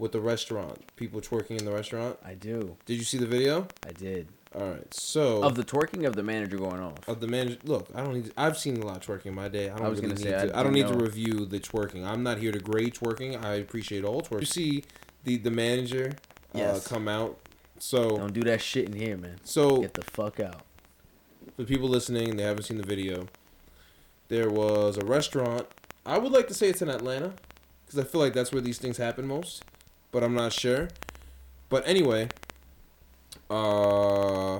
with 0.00 0.12
the 0.12 0.20
restaurant? 0.20 0.78
People 0.96 1.20
twerking 1.20 1.58
in 1.58 1.64
the 1.64 1.72
restaurant. 1.72 2.18
I 2.24 2.34
do. 2.34 2.76
Did 2.86 2.94
you 2.94 3.04
see 3.04 3.18
the 3.18 3.26
video? 3.26 3.68
I 3.86 3.92
did. 3.92 4.28
All 4.54 4.62
right. 4.68 4.92
So 4.92 5.42
Of 5.44 5.54
the 5.54 5.62
twerking 5.62 6.06
of 6.06 6.16
the 6.16 6.22
manager 6.24 6.56
going 6.56 6.80
off. 6.80 7.06
of 7.06 7.20
the 7.20 7.28
manager. 7.28 7.58
Look, 7.64 7.86
I 7.94 8.02
don't 8.02 8.14
need. 8.14 8.32
I've 8.36 8.58
seen 8.58 8.78
a 8.82 8.84
lot 8.86 8.96
of 8.96 9.06
twerking 9.06 9.26
in 9.26 9.34
my 9.34 9.48
day. 9.48 9.70
I 9.70 9.76
don't 9.76 9.86
I 9.86 9.88
was 9.88 10.00
really 10.00 10.14
gonna 10.14 10.24
need 10.24 10.40
say, 10.40 10.48
to. 10.48 10.56
I 10.56 10.60
I, 10.60 10.62
don't 10.64 10.72
need 10.72 10.86
didn't 10.86 10.98
to 10.98 11.04
review 11.04 11.44
the 11.46 11.60
twerking. 11.60 12.04
I'm 12.04 12.22
not 12.24 12.38
here 12.38 12.50
to 12.50 12.58
grade 12.58 12.94
twerking. 12.94 13.40
I 13.44 13.54
appreciate 13.54 14.02
all 14.04 14.22
twerking. 14.22 14.40
You 14.40 14.46
see 14.46 14.84
the 15.24 15.36
the 15.36 15.50
manager 15.52 16.12
uh, 16.54 16.58
Yes. 16.58 16.86
come 16.88 17.06
out 17.06 17.38
So 17.78 18.16
Don't 18.16 18.32
do 18.32 18.42
that 18.44 18.60
shit 18.60 18.86
in 18.86 18.94
here, 18.94 19.16
man. 19.16 19.36
so 19.44 19.82
Get 19.82 19.94
the 19.94 20.02
fuck 20.02 20.40
out. 20.40 20.62
for 21.56 21.64
people 21.64 21.88
listening, 21.88 22.36
they 22.36 22.42
haven't 22.42 22.64
seen 22.64 22.78
the 22.78 22.86
video. 22.86 23.28
There 24.28 24.50
was 24.50 24.96
a 24.96 25.04
restaurant. 25.04 25.66
I 26.06 26.18
would 26.18 26.32
like 26.32 26.48
to 26.48 26.54
say 26.54 26.68
it's 26.68 26.82
in 26.82 26.88
Atlanta 26.88 27.34
because 27.86 27.98
I 27.98 28.04
feel 28.04 28.20
like 28.20 28.32
that's 28.32 28.50
where 28.52 28.60
these 28.62 28.78
things 28.78 28.96
happen 28.96 29.26
most, 29.26 29.62
but 30.12 30.22
I'm 30.22 30.34
not 30.34 30.52
sure. 30.52 30.88
But 31.68 31.86
anyway, 31.86 32.28
uh, 33.48 34.56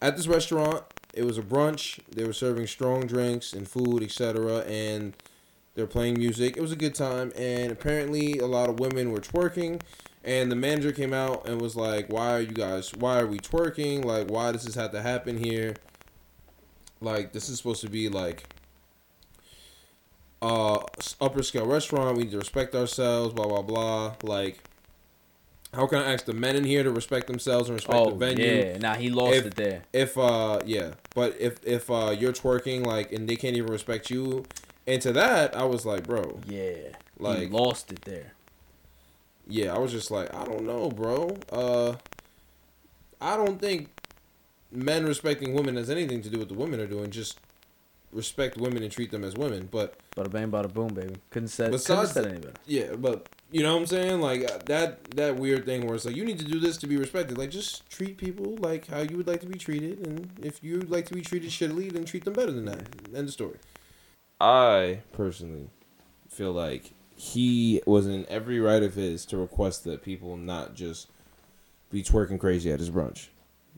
at 0.00 0.16
this 0.16 0.26
restaurant, 0.26 0.84
it 1.12 1.24
was 1.24 1.38
a 1.38 1.42
brunch. 1.42 2.00
They 2.10 2.24
were 2.24 2.32
serving 2.32 2.66
strong 2.66 3.06
drinks 3.06 3.52
and 3.52 3.68
food, 3.68 4.02
etc. 4.02 4.60
And 4.60 5.14
they're 5.74 5.86
playing 5.86 6.18
music. 6.18 6.56
It 6.56 6.60
was 6.60 6.72
a 6.72 6.76
good 6.76 6.94
time. 6.94 7.32
And 7.36 7.72
apparently, 7.72 8.38
a 8.38 8.46
lot 8.46 8.68
of 8.68 8.80
women 8.80 9.12
were 9.12 9.20
twerking. 9.20 9.80
And 10.24 10.50
the 10.50 10.56
manager 10.56 10.92
came 10.92 11.14
out 11.14 11.48
and 11.48 11.60
was 11.60 11.76
like, 11.76 12.12
"Why 12.12 12.32
are 12.32 12.40
you 12.40 12.52
guys? 12.52 12.92
Why 12.94 13.20
are 13.20 13.26
we 13.26 13.38
twerking? 13.38 14.04
Like, 14.04 14.28
why 14.30 14.52
does 14.52 14.64
this 14.64 14.74
have 14.74 14.92
to 14.92 15.00
happen 15.00 15.42
here? 15.42 15.74
Like, 17.00 17.32
this 17.32 17.48
is 17.48 17.58
supposed 17.58 17.80
to 17.82 17.88
be 17.88 18.08
like." 18.08 18.57
Uh 20.42 20.78
upper 21.20 21.42
scale 21.42 21.66
restaurant 21.66 22.16
we 22.16 22.24
need 22.24 22.30
to 22.30 22.38
respect 22.38 22.74
ourselves 22.74 23.34
blah 23.34 23.46
blah 23.46 23.62
blah 23.62 24.14
like 24.22 24.58
how 25.74 25.86
can 25.86 25.98
i 25.98 26.12
ask 26.12 26.24
the 26.26 26.32
men 26.32 26.54
in 26.56 26.64
here 26.64 26.82
to 26.84 26.90
respect 26.92 27.26
themselves 27.26 27.68
and 27.68 27.74
respect 27.74 28.04
the 28.04 28.10
Oh 28.12 28.14
venue 28.14 28.44
yeah, 28.44 28.78
nah, 28.78 28.94
he 28.94 29.10
lost 29.10 29.34
If- 29.34 29.46
it 29.46 29.54
there. 29.56 29.82
if 29.92 30.16
uh 30.16 30.60
yeah 30.64 30.92
but 31.14 31.36
if 31.40 31.58
if 31.66 31.90
uh 31.90 32.14
you're 32.18 32.32
twerking 32.32 32.86
like 32.86 33.12
and 33.12 33.28
they 33.28 33.36
can't 33.36 33.56
even 33.56 33.70
respect 33.72 34.10
you 34.10 34.44
and 34.86 35.02
to 35.02 35.12
that 35.12 35.56
i 35.56 35.64
was 35.64 35.84
like 35.84 36.06
bro 36.06 36.38
Yeah, 36.46 36.74
Like- 37.18 37.40
he 37.40 37.46
lost 37.48 37.90
it 37.92 38.02
there. 38.02 38.32
yeah 39.48 39.74
i 39.74 39.78
was 39.78 39.90
just 39.90 40.10
like 40.12 40.32
i 40.34 40.44
don't 40.44 40.64
know 40.64 40.88
bro 40.88 41.36
uh 41.50 41.96
i 43.20 43.36
don't 43.36 43.60
think 43.60 43.88
men 44.70 45.04
respecting 45.04 45.52
women 45.54 45.74
has 45.76 45.90
anything 45.90 46.22
to 46.22 46.30
do 46.30 46.38
with 46.38 46.48
the 46.48 46.54
women 46.54 46.78
are 46.78 46.86
doing 46.86 47.10
just 47.10 47.38
respect 48.12 48.56
women 48.56 48.82
and 48.82 48.90
treat 48.90 49.10
them 49.10 49.22
as 49.24 49.34
women 49.34 49.68
but 49.70 49.94
Bada 50.16 50.30
bang, 50.30 50.50
bada 50.50 50.72
boom, 50.72 50.88
baby. 50.88 51.14
Couldn't 51.30 51.48
said, 51.48 51.64
couldn't 51.66 51.72
Besides 51.78 52.12
said 52.12 52.24
the- 52.24 52.28
any 52.30 52.38
better. 52.40 52.54
Yeah, 52.66 52.94
but 52.96 53.28
you 53.52 53.62
know 53.62 53.74
what 53.74 53.80
I'm 53.82 53.86
saying? 53.86 54.20
Like 54.20 54.50
uh, 54.50 54.58
that 54.66 55.04
that 55.12 55.36
weird 55.36 55.64
thing 55.64 55.86
where 55.86 55.94
it's 55.94 56.04
like 56.04 56.16
you 56.16 56.24
need 56.24 56.38
to 56.40 56.44
do 56.44 56.58
this 56.58 56.76
to 56.78 56.86
be 56.86 56.96
respected. 56.96 57.38
Like 57.38 57.50
just 57.50 57.88
treat 57.88 58.16
people 58.18 58.56
like 58.60 58.86
how 58.88 59.00
you 59.00 59.16
would 59.16 59.26
like 59.28 59.40
to 59.42 59.46
be 59.46 59.58
treated, 59.58 60.06
and 60.06 60.28
if 60.42 60.62
you 60.64 60.78
would 60.78 60.90
like 60.90 61.06
to 61.06 61.14
be 61.14 61.22
treated 61.22 61.50
shittily, 61.50 61.92
then 61.92 62.04
treat 62.04 62.24
them 62.24 62.34
better 62.34 62.50
than 62.52 62.64
that. 62.66 62.80
End 63.14 63.28
of 63.28 63.30
story. 63.32 63.58
I 64.40 65.00
personally 65.12 65.70
feel 66.28 66.52
like 66.52 66.92
he 67.16 67.82
was 67.86 68.06
in 68.06 68.26
every 68.28 68.60
right 68.60 68.82
of 68.82 68.94
his 68.94 69.24
to 69.26 69.36
request 69.36 69.84
that 69.84 70.02
people 70.02 70.36
not 70.36 70.74
just 70.74 71.08
be 71.90 72.02
twerking 72.02 72.38
crazy 72.38 72.70
at 72.70 72.78
his 72.80 72.90
brunch. 72.90 73.28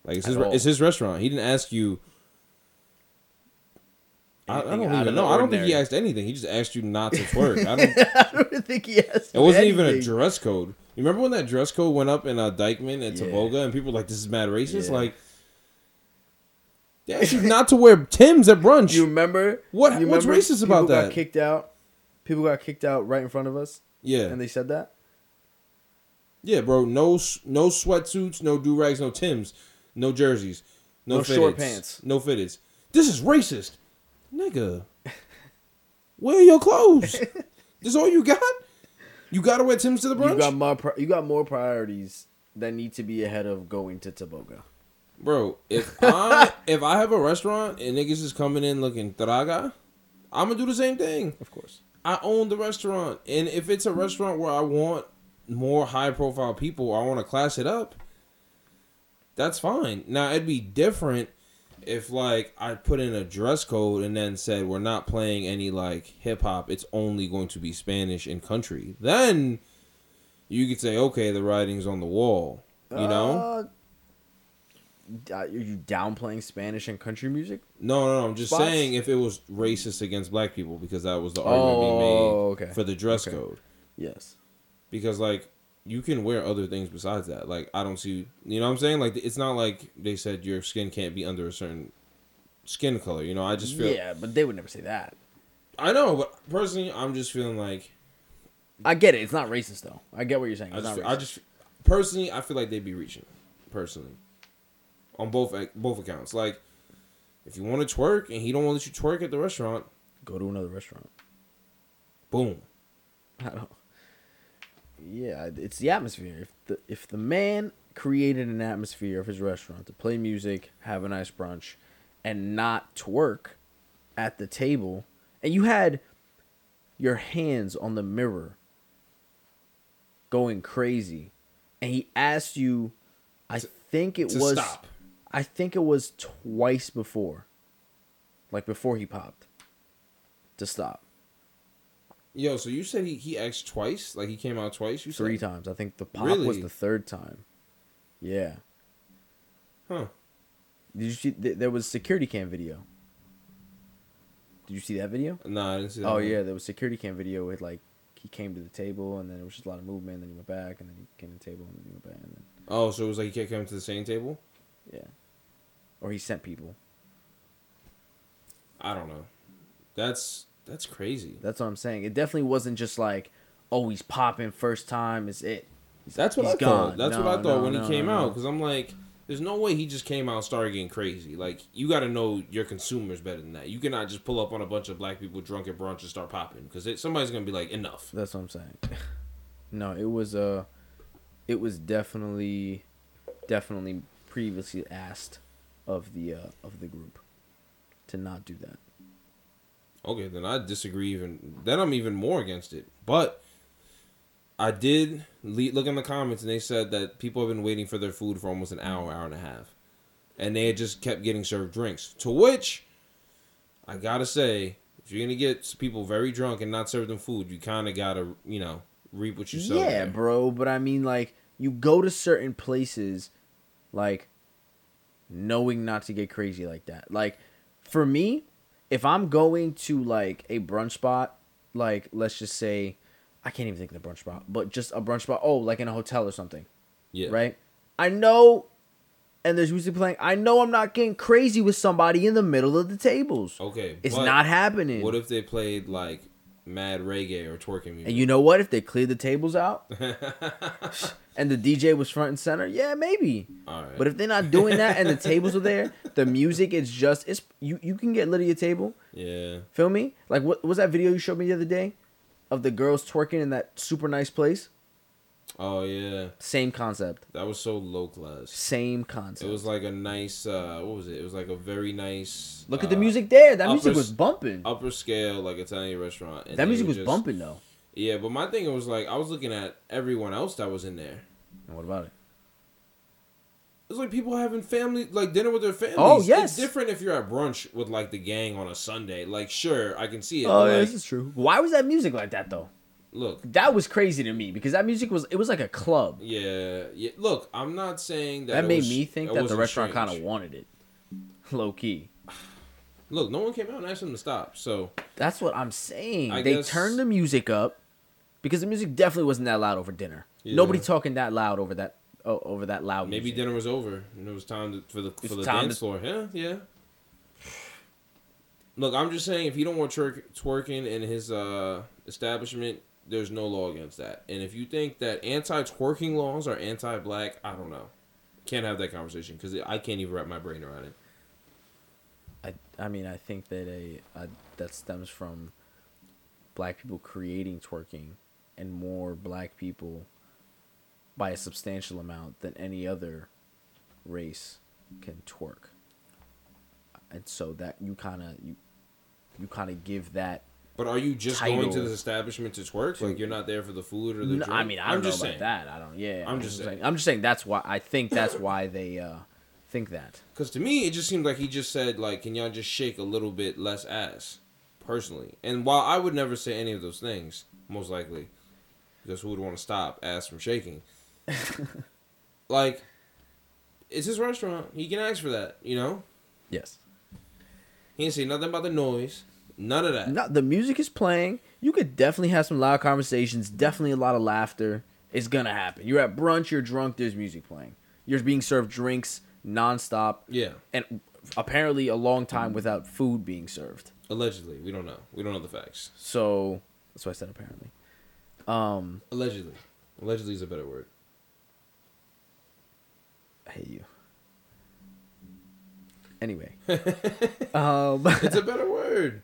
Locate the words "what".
19.73-20.01, 88.67-88.73, 100.39-100.47, 171.61-171.67, 176.37-176.47, 177.23-177.39, 188.35-188.41, 219.39-219.53, 245.03-245.15, 248.41-248.61, 260.43-260.65, 270.83-270.97, 281.77-281.85, 305.41-305.57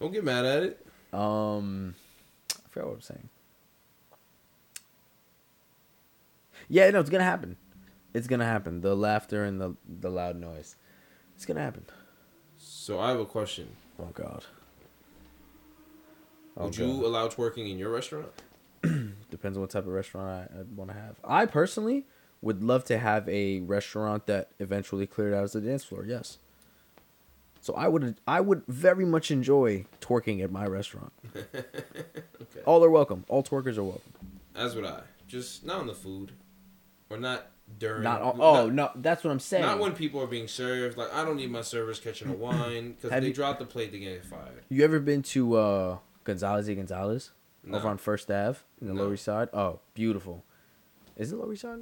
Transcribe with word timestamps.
Don't 0.00 0.12
get 0.12 0.24
mad 0.24 0.44
at 0.44 0.62
it. 0.62 0.86
Um, 1.12 1.94
I 2.52 2.68
forgot 2.68 2.88
what 2.88 2.94
I'm 2.94 3.00
saying. 3.00 3.28
Yeah, 6.68 6.90
no, 6.90 7.00
it's 7.00 7.10
gonna 7.10 7.24
happen. 7.24 7.56
It's 8.14 8.26
gonna 8.26 8.44
happen. 8.44 8.80
The 8.80 8.94
laughter 8.94 9.44
and 9.44 9.60
the 9.60 9.74
the 9.86 10.10
loud 10.10 10.36
noise. 10.36 10.76
It's 11.34 11.46
gonna 11.46 11.60
happen. 11.62 11.86
So 12.58 12.98
I 13.00 13.08
have 13.10 13.20
a 13.20 13.24
question. 13.26 13.68
Oh 13.98 14.08
God. 14.12 14.44
Oh, 16.56 16.64
Would 16.64 16.76
God. 16.76 16.84
you 16.84 17.06
allow 17.06 17.28
twerking 17.28 17.70
in 17.70 17.78
your 17.78 17.90
restaurant? 17.90 18.28
Depends 19.30 19.56
on 19.56 19.60
what 19.62 19.70
type 19.70 19.84
of 19.86 19.92
restaurant 19.92 20.50
I, 20.52 20.58
I 20.58 20.62
want 20.74 20.90
to 20.90 20.96
have. 20.96 21.16
I 21.24 21.46
personally 21.46 22.04
would 22.42 22.62
love 22.62 22.84
to 22.84 22.98
have 22.98 23.28
a 23.28 23.60
restaurant 23.60 24.26
that 24.26 24.50
eventually 24.58 25.06
cleared 25.06 25.34
out 25.34 25.44
as 25.44 25.54
a 25.54 25.60
dance 25.60 25.84
floor. 25.84 26.04
Yes. 26.04 26.38
So 27.60 27.74
I 27.74 27.88
would 27.88 28.20
I 28.26 28.40
would 28.40 28.62
very 28.68 29.04
much 29.04 29.30
enjoy 29.30 29.84
twerking 30.00 30.42
at 30.42 30.50
my 30.50 30.66
restaurant. 30.66 31.12
Okay. 32.40 32.60
All 32.64 32.82
are 32.84 32.88
welcome. 32.90 33.24
All 33.28 33.42
twerkers 33.42 33.76
are 33.76 33.82
welcome. 33.84 34.12
As 34.54 34.74
would 34.74 34.84
I. 34.86 35.00
Just 35.26 35.66
not 35.66 35.80
on 35.80 35.86
the 35.86 35.92
food, 35.94 36.32
or 37.10 37.18
not 37.18 37.48
during. 37.78 38.02
Not 38.04 38.22
all, 38.22 38.36
oh 38.40 38.68
not, 38.70 38.96
no, 38.96 39.02
that's 39.02 39.22
what 39.24 39.30
I'm 39.32 39.40
saying. 39.40 39.64
Not 39.64 39.78
when 39.80 39.92
people 39.92 40.22
are 40.22 40.26
being 40.26 40.48
served. 40.48 40.96
Like 40.96 41.12
I 41.12 41.24
don't 41.24 41.36
need 41.36 41.50
my 41.50 41.60
servers 41.62 42.00
catching 42.00 42.30
a 42.30 42.32
wine 42.46 42.92
because 42.92 43.10
they 43.20 43.26
you- 43.26 43.34
drop 43.34 43.58
the 43.58 43.66
plate 43.66 43.92
to 43.92 43.98
get 43.98 44.24
fired. 44.24 44.62
You 44.70 44.82
ever 44.84 44.98
been 45.00 45.22
to 45.24 45.56
uh, 45.56 45.98
Gonzalez 46.24 46.68
y 46.68 46.74
Gonzalez 46.74 47.32
over 47.70 47.88
on 47.88 47.98
First 47.98 48.30
Ave 48.30 48.60
in 48.80 48.86
the 48.86 48.94
No. 48.94 49.02
Lower 49.02 49.14
East 49.14 49.24
Side? 49.24 49.48
Oh, 49.52 49.80
beautiful. 49.94 50.44
Is 51.16 51.32
it 51.32 51.36
Lower 51.36 51.52
East 51.52 51.62
Side? 51.62 51.80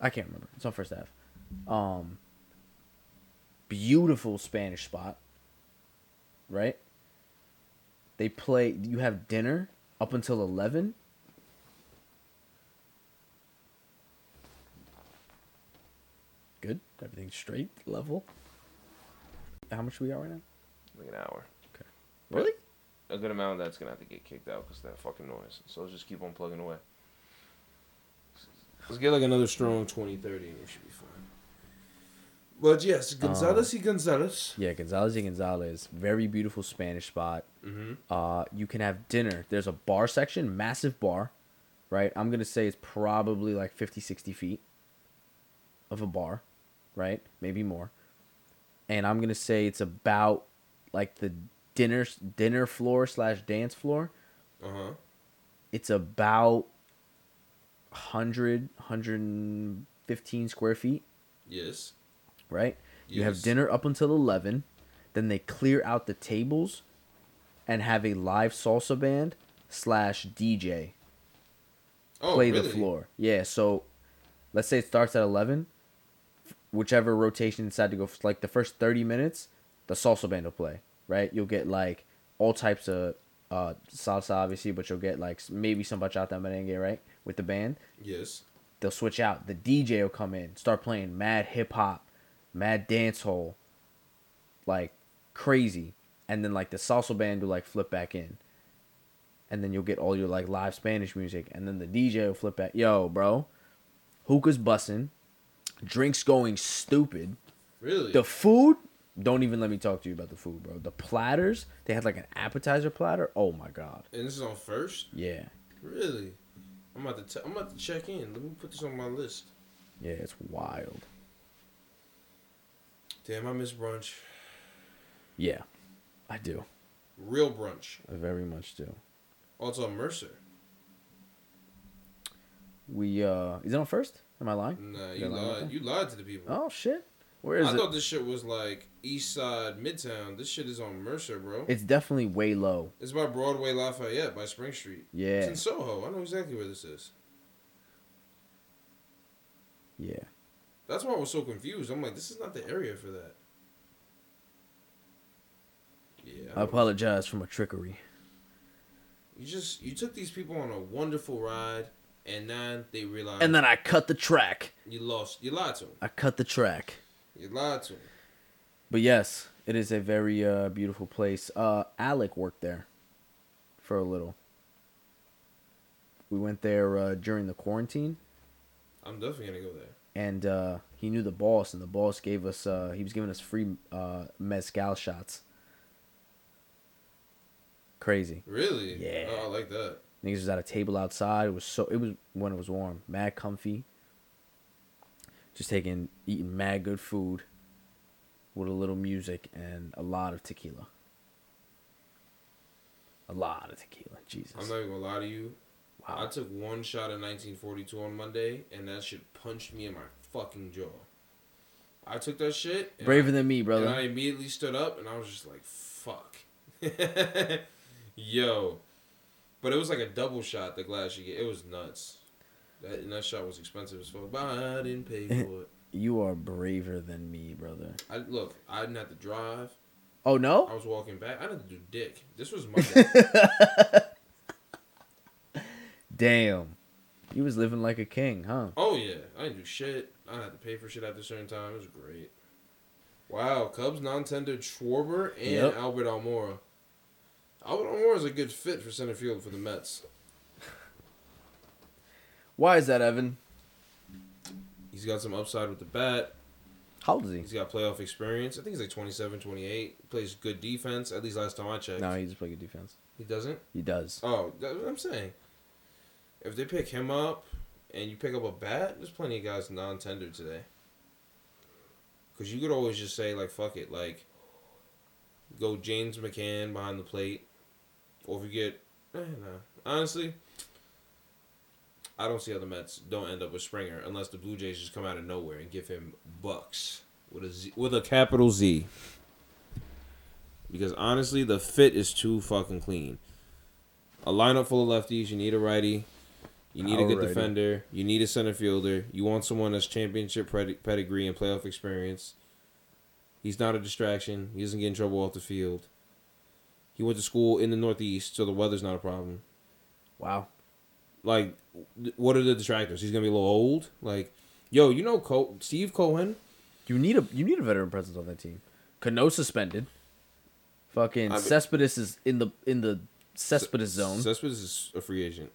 I 0.00 0.10
can't 0.10 0.26
remember. 0.26 0.48
It's 0.56 0.66
on 0.66 0.72
First 0.72 0.92
Ave. 0.92 1.06
Um, 1.66 2.18
beautiful 3.72 4.36
Spanish 4.36 4.84
spot. 4.84 5.16
Right. 6.50 6.76
They 8.18 8.28
play. 8.28 8.68
You 8.68 8.98
have 8.98 9.26
dinner 9.28 9.70
up 9.98 10.12
until 10.12 10.42
eleven. 10.42 10.92
Good. 16.60 16.80
Everything's 17.02 17.34
straight 17.34 17.70
level. 17.86 18.24
How 19.70 19.80
much 19.80 19.98
we 20.00 20.08
got 20.08 20.20
right 20.20 20.30
now? 20.30 20.40
Like 20.98 21.08
an 21.08 21.14
hour. 21.14 21.46
Okay. 21.74 21.86
Really? 22.30 22.52
A 23.08 23.16
good 23.16 23.30
amount 23.30 23.52
of 23.52 23.58
that's 23.58 23.78
gonna 23.78 23.90
have 23.90 24.00
to 24.00 24.04
get 24.04 24.22
kicked 24.24 24.48
out 24.48 24.68
because 24.68 24.82
that 24.82 24.98
fucking 24.98 25.26
noise. 25.26 25.60
So 25.64 25.80
let's 25.80 25.94
just 25.94 26.06
keep 26.06 26.22
on 26.22 26.32
plugging 26.32 26.60
away. 26.60 26.76
Let's 28.90 28.98
get 29.00 29.12
like 29.12 29.22
another 29.22 29.46
strong 29.46 29.86
20, 29.86 30.16
30 30.16 30.48
and 30.48 30.60
we 30.60 30.66
should 30.66 30.84
be 30.84 30.90
fine. 30.90 31.01
But 32.62 32.84
yes, 32.84 33.14
Gonzalez 33.14 33.74
y 33.74 33.80
Gonzalez. 33.80 34.54
Yeah, 34.56 34.72
Gonzalez 34.72 35.16
y 35.16 35.22
Gonzalez, 35.22 35.88
very 35.92 36.28
beautiful 36.28 36.62
Spanish 36.62 37.08
spot. 37.08 37.44
Mm-hmm. 37.66 37.94
Uh, 38.08 38.44
you 38.54 38.68
can 38.68 38.80
have 38.80 39.08
dinner. 39.08 39.46
There's 39.48 39.66
a 39.66 39.72
bar 39.72 40.06
section, 40.06 40.56
massive 40.56 41.00
bar, 41.00 41.32
right? 41.90 42.12
I'm 42.14 42.30
gonna 42.30 42.44
say 42.44 42.68
it's 42.68 42.76
probably 42.80 43.52
like 43.52 43.72
50, 43.72 44.00
60 44.00 44.32
feet 44.32 44.60
of 45.90 46.00
a 46.00 46.06
bar, 46.06 46.42
right? 46.94 47.20
Maybe 47.40 47.64
more. 47.64 47.90
And 48.88 49.08
I'm 49.08 49.20
gonna 49.20 49.34
say 49.34 49.66
it's 49.66 49.80
about 49.80 50.44
like 50.92 51.16
the 51.16 51.32
dinner 51.74 52.06
dinner 52.36 52.68
floor 52.68 53.08
slash 53.08 53.42
dance 53.42 53.74
floor. 53.74 54.12
Uh 54.62 54.68
huh. 54.72 54.90
It's 55.72 55.90
about 55.90 56.66
100, 57.90 58.68
115 58.76 60.48
square 60.48 60.74
feet, 60.76 61.02
Yes. 61.48 61.94
Right? 62.52 62.76
You 63.08 63.24
have 63.24 63.42
dinner 63.42 63.68
up 63.70 63.84
until 63.84 64.10
11. 64.10 64.62
Then 65.14 65.28
they 65.28 65.38
clear 65.40 65.82
out 65.84 66.06
the 66.06 66.14
tables 66.14 66.82
and 67.68 67.82
have 67.82 68.06
a 68.06 68.14
live 68.14 68.52
salsa 68.52 68.98
band 68.98 69.34
slash 69.68 70.26
DJ 70.26 70.92
Oh, 72.20 72.34
play 72.34 72.50
really? 72.50 72.66
the 72.68 72.72
floor. 72.74 73.08
Yeah, 73.18 73.42
so 73.42 73.82
let's 74.52 74.68
say 74.68 74.78
it 74.78 74.86
starts 74.86 75.14
at 75.16 75.22
11. 75.22 75.66
Whichever 76.70 77.14
rotation 77.14 77.66
decide 77.66 77.90
to 77.90 77.96
go, 77.96 78.08
like 78.22 78.40
the 78.40 78.48
first 78.48 78.78
30 78.78 79.04
minutes, 79.04 79.48
the 79.88 79.94
salsa 79.94 80.28
band 80.30 80.44
will 80.46 80.52
play, 80.52 80.80
right? 81.08 81.30
You'll 81.34 81.44
get 81.46 81.66
like 81.68 82.04
all 82.38 82.54
types 82.54 82.88
of 82.88 83.14
uh, 83.50 83.74
salsa, 83.94 84.30
obviously, 84.34 84.70
but 84.72 84.88
you'll 84.88 84.98
get 84.98 85.18
like 85.18 85.42
maybe 85.50 85.84
some 85.84 86.00
bachata 86.00 86.30
merengue, 86.40 86.80
right? 86.80 87.00
With 87.26 87.36
the 87.36 87.42
band. 87.42 87.76
Yes. 88.02 88.44
They'll 88.80 88.90
switch 88.90 89.20
out. 89.20 89.46
The 89.46 89.54
DJ 89.54 90.00
will 90.02 90.08
come 90.08 90.32
in, 90.32 90.56
start 90.56 90.82
playing 90.82 91.18
mad 91.18 91.46
hip 91.46 91.74
hop, 91.74 92.01
mad 92.54 92.88
dancehall, 92.88 93.54
like 94.66 94.92
crazy. 95.34 95.94
And 96.28 96.44
then 96.44 96.54
like 96.54 96.70
the 96.70 96.76
salsa 96.76 97.16
band 97.16 97.42
will 97.42 97.48
like 97.48 97.64
flip 97.66 97.90
back 97.90 98.14
in. 98.14 98.36
And 99.50 99.62
then 99.62 99.72
you'll 99.72 99.82
get 99.82 99.98
all 99.98 100.16
your 100.16 100.28
like 100.28 100.48
live 100.48 100.74
Spanish 100.74 101.14
music. 101.14 101.46
And 101.52 101.68
then 101.68 101.78
the 101.78 101.86
DJ 101.86 102.26
will 102.26 102.34
flip 102.34 102.56
back. 102.56 102.70
Yo, 102.74 103.08
bro. 103.08 103.46
Hookah's 104.26 104.56
bussing. 104.58 105.08
Drinks 105.84 106.22
going 106.22 106.56
stupid. 106.56 107.36
Really? 107.80 108.12
The 108.12 108.22
food, 108.24 108.76
don't 109.20 109.42
even 109.42 109.60
let 109.60 109.68
me 109.68 109.76
talk 109.76 110.02
to 110.02 110.08
you 110.08 110.14
about 110.14 110.30
the 110.30 110.36
food, 110.36 110.62
bro. 110.62 110.78
The 110.78 110.92
platters, 110.92 111.66
they 111.84 111.92
had 111.94 112.04
like 112.04 112.16
an 112.16 112.26
appetizer 112.36 112.88
platter. 112.88 113.30
Oh 113.36 113.52
my 113.52 113.68
god. 113.70 114.04
and 114.12 114.26
this 114.26 114.36
is 114.36 114.42
on 114.42 114.54
first. 114.54 115.08
Yeah. 115.12 115.42
Really? 115.82 116.32
I'm 116.94 117.04
about 117.06 117.26
to. 117.28 117.34
T- 117.34 117.44
I'm 117.44 117.52
about 117.52 117.70
to 117.70 117.76
check 117.76 118.08
in. 118.08 118.32
Let 118.32 118.42
me 118.42 118.50
put 118.58 118.70
this 118.70 118.82
on 118.84 118.96
my 118.96 119.06
list. 119.06 119.46
Yeah, 120.00 120.12
it's 120.12 120.34
wild. 120.48 121.00
Damn, 123.24 123.46
I 123.46 123.52
miss 123.52 123.72
brunch. 123.72 124.14
Yeah. 125.36 125.62
I 126.28 126.38
do. 126.38 126.64
Real 127.16 127.52
brunch. 127.52 127.98
I 128.10 128.16
very 128.16 128.44
much 128.44 128.74
do. 128.74 128.94
Also, 129.58 129.88
Mercer. 129.88 130.38
We 132.88 133.24
uh 133.24 133.58
is 133.62 133.72
it 133.72 133.76
on 133.76 133.86
first? 133.86 134.22
Am 134.40 134.48
I 134.48 134.54
lying? 134.54 134.92
Nah, 134.92 135.12
you 135.12 135.28
lied. 135.28 135.70
You 135.70 135.80
lied 135.80 136.10
to 136.10 136.16
the 136.16 136.24
people. 136.24 136.52
Oh 136.52 136.68
shit. 136.68 137.06
Where 137.42 137.58
is 137.58 137.66
it? 137.66 137.70
I 137.70 137.74
it? 137.74 137.78
thought 137.78 137.92
this 137.92 138.04
shit 138.04 138.24
was 138.24 138.44
like 138.44 138.88
East 139.02 139.34
Side, 139.34 139.78
Midtown. 139.78 140.36
This 140.36 140.48
shit 140.48 140.66
is 140.66 140.80
on 140.80 141.02
Mercer, 141.02 141.38
bro. 141.38 141.64
It's 141.68 141.82
definitely 141.82 142.26
way 142.26 142.54
low. 142.54 142.92
It's 143.00 143.12
by 143.12 143.26
Broadway 143.26 143.72
Lafayette 143.72 144.34
by 144.34 144.46
Spring 144.46 144.72
Street. 144.72 145.04
Yeah. 145.12 145.28
It's 145.28 145.48
in 145.48 145.56
Soho. 145.56 146.06
I 146.06 146.10
know 146.10 146.20
exactly 146.22 146.54
where 146.54 146.66
this 146.66 146.84
is. 146.84 147.10
Yeah. 149.98 150.24
That's 150.88 151.04
why 151.04 151.14
I 151.14 151.18
was 151.18 151.30
so 151.30 151.42
confused. 151.42 151.90
I'm 151.90 152.02
like, 152.02 152.14
this 152.14 152.30
is 152.30 152.38
not 152.40 152.54
the 152.54 152.68
area 152.68 152.94
for 152.96 153.08
that. 153.08 153.34
Yeah. 156.24 156.50
I 156.56 156.62
apologize 156.62 157.26
for 157.26 157.36
my 157.36 157.46
trickery. 157.46 157.96
You 159.36 159.46
just 159.46 159.82
you 159.82 159.94
took 159.94 160.14
these 160.14 160.30
people 160.30 160.56
on 160.56 160.70
a 160.70 160.78
wonderful 160.78 161.40
ride, 161.40 161.86
and 162.26 162.48
then 162.48 162.84
they 162.92 163.04
realized. 163.04 163.42
And 163.42 163.54
then 163.54 163.64
I 163.64 163.76
cut 163.76 164.06
the 164.06 164.14
track. 164.14 164.72
you 164.88 165.00
lost. 165.00 165.42
You 165.42 165.50
lied 165.50 165.76
to 165.76 165.84
them. 165.86 165.94
I 166.00 166.08
cut 166.08 166.36
the 166.36 166.44
track. 166.44 166.98
You 167.38 167.48
lied 167.48 167.82
to 167.84 167.94
them. 167.94 168.02
But 168.90 169.00
yes, 169.00 169.48
it 169.66 169.74
is 169.74 169.90
a 169.90 170.00
very 170.00 170.44
uh 170.44 170.68
beautiful 170.68 171.06
place. 171.06 171.50
Uh 171.56 171.84
Alec 171.98 172.36
worked 172.36 172.60
there 172.60 172.86
for 173.80 173.98
a 173.98 174.04
little. 174.04 174.36
We 176.30 176.38
went 176.38 176.62
there 176.62 176.96
uh 176.98 177.14
during 177.14 177.46
the 177.46 177.54
quarantine 177.54 178.16
I'm 179.04 179.18
definitely 179.18 179.46
gonna 179.46 179.60
go 179.60 179.72
there. 179.72 179.96
And 180.14 180.44
uh 180.44 180.78
he 180.96 181.10
knew 181.10 181.22
the 181.22 181.32
boss 181.32 181.72
and 181.72 181.82
the 181.82 181.86
boss 181.86 182.20
gave 182.20 182.44
us 182.44 182.66
uh 182.66 182.92
he 182.94 183.02
was 183.02 183.12
giving 183.12 183.30
us 183.30 183.40
free 183.40 183.66
uh 183.90 184.24
mezcal 184.38 184.94
shots. 184.94 185.42
Crazy. 188.00 188.42
Really? 188.46 188.96
Yeah. 188.96 189.28
Oh, 189.30 189.44
I 189.44 189.46
like 189.46 189.70
that. 189.70 189.98
Niggas 190.24 190.34
was 190.34 190.48
at 190.48 190.58
a 190.58 190.62
table 190.62 190.96
outside. 190.96 191.46
It 191.46 191.54
was 191.54 191.64
so 191.64 191.86
it 191.86 191.96
was 191.96 192.14
when 192.32 192.52
it 192.52 192.56
was 192.56 192.68
warm, 192.68 193.02
mad 193.08 193.36
comfy. 193.36 193.84
Just 195.54 195.70
taking 195.70 196.08
eating 196.26 196.56
mad 196.56 196.82
good 196.82 197.00
food 197.00 197.42
with 198.54 198.68
a 198.68 198.72
little 198.72 198.96
music 198.96 199.48
and 199.54 199.92
a 199.96 200.02
lot 200.02 200.34
of 200.34 200.42
tequila. 200.42 200.88
A 203.28 203.32
lot 203.32 203.70
of 203.70 203.78
tequila. 203.78 204.18
Jesus. 204.26 204.54
I'm 204.58 204.68
not 204.68 204.78
even 204.78 204.90
gonna 204.90 205.04
lie 205.04 205.18
to 205.20 205.26
you. 205.26 205.54
I 206.06 206.26
took 206.26 206.50
one 206.50 206.82
shot 206.82 207.10
of 207.10 207.20
1942 207.20 208.02
on 208.02 208.16
Monday, 208.16 208.64
and 208.72 208.88
that 208.88 209.02
shit 209.04 209.32
punched 209.34 209.72
me 209.72 209.86
in 209.86 209.94
my 209.94 210.00
fucking 210.32 210.72
jaw. 210.72 210.88
I 212.06 212.18
took 212.18 212.38
that 212.38 212.54
shit. 212.54 212.98
Braver 213.04 213.28
I- 213.28 213.32
than 213.32 213.46
me, 213.46 213.62
brother. 213.62 213.86
And 213.86 213.94
I 213.94 214.00
immediately 214.00 214.48
stood 214.48 214.74
up, 214.74 214.98
and 214.98 215.08
I 215.08 215.16
was 215.16 215.28
just 215.28 215.46
like, 215.46 215.62
"Fuck, 215.64 216.36
yo!" 218.16 218.78
But 219.60 219.72
it 219.72 219.76
was 219.76 219.88
like 219.90 220.00
a 220.00 220.08
double 220.08 220.42
shot. 220.42 220.74
The 220.76 220.82
glass 220.82 221.16
you 221.16 221.24
get, 221.24 221.38
it 221.40 221.46
was 221.46 221.64
nuts. 221.64 222.18
That 222.82 222.98
and 222.98 223.12
that 223.12 223.24
shot 223.24 223.46
was 223.46 223.58
expensive 223.60 224.00
as 224.00 224.08
fuck, 224.08 224.32
but 224.32 224.42
I 224.42 224.82
didn't 224.82 225.04
pay 225.08 225.28
for 225.44 225.62
it. 225.62 225.68
You 225.92 226.20
are 226.22 226.34
braver 226.34 227.00
than 227.00 227.30
me, 227.30 227.54
brother. 227.54 227.94
I 228.10 228.16
look, 228.16 228.54
I 228.68 228.80
didn't 228.80 228.96
have 228.96 229.10
to 229.10 229.14
drive. 229.14 229.70
Oh 230.26 230.36
no! 230.36 230.66
I 230.66 230.74
was 230.74 230.84
walking 230.84 231.18
back. 231.18 231.38
I 231.40 231.46
didn't 231.46 231.68
do 231.68 231.78
dick. 231.90 232.24
This 232.36 232.50
was 232.50 232.66
Monday. 232.68 233.04
Damn. 236.16 236.76
You 237.34 237.44
was 237.44 237.56
living 237.56 237.80
like 237.82 237.98
a 237.98 238.04
king, 238.04 238.44
huh? 238.44 238.68
oh 238.76 238.96
yeah, 238.96 239.14
I 239.38 239.44
didn't 239.44 239.58
do 239.58 239.64
shit. 239.64 240.12
I 240.30 240.34
have 240.36 240.52
to 240.52 240.58
pay 240.58 240.76
for 240.76 240.88
shit 240.88 241.02
at 241.02 241.16
a 241.16 241.22
certain 241.22 241.46
time. 241.46 241.72
It 241.72 241.76
was 241.78 241.86
great. 241.86 242.30
Wow, 243.28 243.66
Cubs 243.66 244.00
non-tendered 244.02 244.60
Schwarber 244.60 245.32
and 245.38 245.50
Yep. 245.50 245.76
Albert 245.76 246.04
Almora. 246.04 246.58
Albert 247.66 247.86
Almora 247.88 248.16
is 248.16 248.24
a 248.24 248.30
good 248.30 248.52
fit 248.52 248.82
for 248.82 248.90
center 248.90 249.14
field 249.14 249.42
for 249.42 249.48
the 249.48 249.56
Mets. 249.56 250.02
Why 252.56 252.76
is 252.76 252.86
that, 252.86 253.00
Evan? 253.00 253.38
He's 254.90 255.06
got 255.06 255.22
some 255.22 255.32
upside 255.32 255.70
with 255.70 255.78
the 255.78 255.84
bat. 255.86 256.34
How 257.04 257.14
old 257.14 257.24
is 257.24 257.32
he? 257.32 257.38
He's 257.38 257.52
got 257.52 257.70
playoff 257.70 257.98
experience. 257.98 258.58
I 258.58 258.62
think 258.62 258.74
he's 258.76 258.80
like 258.80 258.90
27, 258.90 259.40
28. 259.40 260.10
Plays 260.10 260.34
good 260.34 260.60
defense, 260.60 261.10
at 261.10 261.24
least 261.24 261.36
last 261.36 261.56
time 261.56 261.68
I 261.68 261.78
checked. 261.78 262.00
No, 262.02 262.12
he 262.14 262.26
just 262.26 262.38
play 262.38 262.50
good 262.50 262.60
defense. 262.60 262.94
He 263.16 263.24
doesn't? 263.24 263.58
He 263.72 263.80
does. 263.82 264.20
Oh, 264.22 264.52
that's 264.60 264.76
what 264.76 264.86
I'm 264.86 264.98
saying. 264.98 265.32
If 266.44 266.56
they 266.56 266.64
pick 266.64 266.88
him 266.88 267.10
up 267.10 267.46
and 267.94 268.10
you 268.10 268.16
pick 268.16 268.34
up 268.34 268.44
a 268.44 268.52
bat, 268.52 268.96
there's 268.98 269.10
plenty 269.10 269.38
of 269.38 269.44
guys 269.44 269.70
non-tender 269.70 270.30
today. 270.30 270.60
Because 272.32 272.52
you 272.52 272.60
could 272.60 272.70
always 272.70 272.98
just 272.98 273.14
say, 273.14 273.34
like, 273.34 273.50
fuck 273.50 273.76
it. 273.76 273.92
Like, 273.92 274.24
go 275.60 275.76
James 275.76 276.18
McCann 276.18 276.72
behind 276.72 276.98
the 276.98 277.04
plate. 277.04 277.46
Or 278.26 278.38
if 278.38 278.52
you 278.52 278.62
get... 278.62 278.80
Eh, 279.14 279.18
no. 279.18 279.60
Honestly, 279.84 280.34
I 282.18 282.28
don't 282.28 282.40
see 282.40 282.52
how 282.52 282.58
the 282.58 282.66
Mets 282.66 282.98
don't 282.98 283.28
end 283.28 283.42
up 283.42 283.52
with 283.52 283.62
Springer 283.62 284.00
unless 284.06 284.28
the 284.28 284.38
Blue 284.38 284.56
Jays 284.56 284.78
just 284.78 284.94
come 284.94 285.04
out 285.04 285.18
of 285.18 285.24
nowhere 285.24 285.58
and 285.58 285.70
give 285.70 285.88
him 285.88 286.14
bucks 286.42 287.02
with 287.30 287.44
a 287.44 287.50
Z, 287.50 287.72
with 287.76 287.94
a 287.94 288.00
capital 288.00 288.50
Z. 288.50 288.86
Because 290.70 290.92
honestly, 290.94 291.44
the 291.44 291.58
fit 291.58 291.94
is 291.94 292.14
too 292.14 292.40
fucking 292.40 292.80
clean. 292.80 293.18
A 294.24 294.32
lineup 294.32 294.68
full 294.68 294.90
of 294.90 295.04
lefties. 295.04 295.28
You 295.28 295.36
need 295.36 295.52
a 295.52 295.58
righty. 295.58 296.04
You 296.74 296.84
need 296.84 296.98
a 297.00 297.04
good 297.06 297.20
defender. 297.20 297.84
You 297.92 298.02
need 298.04 298.22
a 298.22 298.26
center 298.26 298.54
fielder. 298.54 299.04
You 299.12 299.24
want 299.24 299.44
someone 299.44 299.72
that's 299.72 299.86
championship 299.86 300.50
pedi- 300.50 300.82
pedigree 300.82 301.26
and 301.26 301.36
playoff 301.36 301.66
experience. 301.66 302.34
He's 303.42 303.58
not 303.58 303.74
a 303.74 303.78
distraction. 303.78 304.50
He 304.54 304.62
doesn't 304.62 304.80
get 304.80 304.86
in 304.86 304.94
trouble 304.94 305.18
off 305.18 305.32
the 305.34 305.40
field. 305.40 305.86
He 306.94 307.02
went 307.02 307.16
to 307.16 307.22
school 307.22 307.58
in 307.58 307.70
the 307.70 307.76
Northeast, 307.76 308.36
so 308.36 308.44
the 308.44 308.52
weather's 308.52 308.82
not 308.82 308.94
a 308.94 308.98
problem. 308.98 309.42
Wow. 310.18 310.46
Like, 311.22 311.56
what 312.16 312.36
are 312.36 312.42
the 312.42 312.54
distractors? 312.54 313.00
He's 313.00 313.10
gonna 313.10 313.22
be 313.22 313.28
a 313.28 313.32
little 313.32 313.46
old. 313.46 313.90
Like, 314.00 314.32
yo, 314.70 314.90
you 314.90 315.02
know, 315.02 315.18
Co- 315.18 315.56
Steve 315.60 315.92
Cohen. 315.92 316.36
You 316.86 316.98
need 316.98 317.16
a 317.16 317.26
you 317.32 317.44
need 317.44 317.58
a 317.58 317.62
veteran 317.62 317.90
presence 317.90 318.16
on 318.16 318.26
that 318.26 318.38
team. 318.38 318.60
Cano 319.00 319.28
suspended. 319.28 319.86
Fucking 320.90 321.30
I 321.32 321.36
mean- 321.36 321.42
Cespedes 321.44 321.96
is 321.98 322.18
in 322.24 322.38
the 322.38 322.48
in 322.66 322.80
the 322.80 323.00
Cespedes 323.34 323.90
zone. 323.90 324.20
Cespedes 324.20 324.60
is 324.60 324.92
a 324.94 325.00
free 325.00 325.22
agent. 325.22 325.50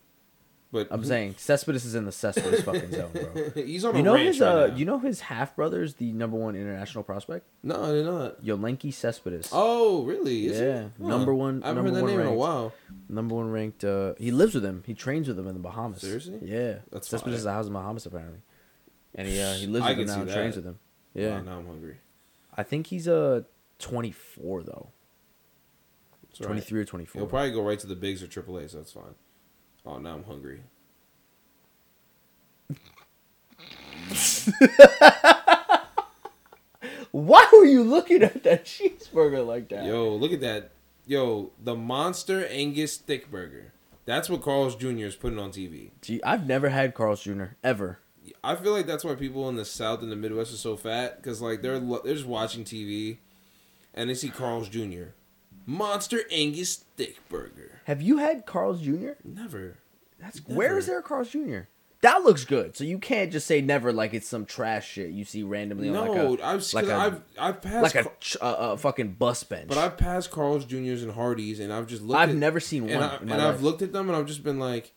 But 0.69 0.89
I'm 0.91 1.05
saying 1.05 1.35
Cespedes 1.37 1.85
is 1.85 1.95
in 1.95 2.03
the 2.03 2.11
Cespedes 2.11 2.61
fucking 2.63 2.91
zone, 2.91 3.11
bro. 3.13 3.51
he's 3.63 3.85
on 3.85 3.95
You 3.95 4.03
know 4.03 4.15
his 4.15 4.41
right 4.41 4.47
uh, 4.47 4.67
now. 4.67 4.75
you 4.75 4.83
know 4.83 4.99
his 4.99 5.21
half 5.21 5.55
brother 5.55 5.81
is 5.81 5.95
the 5.95 6.11
number 6.11 6.35
one 6.35 6.55
international 6.55 7.05
prospect, 7.05 7.45
No, 7.63 7.87
they're 7.93 8.03
not. 8.03 8.43
Yoelqui 8.43 8.93
Cespedes. 8.93 9.49
Oh, 9.53 10.03
really? 10.03 10.47
Is 10.47 10.59
Yeah, 10.59 10.87
it? 10.87 10.99
number 10.99 11.33
one- 11.33 11.63
I 11.63 11.67
haven't 11.67 11.85
number 11.85 11.89
heard 11.91 11.95
that 11.95 12.01
one 12.03 12.11
name 12.11 12.19
in 12.19 12.27
a 12.27 12.33
while. 12.33 12.73
Number 13.07 13.35
one 13.35 13.49
ranked. 13.49 13.85
Uh, 13.85 14.13
he 14.17 14.29
lives 14.31 14.55
with 14.55 14.65
him. 14.65 14.83
He 14.85 14.93
trains 14.93 15.29
with 15.29 15.39
him 15.39 15.47
in 15.47 15.53
the 15.53 15.61
Bahamas. 15.61 16.01
Seriously? 16.01 16.39
Yeah. 16.43 16.79
That's 16.91 17.07
Cespedes 17.07 17.35
has 17.37 17.45
a 17.45 17.53
house 17.53 17.67
in 17.67 17.71
the 17.73 17.79
Bahamas 17.79 18.05
apparently, 18.05 18.39
and 19.15 19.25
he 19.27 19.39
uh, 19.39 19.53
he 19.53 19.67
lives 19.67 19.87
with 19.87 19.99
him 19.99 20.05
now 20.07 20.21
and 20.21 20.29
trains 20.29 20.55
with 20.57 20.65
him. 20.65 20.79
Yeah. 21.13 21.39
Now 21.41 21.59
I'm 21.59 21.65
hungry. 21.65 21.95
I 22.55 22.63
think 22.63 22.87
he's 22.87 23.07
uh 23.07 23.43
24 23.79 24.63
though. 24.63 24.89
It's 26.29 26.41
all 26.41 26.47
right. 26.47 26.53
23 26.55 26.81
or 26.81 26.85
24. 26.85 27.19
He'll 27.21 27.29
probably 27.29 27.51
go 27.51 27.61
right 27.61 27.79
to 27.79 27.87
the 27.87 27.95
bigs 27.95 28.21
or 28.21 28.27
AAA, 28.27 28.69
so 28.69 28.77
that's 28.79 28.91
fine. 28.91 29.15
Oh, 29.87 29.99
now 29.99 30.15
I'm 30.15 30.23
hungry. 30.25 30.59
Why 37.11 37.47
were 37.53 37.65
you 37.65 37.83
looking 37.83 38.21
at 38.21 38.43
that 38.43 38.65
cheeseburger 38.65 39.47
like 39.47 39.69
that? 39.69 39.85
Yo, 39.85 40.13
look 40.13 40.33
at 40.33 40.41
that. 40.41 40.71
Yo, 41.05 41.51
the 41.63 41.73
Monster 41.73 42.45
Angus 42.47 42.97
Thick 42.97 43.31
Burger. 43.31 43.71
That's 44.05 44.29
what 44.29 44.41
Carl's 44.41 44.75
Jr. 44.75 45.05
is 45.05 45.15
putting 45.15 45.39
on 45.39 45.51
TV. 45.51 45.91
Gee, 46.01 46.21
I've 46.21 46.45
never 46.45 46.67
had 46.69 46.93
Carl's 46.93 47.23
Jr. 47.23 47.45
ever. 47.63 47.99
I 48.43 48.55
feel 48.55 48.73
like 48.73 48.87
that's 48.87 49.05
why 49.05 49.15
people 49.15 49.47
in 49.47 49.55
the 49.55 49.63
South 49.63 50.01
and 50.01 50.11
the 50.11 50.17
Midwest 50.17 50.53
are 50.53 50.57
so 50.57 50.75
fat 50.75 51.15
because 51.17 51.41
like 51.41 51.61
they're 51.61 51.79
they're 51.79 52.13
just 52.13 52.25
watching 52.25 52.65
TV, 52.65 53.19
and 53.93 54.09
they 54.09 54.13
see 54.15 54.29
Carl's 54.29 54.67
Jr. 54.67 55.11
Monster 55.67 56.21
Angus 56.31 56.77
Thick 56.95 57.19
Burger. 57.29 57.81
Have 57.83 58.01
you 58.01 58.17
had 58.17 58.45
Carl's 58.45 58.81
Jr.? 58.81 59.11
Never. 59.23 59.77
That's 60.19 60.41
Never. 60.47 60.57
where 60.57 60.77
is 60.77 60.87
there 60.87 60.97
a 60.97 61.03
Carl's 61.03 61.29
Jr. 61.29 61.61
That 62.01 62.23
looks 62.23 62.45
good. 62.45 62.77
So 62.77 62.83
you 62.83 62.99
can't 62.99 63.31
just 63.31 63.47
say 63.47 63.59
never 63.59 63.91
like 63.91 64.13
it's 64.13 64.27
some 64.27 64.45
trash 64.45 64.87
shit 64.87 65.09
you 65.09 65.25
see 65.25 65.43
randomly 65.43 65.89
on 65.89 65.93
No, 65.93 66.11
like 66.11 66.39
a 66.39 66.45
I've 66.45 66.73
like 66.73 66.85
a 66.85 66.95
I've 66.95 67.21
I've 67.37 67.61
passed 67.61 67.95
like 67.95 68.05
a, 68.05 68.09
a, 68.09 68.11
a 68.41 68.45
uh, 68.45 68.73
uh, 68.73 68.77
fucking 68.77 69.13
bus 69.13 69.43
bench. 69.43 69.67
but 69.67 69.77
I've 69.77 69.97
passed 69.97 70.31
Carl's 70.31 70.63
Juniors 70.63 71.03
and 71.03 71.11
Hardee's, 71.11 71.59
and 71.59 71.73
I've 71.73 71.87
just 71.87 72.03
looked. 72.03 72.19
I've 72.19 72.29
at, 72.29 72.35
never 72.35 72.59
seen 72.59 72.83
one 72.83 72.93
and, 72.93 73.03
I, 73.03 73.15
and. 73.15 73.33
I've 73.33 73.61
looked 73.61 73.81
at 73.81 73.91
them, 73.93 74.07
and 74.07 74.15
I've 74.15 74.27
just 74.27 74.43
been 74.43 74.59
like, 74.59 74.93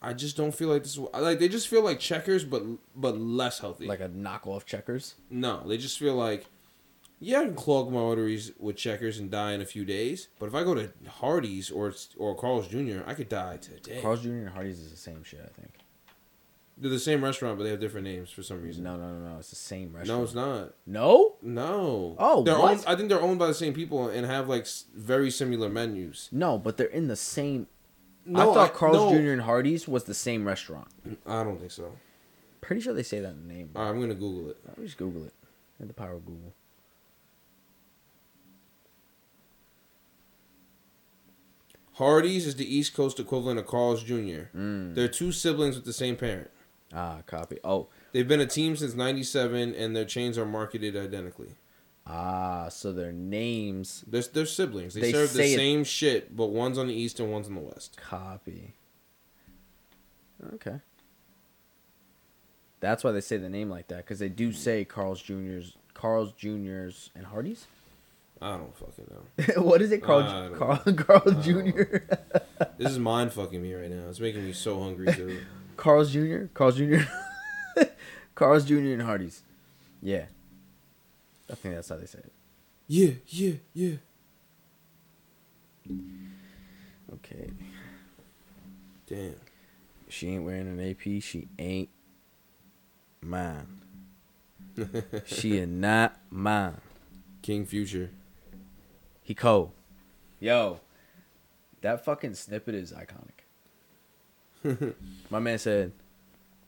I 0.00 0.12
just 0.12 0.36
don't 0.36 0.54
feel 0.54 0.68
like 0.68 0.84
this. 0.84 0.92
Is, 0.92 0.98
like 0.98 1.38
they 1.38 1.48
just 1.48 1.68
feel 1.68 1.82
like 1.82 1.98
checkers, 1.98 2.44
but 2.44 2.62
but 2.94 3.18
less 3.18 3.58
healthy. 3.58 3.86
like 3.86 4.00
a 4.00 4.08
knockoff 4.08 4.64
checkers. 4.64 5.16
no, 5.28 5.62
they 5.66 5.76
just 5.76 5.98
feel 5.98 6.14
like, 6.14 6.46
yeah, 7.22 7.40
I 7.40 7.44
can 7.44 7.54
clog 7.54 7.92
my 7.92 8.00
arteries 8.00 8.50
with 8.58 8.76
checkers 8.76 9.18
and 9.18 9.30
die 9.30 9.52
in 9.52 9.60
a 9.60 9.64
few 9.64 9.84
days. 9.84 10.28
But 10.38 10.46
if 10.46 10.54
I 10.54 10.64
go 10.64 10.74
to 10.74 10.90
Hardee's 11.08 11.70
or 11.70 11.92
or 12.16 12.34
Carl's 12.34 12.68
Jr., 12.68 13.00
I 13.06 13.14
could 13.14 13.28
die 13.28 13.58
today. 13.58 14.00
Carl's 14.02 14.22
Jr. 14.22 14.30
and 14.30 14.48
Hardee's 14.48 14.80
is 14.80 14.90
the 14.90 14.96
same 14.96 15.22
shit, 15.22 15.40
I 15.40 15.60
think. 15.60 15.72
They're 16.76 16.90
the 16.90 16.98
same 16.98 17.22
restaurant, 17.22 17.58
but 17.58 17.64
they 17.64 17.70
have 17.70 17.78
different 17.80 18.06
names 18.06 18.30
for 18.30 18.42
some 18.42 18.60
reason. 18.60 18.82
No, 18.82 18.96
no, 18.96 19.08
no, 19.12 19.34
no. 19.34 19.38
It's 19.38 19.50
the 19.50 19.56
same 19.56 19.94
restaurant. 19.94 20.18
No, 20.20 20.24
it's 20.24 20.34
not. 20.34 20.74
No? 20.84 21.36
No. 21.40 22.16
Oh, 22.18 22.42
they're 22.42 22.58
what? 22.58 22.72
owned. 22.72 22.84
I 22.88 22.96
think 22.96 23.08
they're 23.08 23.20
owned 23.22 23.38
by 23.38 23.46
the 23.46 23.54
same 23.54 23.72
people 23.72 24.08
and 24.08 24.26
have 24.26 24.48
like 24.48 24.66
very 24.92 25.30
similar 25.30 25.68
menus. 25.68 26.28
No, 26.32 26.58
but 26.58 26.76
they're 26.76 26.86
in 26.88 27.06
the 27.06 27.14
same. 27.16 27.68
No, 28.26 28.40
I 28.40 28.54
thought 28.54 28.70
I- 28.70 28.74
Carl's 28.74 28.96
no. 28.96 29.10
Jr. 29.16 29.30
and 29.30 29.42
Hardee's 29.42 29.86
was 29.86 30.04
the 30.04 30.14
same 30.14 30.44
restaurant. 30.44 30.88
I 31.24 31.44
don't 31.44 31.58
think 31.58 31.70
so. 31.70 31.92
Pretty 32.60 32.80
sure 32.80 32.94
they 32.94 33.02
say 33.04 33.20
that 33.20 33.30
in 33.30 33.46
the 33.46 33.54
name. 33.54 33.70
All 33.76 33.82
right, 33.84 33.90
I'm 33.90 34.00
gonna 34.00 34.14
Google 34.14 34.50
it. 34.50 34.78
Me 34.78 34.84
just 34.86 34.96
Google 34.96 35.24
it. 35.26 35.34
At 35.80 35.88
the 35.88 35.94
power 35.94 36.14
of 36.14 36.24
Google. 36.26 36.54
Hardee's 42.02 42.46
is 42.46 42.56
the 42.56 42.76
East 42.76 42.94
Coast 42.94 43.18
equivalent 43.20 43.58
of 43.58 43.66
Carl's 43.66 44.02
Jr. 44.02 44.48
Mm. 44.56 44.94
They're 44.94 45.08
two 45.08 45.32
siblings 45.32 45.76
with 45.76 45.84
the 45.84 45.92
same 45.92 46.16
parent. 46.16 46.50
Ah, 46.92 47.22
copy. 47.26 47.58
Oh, 47.64 47.88
They've 48.12 48.28
been 48.28 48.40
a 48.40 48.46
team 48.46 48.76
since 48.76 48.94
'97, 48.94 49.74
and 49.74 49.96
their 49.96 50.04
chains 50.04 50.36
are 50.36 50.44
marketed 50.44 50.96
identically. 50.96 51.54
ah. 52.06 52.68
So 52.68 52.92
their 52.92 53.12
names 53.12 54.04
They're, 54.06 54.22
they're 54.22 54.44
siblings. 54.46 54.92
They, 54.94 55.00
They 55.02 55.12
serve 55.12 55.32
the 55.32 55.38
say 55.38 55.52
it- 55.52 55.56
same 55.56 55.84
shit, 55.84 56.36
but 56.36 56.48
one's 56.48 56.76
on 56.76 56.88
the 56.88 56.94
east 56.94 57.18
and 57.20 57.32
one's 57.32 57.46
on 57.48 57.54
the 57.54 57.60
west. 57.60 57.96
copy. 57.96 58.74
Okay. 60.54 60.80
That's 62.80 63.04
why 63.04 63.12
they 63.12 63.20
say 63.20 63.36
the 63.36 63.48
name 63.48 63.70
like 63.70 63.86
that 63.88 63.98
because 63.98 64.18
they 64.18 64.28
do 64.28 64.52
say 64.52 64.84
Carl's 64.84 65.22
Junior's, 65.22 65.76
Carl's 65.94 66.32
Junior's, 66.32 67.10
and 67.14 67.26
Hardee's. 67.26 67.66
I 68.42 68.56
don't 68.56 68.76
fucking 68.76 69.06
know. 69.08 69.62
what 69.62 69.80
is 69.80 69.92
it, 69.92 70.02
Carl? 70.02 70.22
Don't 70.84 70.96
Carl, 70.96 71.30
Junior. 71.40 72.08
This 72.78 72.92
is 72.92 72.98
mind 72.98 73.32
fucking 73.32 73.62
me 73.62 73.74
right 73.74 73.90
now. 73.90 74.08
It's 74.08 74.18
making 74.18 74.44
me 74.44 74.52
so 74.52 74.80
hungry 74.80 75.12
too. 75.12 75.40
Carl's 75.76 76.12
Jr. 76.12 76.44
Carl's 76.52 76.76
Jr. 76.76 77.02
Carl's 78.34 78.64
Jr. 78.64 78.74
and 78.74 79.02
Hardee's. 79.02 79.42
Yeah. 80.00 80.24
I 81.50 81.54
think 81.54 81.74
that's 81.76 81.88
how 81.88 81.96
they 81.96 82.06
say 82.06 82.18
it. 82.18 82.32
yeah, 82.88 83.10
yeah, 83.26 83.54
yeah. 83.74 83.96
Okay. 87.12 87.50
Damn. 89.06 89.36
She 90.08 90.30
ain't 90.30 90.44
wearing 90.44 90.66
an 90.66 90.90
AP. 90.90 91.22
She 91.22 91.48
ain't 91.58 91.90
mine. 93.20 93.80
she 95.26 95.58
is 95.58 95.68
not 95.68 96.16
mine. 96.30 96.80
King 97.42 97.66
Future. 97.66 98.10
He 99.22 99.34
cold. 99.34 99.72
Yo. 100.40 100.80
That 101.80 102.04
fucking 102.04 102.34
snippet 102.34 102.74
is 102.74 102.92
iconic. 102.92 104.94
My 105.30 105.38
man 105.40 105.58
said, 105.58 105.92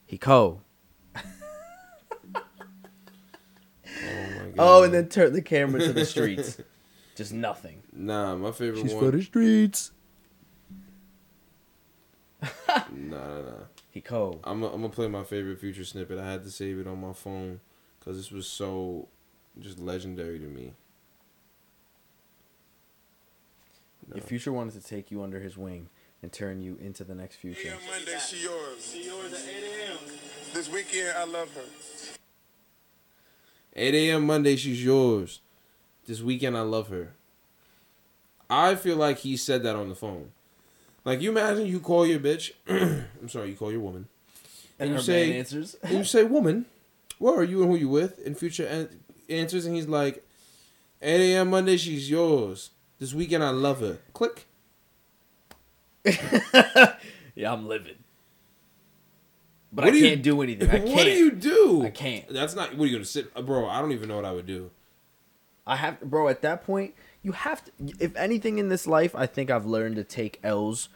he 0.07 0.19
cold. 0.19 0.61
Oh 4.07 4.27
my 4.39 4.45
god. 4.47 4.55
Oh, 4.59 4.83
and 4.83 4.93
then 4.93 5.09
turn 5.09 5.33
the 5.33 5.41
camera 5.41 5.81
to 5.81 5.93
the 5.93 6.05
streets. 6.15 6.59
Just 7.15 7.33
nothing. 7.33 7.85
Nah, 7.93 8.35
my 8.35 8.51
favorite 8.51 8.83
She's 8.83 8.93
one. 8.93 9.05
for 9.05 9.17
the 9.17 9.23
streets. 9.23 9.93
Nah, 12.43 12.49
nah, 12.93 13.39
nah. 13.41 13.53
He 13.91 14.01
cold. 14.01 14.41
I'm 14.43 14.61
gonna 14.61 14.89
play 14.89 15.07
my 15.07 15.23
favorite 15.23 15.61
future 15.61 15.85
snippet. 15.85 16.19
I 16.19 16.29
had 16.29 16.43
to 16.43 16.51
save 16.51 16.81
it 16.81 16.89
on 16.89 17.01
my 17.01 17.13
phone 17.13 17.61
because 18.01 18.17
this 18.17 18.33
was 18.33 18.49
so 18.49 19.07
just 19.61 19.79
legendary 19.79 20.41
to 20.41 20.47
me. 20.47 20.73
No. 24.09 24.17
If 24.17 24.25
Future 24.25 24.53
wanted 24.53 24.75
to 24.81 24.87
take 24.87 25.11
you 25.11 25.23
under 25.23 25.41
his 25.41 25.57
wing 25.57 25.89
and 26.23 26.33
turn 26.33 26.61
you 26.61 26.77
into 26.81 27.05
the 27.05 27.15
next 27.15 27.37
Future. 27.37 27.69
Yeah, 27.69 27.75
Monday, 27.91 28.19
she 28.27 28.43
yours. 28.43 28.91
She 28.93 29.05
yours 29.05 29.33
at 29.33 29.41
8 29.41 29.55
a.m. 29.89 29.99
This 30.53 30.71
weekend, 30.71 31.17
I 31.17 31.25
love 31.25 31.53
her. 31.55 31.63
8 33.77 33.95
a.m. 33.95 34.27
Monday, 34.27 34.57
she's 34.57 34.85
yours. 34.85 35.41
This 36.07 36.21
weekend, 36.21 36.57
I 36.57 36.61
love 36.61 36.89
her. 36.89 37.13
I 38.49 38.75
feel 38.75 38.97
like 38.97 39.19
he 39.19 39.37
said 39.37 39.63
that 39.65 39.75
on 39.75 39.89
the 39.89 39.95
phone. 39.95 40.31
Like, 41.05 41.21
you 41.21 41.31
imagine 41.31 41.67
you 41.67 41.81
call 41.81 42.07
your 42.07 42.21
bitch. 42.21 42.53
I'm 42.69 43.29
sorry, 43.29 43.51
you 43.51 43.57
call 43.57 43.73
your 43.73 43.81
woman. 43.81 44.07
And 44.79 44.91
you 44.91 44.97
her 44.97 45.03
say- 45.03 45.29
man 45.31 45.39
answers. 45.39 45.77
And 45.83 45.99
you 45.99 46.05
say, 46.05 46.25
woman, 46.25 46.67
where 47.19 47.35
are 47.37 47.45
you 47.45 47.63
and 47.63 47.71
who 47.71 47.77
are 47.77 47.81
you 47.81 47.89
with? 47.89 48.21
And 48.25 48.37
Future 48.39 48.67
an- 48.67 49.01
answers, 49.29 49.67
and 49.67 49.75
he's 49.75 49.89
like, 49.89 50.25
8 51.03 51.33
a.m. 51.35 51.51
Monday, 51.51 51.77
she's 51.77 52.09
yours. 52.11 52.71
This 52.99 53.13
weekend, 53.15 53.43
I 53.45 53.51
love 53.51 53.81
her. 53.81 53.99
Click. 54.13 54.47
yeah, 56.05 57.53
I'm 57.53 57.67
living. 57.67 57.97
But 59.73 59.87
What 59.87 59.95
I 59.95 60.01
can't 60.01 60.23
do 60.23 60.43
anything. 60.43 60.71
I 60.71 60.79
can't. 60.79 60.89
What 60.95 61.05
do 61.05 61.11
you 61.11 61.31
do? 61.33 61.83
I 61.85 61.91
can't. 61.91 62.29
That's 62.33 62.55
not. 62.55 62.77
What 62.77 62.85
are 62.85 62.87
you 62.87 62.93
gonna 62.97 63.05
sit, 63.05 63.35
bro? 63.35 63.69
I 63.69 63.81
don't 63.81 63.93
even 63.93 64.09
know 64.09 64.17
what 64.17 64.25
I 64.25 64.33
would 64.33 64.47
do. 64.47 64.71
I 65.67 65.77
have, 65.77 66.01
bro. 66.01 66.29
At 66.29 66.43
that 66.43 66.65
point, 66.65 66.95
you 67.23 67.33
have 67.33 67.65
to. 67.65 67.73
If 67.99 68.15
anything 68.17 68.59
in 68.59 68.69
this 68.69 68.87
life, 68.87 69.15
I 69.17 69.27
think 69.27 69.51
I've 69.51 69.67
learned 69.67 69.97
to 69.97 70.05
take 70.05 70.39
L's 70.45 70.89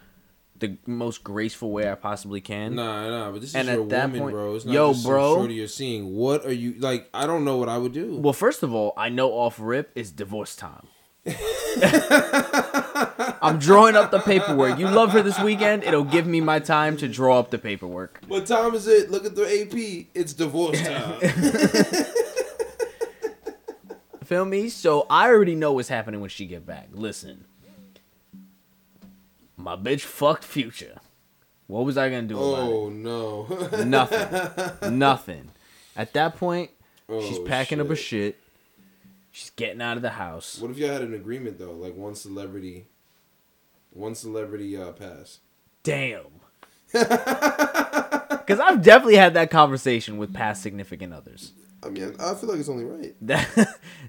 the 0.59 0.77
most 0.85 1.23
graceful 1.23 1.71
way 1.71 1.89
I 1.91 1.95
possibly 1.95 2.39
can. 2.39 2.75
Nah, 2.75 3.09
nah. 3.09 3.31
But 3.31 3.41
this 3.41 3.49
is 3.49 3.55
And 3.55 3.67
your 3.67 3.85
that 3.87 4.05
woman, 4.07 4.19
point- 4.21 4.33
bro. 4.33 4.55
It's 4.55 4.65
not 4.65 4.73
Yo, 4.73 4.91
just 4.93 5.03
some 5.03 5.11
shorty 5.13 5.55
you're 5.55 5.67
seeing. 5.67 6.15
What 6.15 6.45
are 6.45 6.53
you 6.53 6.75
like? 6.79 7.09
I 7.13 7.25
don't 7.25 7.43
know 7.43 7.57
what 7.57 7.67
I 7.67 7.77
would 7.77 7.93
do. 7.93 8.17
Well, 8.17 8.33
first 8.33 8.63
of 8.63 8.73
all, 8.73 8.93
I 8.95 9.09
know 9.09 9.31
off 9.31 9.57
rip 9.59 9.91
is 9.95 10.11
divorce 10.11 10.55
time. 10.55 10.87
I'm 13.41 13.59
drawing 13.59 13.95
up 13.95 14.11
the 14.11 14.19
paperwork. 14.19 14.79
You 14.79 14.87
love 14.87 15.11
her 15.11 15.21
this 15.21 15.39
weekend? 15.39 15.83
It'll 15.83 16.03
give 16.03 16.27
me 16.27 16.41
my 16.41 16.59
time 16.59 16.97
to 16.97 17.07
draw 17.07 17.39
up 17.39 17.49
the 17.51 17.57
paperwork. 17.57 18.21
what 18.27 18.45
time 18.45 18.73
is 18.75 18.87
it? 18.87 19.09
Look 19.11 19.25
at 19.25 19.35
the 19.35 19.43
AP. 19.43 20.07
It's 20.13 20.33
divorce 20.33 20.81
time. 20.81 21.19
Feel 24.23 24.45
me? 24.45 24.69
So 24.69 25.07
I 25.09 25.27
already 25.29 25.55
know 25.55 25.73
what's 25.73 25.89
happening 25.89 26.21
when 26.21 26.29
she 26.29 26.45
get 26.45 26.65
back. 26.65 26.89
Listen, 26.91 27.45
my 29.57 29.75
bitch 29.75 30.01
fucked 30.01 30.43
Future. 30.43 30.99
What 31.67 31.85
was 31.85 31.97
I 31.97 32.09
gonna 32.09 32.23
do 32.27 32.37
oh 32.37 32.89
no. 32.89 33.45
Nothing. 33.85 34.97
Nothing. 34.99 35.51
At 35.95 36.13
that 36.13 36.35
point, 36.37 36.69
she's 37.09 37.37
Oh, 37.39 37.43
packing 37.45 37.79
up 37.81 37.87
her 37.87 37.95
shit. 37.95 38.37
She's 39.31 39.51
getting 39.51 39.81
out 39.81 39.97
of 39.97 40.03
the 40.03 40.11
house. 40.11 40.59
What 40.59 40.71
if 40.71 40.77
y'all 40.77 40.91
had 40.91 41.01
an 41.01 41.13
agreement 41.13 41.59
though? 41.59 41.73
Like 41.73 41.95
one 41.95 42.15
celebrity, 42.15 42.87
one 43.91 44.15
celebrity 44.15 44.75
uh 44.75 44.91
pass. 44.91 45.39
Damn. 45.83 46.25
Because 48.49 48.59
I've 48.59 48.81
definitely 48.81 49.17
had 49.17 49.35
that 49.35 49.51
conversation 49.51 50.17
with 50.17 50.33
past 50.33 50.63
significant 50.63 51.13
others. 51.13 51.53
I 51.83 51.89
mean, 51.89 52.15
I 52.19 52.33
feel 52.33 52.49
like 52.49 52.59
it's 52.59 52.69
only 52.69 52.83
right. 52.83 53.15
That 53.21 53.47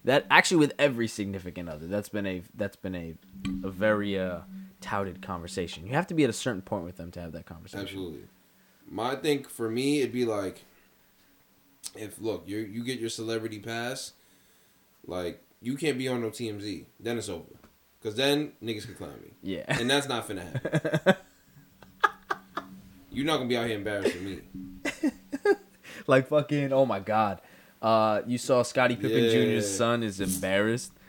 that 0.04 0.26
actually 0.30 0.56
with 0.58 0.72
every 0.78 1.08
significant 1.08 1.68
other, 1.68 1.86
that's 1.86 2.08
been 2.08 2.26
a 2.26 2.42
that's 2.54 2.76
been 2.76 2.94
a 2.94 3.14
a 3.62 3.70
very 3.70 4.18
uh, 4.18 4.40
touted 4.80 5.20
conversation. 5.20 5.86
You 5.86 5.92
have 5.92 6.06
to 6.06 6.14
be 6.14 6.24
at 6.24 6.30
a 6.30 6.34
certain 6.34 6.62
point 6.62 6.84
with 6.84 6.96
them 6.96 7.10
to 7.12 7.20
have 7.20 7.32
that 7.32 7.44
conversation. 7.44 7.86
Absolutely. 7.86 8.24
My 8.88 9.14
think 9.14 9.48
for 9.48 9.68
me, 9.70 10.00
it'd 10.00 10.12
be 10.12 10.24
like, 10.24 10.64
if 11.94 12.18
look, 12.20 12.44
you 12.46 12.58
you 12.58 12.82
get 12.82 12.98
your 12.98 13.10
celebrity 13.10 13.58
pass, 13.58 14.14
like 15.10 15.42
you 15.60 15.76
can't 15.76 15.98
be 15.98 16.08
on 16.08 16.22
no 16.22 16.30
TMZ. 16.30 16.86
Then 16.98 17.18
it's 17.18 17.28
over, 17.28 17.44
cause 18.02 18.14
then 18.14 18.52
niggas 18.62 18.86
can 18.86 18.94
clown 18.94 19.20
me, 19.22 19.32
Yeah. 19.42 19.64
and 19.68 19.90
that's 19.90 20.08
not 20.08 20.26
finna 20.28 20.50
happen. 20.52 21.14
You're 23.12 23.26
not 23.26 23.38
gonna 23.38 23.48
be 23.48 23.56
out 23.56 23.66
here 23.66 23.76
embarrassing 23.76 24.24
me. 24.24 24.38
like 26.06 26.28
fucking 26.28 26.72
oh 26.72 26.86
my 26.86 27.00
god. 27.00 27.40
Uh 27.82 28.22
you 28.26 28.38
saw 28.38 28.62
Scottie 28.62 28.96
Pippen 28.96 29.24
Yeah. 29.24 29.30
Jr.'s 29.58 29.76
son 29.76 30.02
is 30.02 30.20
embarrassed. 30.20 30.92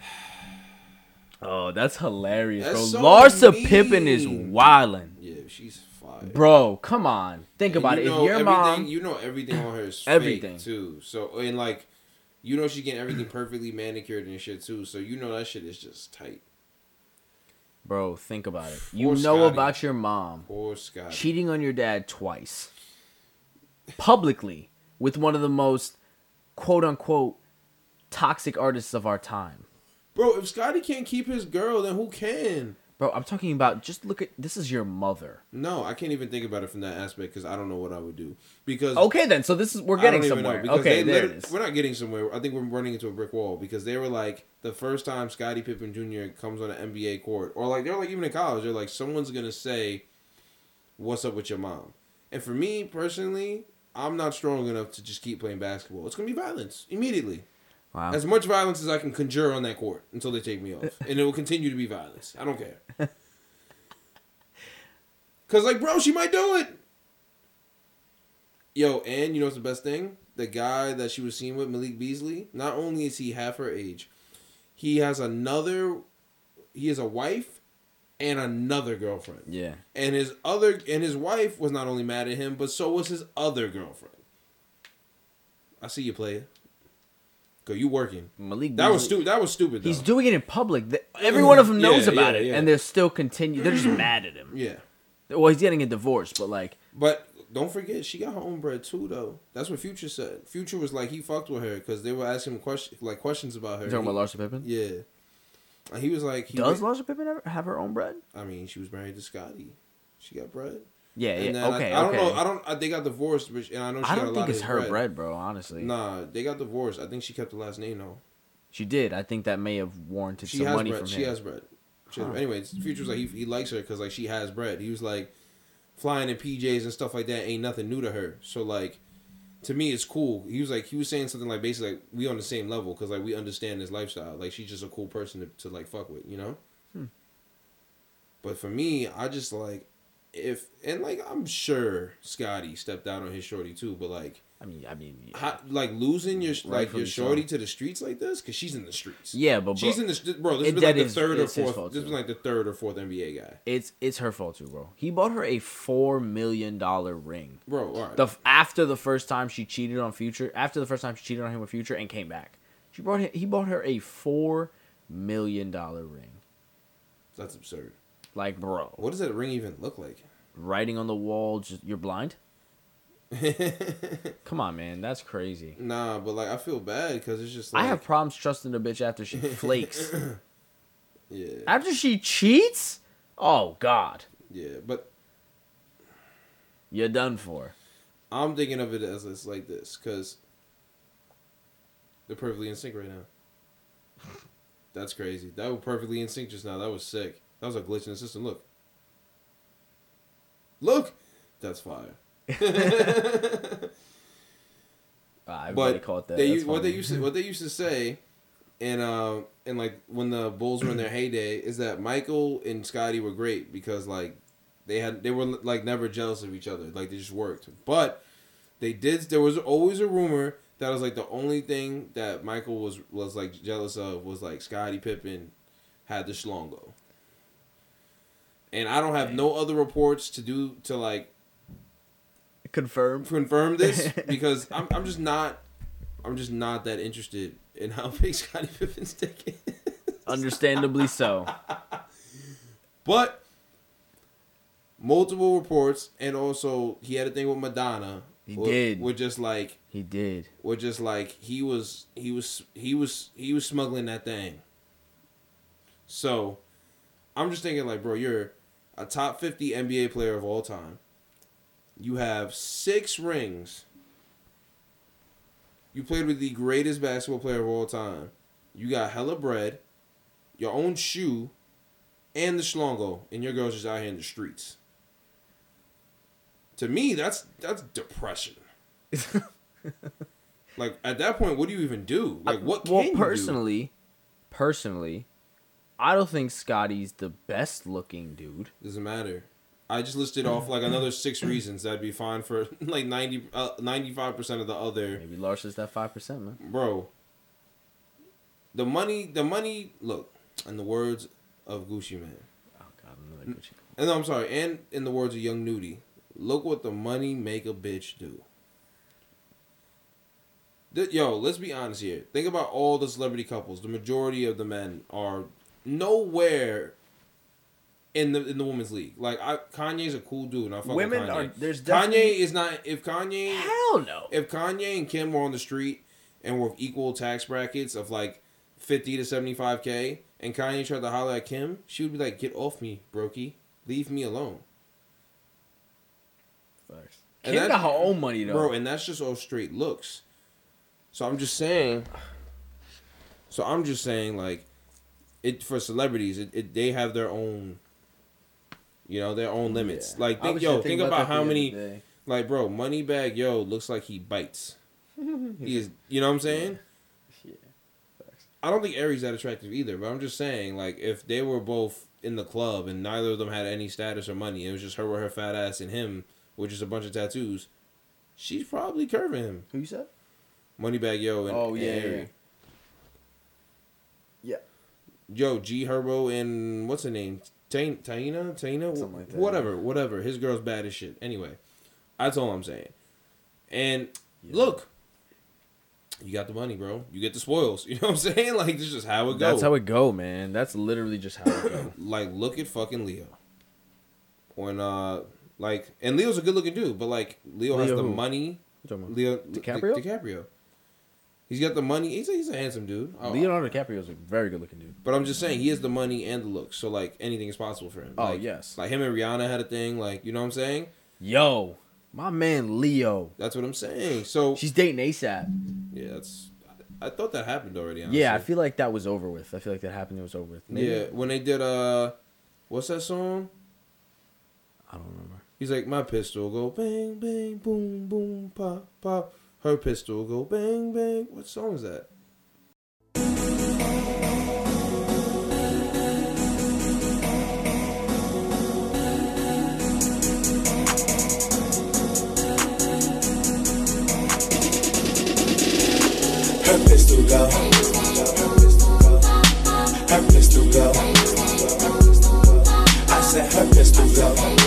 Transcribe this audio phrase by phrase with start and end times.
[1.44, 3.02] Oh, that's hilarious, That's bro.
[3.02, 4.52] so Larsa Pippen is mean.
[4.52, 5.14] wildin'.
[5.20, 6.22] Yeah, she's fire.
[6.32, 7.48] Bro, come on.
[7.58, 8.16] Think And about you it.
[8.26, 10.52] If your mom you know everything on her is Everything.
[10.52, 11.00] everything too.
[11.02, 11.88] So and like,
[12.42, 14.86] you know she getting everything perfectly manicured and shit too.
[14.86, 16.42] So you know that shit is just tight.
[17.86, 18.80] Bro, think about it.
[18.94, 19.54] You Poor know Scottie.
[19.54, 21.12] about your mom Poor Scott.
[21.12, 22.70] cheating on your dad twice.
[23.98, 24.70] Publicly
[25.00, 25.98] with one of the most
[26.56, 27.38] quote unquote
[28.10, 29.66] toxic artists of our time.
[30.14, 32.76] Bro, if Scottie can't keep his girl, then who can?
[33.02, 35.42] Bro, I'm talking about just look at this is your mother.
[35.52, 37.92] No, I can't even think about it from that aspect because I don't know what
[37.92, 38.36] I would do.
[38.64, 40.64] Because Okay then, so this is we're getting somewhere.
[40.64, 41.52] Okay, there it is.
[41.52, 42.32] We're not getting somewhere.
[42.32, 45.32] I think we're running into a brick wall because they were like the first time
[45.32, 46.32] Scottie Pippen Jr.
[46.40, 49.32] comes on an NBA court, or like they're like even in college, they're like someone's
[49.32, 50.04] gonna say,
[50.98, 51.94] "What's up with your mom?"
[52.32, 53.64] And for me personally,
[53.96, 56.06] I'm not strong enough to just keep playing basketball.
[56.06, 57.46] It's gonna be violence immediately.
[57.94, 58.14] Wow.
[58.14, 61.00] As much violence as I can conjure on that court until they take me off,
[61.08, 62.36] and it will continue to be violence.
[62.40, 62.80] I don't care.
[65.50, 66.78] Cause like, bro, she might do it.
[68.74, 70.16] Yo, and you know what's the best thing?
[70.38, 72.48] The guy that she was seen with, Malik Beasley.
[72.54, 74.10] Not only is he half her age,
[74.74, 75.98] he has another.
[76.74, 77.60] He has a wife,
[78.22, 79.42] and another girlfriend.
[79.48, 79.74] Yeah.
[79.96, 83.08] And his other and his wife was not only mad at him, but so was
[83.08, 84.16] his other girlfriend.
[85.82, 86.44] I see you play.
[87.66, 88.30] Go, you working?
[88.38, 89.28] Malik That was stupid.
[89.28, 89.84] That was stupid.
[89.84, 89.88] Though.
[89.90, 90.86] He's doing it in public.
[91.20, 92.56] Every one of them knows Yeah, about yeah, it, yeah.
[92.56, 93.62] and they're still continue.
[93.62, 94.52] They're just mad at him.
[94.56, 94.76] Yeah,
[95.30, 98.84] Well, he's getting a divorce, but like, but don't forget she got her own bread
[98.84, 99.40] too, though.
[99.54, 100.48] That's what Future said.
[100.48, 103.56] Future was like he fucked with her because they were asking him question like questions
[103.56, 103.86] about her.
[103.86, 104.64] you talking about Larsa Pippen?
[104.66, 105.02] Yeah,
[105.94, 108.16] and he was like, he Does Larsa Pippen ever have her own bread?
[108.34, 109.74] I mean, she was married to Scottie.
[110.18, 110.80] She got bread.
[111.16, 111.68] Yeah, And yeah.
[111.76, 112.34] Okay, I, I don't know.
[112.34, 112.64] I don't.
[112.66, 114.78] I, they got divorced, but and I know she I got don't think it's her
[114.80, 114.90] bread.
[114.90, 115.34] bread, bro.
[115.34, 117.00] Honestly, Nah, they got divorced.
[117.02, 118.18] I think she kept the last name though.
[118.70, 119.12] she did.
[119.12, 121.00] I think that may have warranted She some money bread.
[121.02, 121.30] from She him.
[121.30, 121.64] has bread.
[122.12, 122.36] She has, Huh.
[122.36, 124.80] Anyways, Future's like he, he likes her because like she has bread.
[124.80, 125.34] He was like
[125.98, 128.38] flying in PJs and stuff like that ain't nothing new to her.
[128.42, 129.00] So like
[129.64, 130.46] to me it's cool.
[130.50, 132.94] He was like he was saying something like basically like we on the same level
[132.94, 134.36] because like we understand his lifestyle.
[134.38, 136.58] Like she's just a cool person to, to like fuck with, you know.
[136.94, 137.06] Hmm.
[138.42, 139.88] But for me, I just like
[140.34, 144.42] if and like I'm sure Scottie stepped out on his shorty too, but like.
[144.60, 147.48] I mean, I mean, yeah, How, like losing your like your shorty so.
[147.48, 149.34] to the streets like this because she's in the streets.
[149.34, 150.58] yeah but bro, She's in the bro.
[150.58, 151.92] This it- been like the is- third or fourth.
[151.94, 153.56] This was like the third or fourth NBA guy.
[153.66, 154.90] it's it's her fault too, bro.
[154.96, 157.58] He bought her a four million dollar ring.
[157.68, 158.16] Bro, all right.
[158.16, 161.44] The after the first time she cheated on Future, after the first time she cheated
[161.44, 162.60] on him with Future and came back,
[162.92, 164.70] she brought him, he bought her a four
[165.10, 166.34] million dollar ring.
[167.36, 167.94] That's absurd.
[168.36, 170.24] Like, bro, What does that ring even look like?
[170.56, 172.36] writing on the wall, just you're blind.
[174.44, 175.76] Come on, man, that's crazy.
[175.80, 178.80] nah, but like I feel bad because it's just like I have problems trusting the
[178.80, 180.14] bitch after she flakes.
[181.30, 183.00] yeah, after she cheats,
[183.38, 184.80] oh god, yeah.
[184.86, 185.10] But
[186.92, 187.74] you're done for.
[188.34, 190.38] I'm thinking of it as it's like this because
[192.28, 194.26] they're perfectly in sync right now.
[194.94, 195.52] That's crazy.
[195.56, 196.78] That was perfectly in sync just now.
[196.78, 197.42] That was sick.
[197.62, 198.44] That was a glitch in the system.
[198.44, 198.66] Look.
[200.82, 201.14] Look.
[201.62, 202.16] That's fire.
[205.48, 206.38] Ah, but caught that.
[206.38, 208.20] They, That's what they used to what they used to say,
[208.80, 212.86] and um and like when the Bulls were in their heyday, is that Michael and
[212.86, 214.38] Scottie were great because like
[214.86, 217.68] they had they were like never jealous of each other, like they just worked.
[217.86, 218.24] But
[218.80, 219.22] they did.
[219.24, 223.36] There was always a rumor that was like the only thing that Michael was was
[223.36, 225.52] like jealous of was like Scottie Pippen
[226.06, 226.94] had the schlongo.
[228.74, 231.34] And I don't have no other reports to do to like
[232.72, 235.60] confirm confirm this because I'm, I'm just not
[236.24, 240.16] I'm just not that interested in how big Scottie Pippen's dick is.
[240.28, 241.46] Understandably so.
[243.04, 243.44] But
[245.00, 248.22] multiple reports and also he had a thing with Madonna.
[248.46, 249.02] He were- did.
[249.02, 250.48] Were just like He did.
[250.62, 254.62] were just like he was he was he was he was smuggling that thing.
[256.06, 256.60] So
[257.36, 258.52] I'm just thinking like, bro, you're
[259.02, 261.00] a top 50 NBA player of all time.
[262.00, 263.86] You have six rings.
[265.94, 268.32] You played with the greatest basketball player of all time.
[268.74, 269.80] You got hella bread,
[270.58, 271.50] your own shoe,
[272.34, 274.78] and the schlongo, and your girl's just out here in the streets.
[276.78, 278.56] To me, that's that's depression.
[280.78, 282.40] like at that point, what do you even do?
[282.44, 283.18] Like what can well, you do?
[283.18, 283.92] personally,
[284.50, 285.26] personally,
[286.02, 288.70] I don't think Scottie's the best looking dude.
[288.84, 289.46] Doesn't matter.
[289.90, 293.70] I just listed off like another six reasons that'd be fine for like 90 uh,
[293.80, 296.58] 95 percent of the other Maybe Lars is that five percent, man.
[296.72, 297.08] bro.
[298.74, 299.92] The money, the money.
[300.02, 300.34] Look,
[300.68, 301.28] in the words
[301.68, 302.36] of Gucci Mane,
[302.80, 303.72] Oh God, another Gucci.
[303.98, 306.00] and I'm sorry, and in the words of Young Nudy,
[306.38, 308.42] look what the money make a bitch do.
[310.94, 312.24] Yo, let's be honest here.
[312.34, 313.82] Think about all the celebrity couples.
[313.82, 315.46] The majority of the men are
[315.86, 316.94] nowhere
[318.14, 319.14] in the in the women's league.
[319.18, 321.36] Like I, Kanye's a cool dude, and I fuck Women with Kanye.
[321.50, 322.80] are- there's Kanye is not.
[322.84, 324.28] If Kanye, Hell no.
[324.32, 326.04] if Kanye and Kim were on the street
[326.44, 328.42] and were of equal tax brackets of like
[328.78, 332.18] fifty to seventy five k, and Kanye tried to holler at Kim, she would be
[332.18, 333.54] like, "Get off me, brokey.
[333.88, 334.60] Leave me alone."
[337.44, 338.54] And Kim that- got her own money though.
[338.54, 340.22] bro and that's just all straight looks
[341.12, 342.06] so i'm just saying
[343.50, 344.64] so i'm just saying like
[345.44, 347.80] it for celebrities it, it they have their own
[349.08, 350.26] you know their own limits Yeah.
[350.26, 354.20] like think yo think thinking about how many like bro Moneybagg Yo looks like he
[354.20, 354.78] bites
[355.16, 356.80] he is you know what i'm saying
[357.44, 357.54] Yeah.
[358.64, 361.60] I don't think Aries that attractive either, but I'm just saying, like, if they were
[361.60, 364.82] both in the club and neither of them had any status or money, it was
[364.82, 366.26] just her with her fat ass and him
[366.56, 367.70] with just a bunch of tattoos,
[368.36, 369.64] she's probably curving him.
[369.72, 370.06] Who you said?
[370.80, 372.18] Moneybagg Yo and, Oh, and yeah, yeah, Ari.
[372.20, 372.26] Yeah.
[375.34, 377.42] Yo, G Herbo and what's her name?
[377.70, 378.54] Tain- Taina?
[378.54, 378.98] Taina?
[378.98, 380.22] Something like that, Whatever, whatever.
[380.22, 381.18] His girl's bad as shit.
[381.22, 381.52] Anyway,
[382.20, 382.90] that's all I'm saying.
[383.70, 384.10] And
[384.44, 384.56] Yeah.
[384.56, 384.88] look,
[386.24, 387.06] you got the money, bro.
[387.12, 387.86] You get the spoils.
[387.88, 388.56] You know what I'm saying?
[388.56, 389.40] Like, this is just how it goes.
[389.40, 390.52] That's how it go, man.
[390.52, 391.94] That's literally just how it go.
[391.98, 393.28] like look at fucking Leo.
[394.56, 395.22] When uh
[395.58, 398.14] like and Leo's a good looking dude, but like Leo, has the who?
[398.14, 398.60] money.
[398.84, 399.16] You talking about?
[399.16, 399.96] Leo DiCaprio?
[399.96, 400.46] Di- DiCaprio.
[401.52, 402.08] He's got the money.
[402.08, 403.14] He's a, he's a handsome dude.
[403.20, 404.96] Oh, Leonardo DiCaprio is a very good looking dude.
[405.04, 407.58] But I'm just saying he has the money and the looks, so like anything is
[407.58, 408.14] possible for him.
[408.18, 408.78] Oh, Like- yes.
[408.78, 410.00] Like him and Rihanna had a thing.
[410.00, 410.88] Like you know what I'm saying?
[411.20, 411.76] Yo,
[412.14, 413.32] my man Leo.
[413.38, 414.24] That's what I'm saying.
[414.24, 415.92] So She's dating ASAP.
[415.94, 416.48] yeah, that's.
[417.02, 418.04] I thought that happened already.
[418.04, 418.22] Honestly.
[418.22, 419.54] Yeah, I feel like that was over with.
[419.54, 420.20] I feel like that happened.
[420.20, 420.64] It was over with.
[420.70, 422.12] Maybe- Yeah, when they did uh,
[422.70, 423.50] what's that song?
[424.90, 425.36] I don't remember.
[425.60, 429.34] He's like, my pistol go bang bang boom boom pop pop.
[429.64, 431.28] Her pistol go bang bang.
[431.30, 432.08] What song is that?
[446.66, 447.50] Her pistol go.
[450.10, 450.92] Her pistol go.
[453.14, 454.61] I said her pistol go.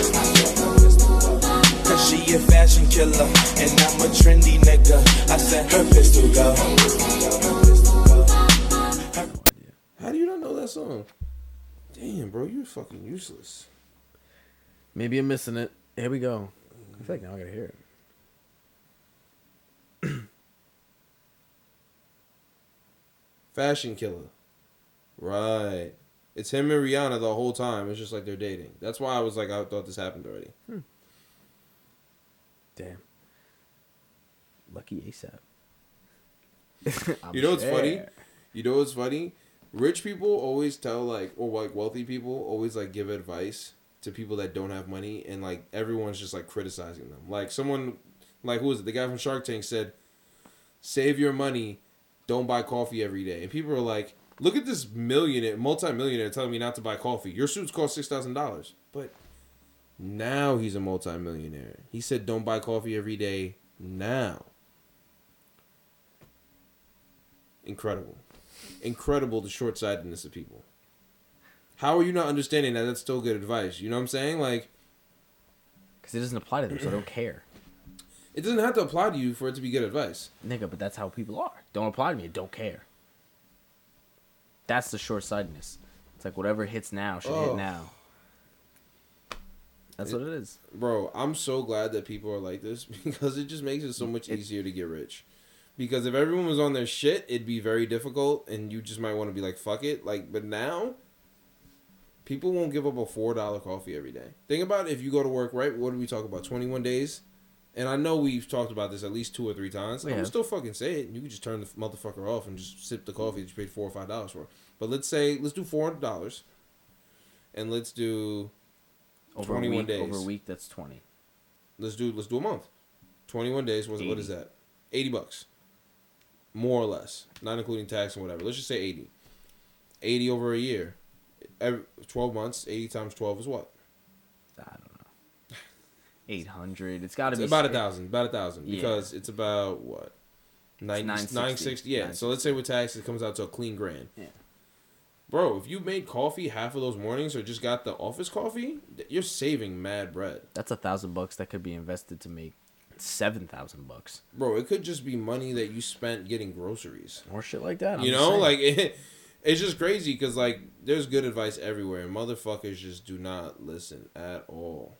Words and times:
Cause 2.25 2.31
she 2.31 2.37
a 2.37 2.39
fashion 2.39 2.87
killer 2.87 3.25
and 3.57 3.71
I'm 3.81 4.01
a 4.01 4.09
trendy 4.09 4.57
nigga. 4.59 4.97
I 5.29 5.37
said 5.37 5.71
her 5.71 5.83
pistol 5.91 6.27
go. 6.33 6.55
How 9.99 10.11
do 10.11 10.17
you 10.17 10.25
not 10.25 10.39
know 10.39 10.55
that 10.55 10.69
song? 10.69 11.05
Damn, 11.93 12.29
bro, 12.29 12.45
you're 12.45 12.65
fucking 12.65 13.03
useless. 13.03 13.67
Maybe 14.95 15.19
I'm 15.19 15.27
missing 15.27 15.55
it. 15.57 15.71
Here 15.95 16.09
we 16.09 16.19
go. 16.19 16.49
I 16.99 17.03
feel 17.03 17.15
like 17.15 17.23
now 17.23 17.35
I 17.35 17.39
gotta 17.39 17.51
hear 17.51 17.73
it. 20.03 20.21
Fashion 23.53 23.95
killer. 23.95 24.29
Right. 25.19 25.91
It's 26.35 26.51
him 26.51 26.71
and 26.71 26.83
Rihanna 26.83 27.19
the 27.19 27.35
whole 27.35 27.53
time. 27.53 27.89
It's 27.89 27.99
just 27.99 28.11
like 28.11 28.25
they're 28.25 28.35
dating. 28.35 28.71
That's 28.81 28.99
why 28.99 29.15
I 29.15 29.19
was 29.19 29.37
like, 29.37 29.51
I 29.51 29.63
thought 29.63 29.85
this 29.85 29.95
happened 29.95 30.25
already. 30.25 30.49
Hmm. 30.67 30.79
Damn. 32.75 32.97
Lucky 34.73 35.01
ASAP. 35.01 35.39
You 37.33 37.41
know 37.41 37.51
what's 37.51 37.63
funny? 37.63 38.01
You 38.53 38.63
know 38.63 38.77
what's 38.77 38.93
funny? 38.93 39.33
Rich 39.73 40.03
people 40.03 40.29
always 40.29 40.77
tell 40.77 41.03
like, 41.03 41.33
or 41.35 41.61
like 41.61 41.75
wealthy 41.75 42.03
people 42.03 42.31
always 42.47 42.75
like 42.75 42.91
give 42.91 43.09
advice 43.09 43.73
to 44.01 44.11
people 44.11 44.37
that 44.37 44.53
don't 44.53 44.69
have 44.69 44.87
money, 44.87 45.25
and 45.27 45.41
like 45.41 45.65
everyone's 45.73 46.19
just 46.19 46.33
like 46.33 46.47
criticizing 46.47 47.09
them. 47.09 47.21
Like 47.27 47.51
someone, 47.51 47.97
like 48.43 48.61
who 48.61 48.67
was 48.67 48.79
it? 48.81 48.85
The 48.85 48.91
guy 48.91 49.07
from 49.07 49.17
Shark 49.17 49.43
Tank 49.45 49.63
said, 49.63 49.93
"Save 50.79 51.17
your 51.19 51.33
money, 51.33 51.79
don't 52.27 52.45
buy 52.47 52.61
coffee 52.61 53.03
every 53.03 53.25
day." 53.25 53.41
And 53.41 53.51
people 53.51 53.73
are 53.73 53.79
like, 53.79 54.15
"Look 54.39 54.55
at 54.55 54.65
this 54.65 54.87
millionaire, 54.87 55.57
multi-millionaire 55.57 56.29
telling 56.29 56.51
me 56.51 56.59
not 56.59 56.75
to 56.75 56.81
buy 56.81 56.95
coffee. 56.97 57.31
Your 57.31 57.47
suits 57.47 57.71
cost 57.71 57.95
six 57.95 58.07
thousand 58.07 58.35
dollars, 58.35 58.75
but 58.93 59.11
now 59.99 60.57
he's 60.57 60.75
a 60.75 60.79
multi-millionaire. 60.79 61.79
He 61.91 62.01
said, 62.01 62.25
"Don't 62.25 62.43
buy 62.45 62.59
coffee 62.59 62.95
every 62.97 63.15
day." 63.17 63.55
Now, 63.79 64.45
incredible 67.65 68.17
incredible 68.81 69.41
the 69.41 69.49
short 69.49 69.77
sightedness 69.77 70.23
of 70.25 70.31
people. 70.31 70.63
How 71.77 71.97
are 71.97 72.03
you 72.03 72.13
not 72.13 72.27
understanding 72.27 72.73
that 72.75 72.83
that's 72.83 73.01
still 73.01 73.19
good 73.19 73.35
advice? 73.35 73.79
You 73.81 73.89
know 73.89 73.97
what 73.97 74.01
I'm 74.03 74.07
saying? 74.07 74.39
Like, 74.39 74.69
Because 76.01 76.15
it 76.15 76.19
doesn't 76.19 76.37
apply 76.37 76.61
to 76.61 76.67
them, 76.67 76.79
so 76.79 76.87
I 76.87 76.91
don't 76.91 77.05
care. 77.05 77.43
it 78.33 78.41
doesn't 78.41 78.59
have 78.59 78.73
to 78.75 78.81
apply 78.81 79.09
to 79.09 79.17
you 79.17 79.33
for 79.33 79.47
it 79.49 79.55
to 79.55 79.61
be 79.61 79.69
good 79.71 79.83
advice. 79.83 80.29
Nigga, 80.45 80.69
but 80.69 80.79
that's 80.79 80.95
how 80.97 81.09
people 81.09 81.39
are. 81.39 81.63
Don't 81.73 81.87
apply 81.87 82.11
to 82.13 82.17
me. 82.17 82.27
Don't 82.27 82.51
care. 82.51 82.83
That's 84.67 84.89
the 84.91 84.97
short 84.97 85.23
sightedness. 85.23 85.77
It's 86.15 86.25
like 86.25 86.37
whatever 86.37 86.65
hits 86.65 86.91
now 86.93 87.19
should 87.19 87.31
Oh. 87.31 87.47
hit 87.49 87.55
now. 87.57 87.91
That's 89.97 90.11
what 90.11 90.23
it 90.23 90.29
is. 90.29 90.59
Bro, 90.73 91.11
I'm 91.15 91.35
so 91.35 91.63
glad 91.63 91.93
that 91.93 92.05
people 92.05 92.31
are 92.31 92.39
like 92.39 92.61
this 92.61 92.83
because 93.03 93.37
it 93.37 93.45
just 93.45 93.63
makes 93.63 93.83
it 93.83 93.93
so 93.93 94.07
much 94.07 94.29
easier 94.29 94.61
to 94.63 94.71
get 94.71 94.87
rich. 94.87 95.25
Because 95.77 96.05
if 96.05 96.13
everyone 96.13 96.45
was 96.45 96.59
on 96.59 96.73
their 96.73 96.85
shit, 96.85 97.25
it'd 97.27 97.47
be 97.47 97.59
very 97.59 97.85
difficult 97.85 98.47
and 98.49 98.71
you 98.71 98.81
just 98.81 98.99
might 98.99 99.13
want 99.13 99.29
to 99.29 99.33
be 99.33 99.41
like, 99.41 99.57
fuck 99.57 99.83
it. 99.83 100.05
Like, 100.05 100.31
but 100.31 100.43
now, 100.43 100.95
People 102.25 102.51
won't 102.53 102.73
give 102.73 102.87
up 102.87 102.97
a 102.97 103.05
four 103.05 103.35
dollar 103.35 103.59
coffee 103.59 103.95
every 103.95 104.11
day. 104.11 104.33
Think 104.47 104.63
about 104.63 104.89
if 104.89 105.01
you 105.01 105.11
go 105.11 105.21
to 105.21 105.29
work, 105.29 105.53
right? 105.53 105.75
What 105.77 105.91
do 105.91 105.99
we 105.99 106.07
talk 106.07 106.25
about? 106.25 106.43
Twenty 106.43 106.65
one 106.65 106.83
days. 106.83 107.21
And 107.77 107.87
I 107.89 107.97
know 107.97 108.15
we've 108.15 108.47
talked 108.47 108.71
about 108.71 108.89
this 108.89 109.03
at 109.03 109.11
least 109.11 109.35
two 109.35 109.47
or 109.47 109.53
three 109.53 109.69
times. 109.69 110.03
We 110.05 110.13
I'm 110.13 110.25
still 110.25 110.43
fucking 110.43 110.73
say 110.73 111.01
it. 111.01 111.09
You 111.09 111.19
can 111.19 111.29
just 111.29 111.43
turn 111.43 111.59
the 111.59 111.65
motherfucker 111.67 112.25
off 112.27 112.47
and 112.47 112.57
just 112.57 112.87
sip 112.87 113.05
the 113.05 113.11
coffee 113.11 113.41
that 113.41 113.49
you 113.49 113.55
paid 113.55 113.69
four 113.69 113.87
or 113.87 113.91
five 113.91 114.07
dollars 114.07 114.31
for. 114.31 114.47
But 114.79 114.89
let's 114.89 115.07
say 115.07 115.37
let's 115.39 115.53
do 115.53 115.63
four 115.63 115.85
hundred 115.85 116.01
dollars, 116.01 116.43
and 117.53 117.69
let's 117.69 117.91
do 117.91 118.49
Over 119.35 119.53
21 119.53 119.73
a 119.73 119.77
week, 119.77 119.87
days. 119.87 120.01
Over 120.01 120.17
a 120.17 120.21
week, 120.21 120.45
that's 120.45 120.67
twenty. 120.67 121.01
let's 121.77 121.95
do 121.95 122.11
let's 122.11 122.27
do 122.27 122.37
a 122.37 122.41
month. 122.41 122.67
Twenty 123.27 123.51
one 123.51 123.65
days. 123.65 123.89
What's, 123.89 124.03
what 124.03 124.17
is 124.19 124.27
that? 124.27 124.51
Eighty 124.93 125.09
bucks, 125.09 125.45
more 126.53 126.81
or 126.81 126.85
less, 126.85 127.25
not 127.41 127.57
including 127.57 127.85
tax 127.87 128.15
and 128.15 128.23
whatever. 128.23 128.43
Let's 128.45 128.55
just 128.57 128.67
say 128.67 128.77
eighty. 128.77 129.09
Eighty 130.01 130.29
over 130.29 130.53
a 130.53 130.57
year, 130.57 130.95
every 131.59 131.81
twelve 132.07 132.33
months. 132.33 132.65
Eighty 132.67 132.87
times 132.87 133.13
twelve 133.13 133.39
is 133.39 133.47
what? 133.47 133.71
I 134.59 134.63
don't 134.63 134.99
know. 134.99 135.57
Eight 136.29 136.47
hundred. 136.47 137.03
It's 137.03 137.15
got 137.15 137.31
to 137.31 137.37
be 137.37 137.43
about 137.45 137.65
a 137.65 137.69
thousand. 137.69 138.05
About 138.05 138.27
a 138.27 138.29
thousand 138.29 138.67
Yeah. 138.67 138.75
because 138.75 139.13
it's 139.13 139.27
about 139.29 139.81
what. 139.81 140.13
90, 140.81 141.03
960. 141.03 141.35
960. 141.35 141.89
Yeah. 141.89 142.11
So 142.11 142.27
let's 142.27 142.43
say 142.43 142.51
with 142.51 142.65
taxes 142.65 143.01
it 143.01 143.05
comes 143.05 143.23
out 143.23 143.37
to 143.37 143.43
a 143.43 143.47
clean 143.47 143.75
grand. 143.77 144.09
Yeah. 144.17 144.25
Bro, 145.29 145.57
if 145.57 145.67
you 145.67 145.79
made 145.79 146.05
coffee 146.05 146.49
half 146.49 146.75
of 146.75 146.81
those 146.81 146.97
mornings 146.97 147.35
or 147.35 147.41
just 147.41 147.61
got 147.61 147.83
the 147.83 147.93
office 147.93 148.29
coffee, 148.29 148.77
you're 149.09 149.23
saving 149.23 149.81
mad 149.81 150.13
bread. 150.13 150.41
That's 150.53 150.71
a 150.71 150.75
thousand 150.75 151.13
bucks 151.13 151.35
that 151.37 151.49
could 151.49 151.63
be 151.63 151.73
invested 151.73 152.19
to 152.21 152.29
make 152.29 152.53
seven 152.97 153.45
thousand 153.45 153.85
bucks 153.89 154.21
Bro, 154.33 154.55
it 154.55 154.67
could 154.67 154.81
just 154.81 155.03
be 155.05 155.17
money 155.17 155.51
that 155.51 155.69
you 155.71 155.81
spent 155.81 156.29
getting 156.29 156.53
groceries. 156.53 157.23
or 157.29 157.41
shit 157.41 157.61
like 157.61 157.79
that. 157.79 157.99
you 158.01 158.11
know, 158.11 158.37
like 158.37 158.59
it, 158.59 158.97
it's 159.43 159.59
just 159.59 159.77
crazy 159.77 160.13
because 160.13 160.37
like 160.37 160.61
there's 160.83 161.05
good 161.05 161.25
advice 161.25 161.57
everywhere, 161.57 162.01
and 162.03 162.15
motherfuckers 162.15 162.77
just 162.77 163.05
do 163.05 163.17
not 163.17 163.61
listen 163.61 164.07
at 164.15 164.45
all. 164.47 164.97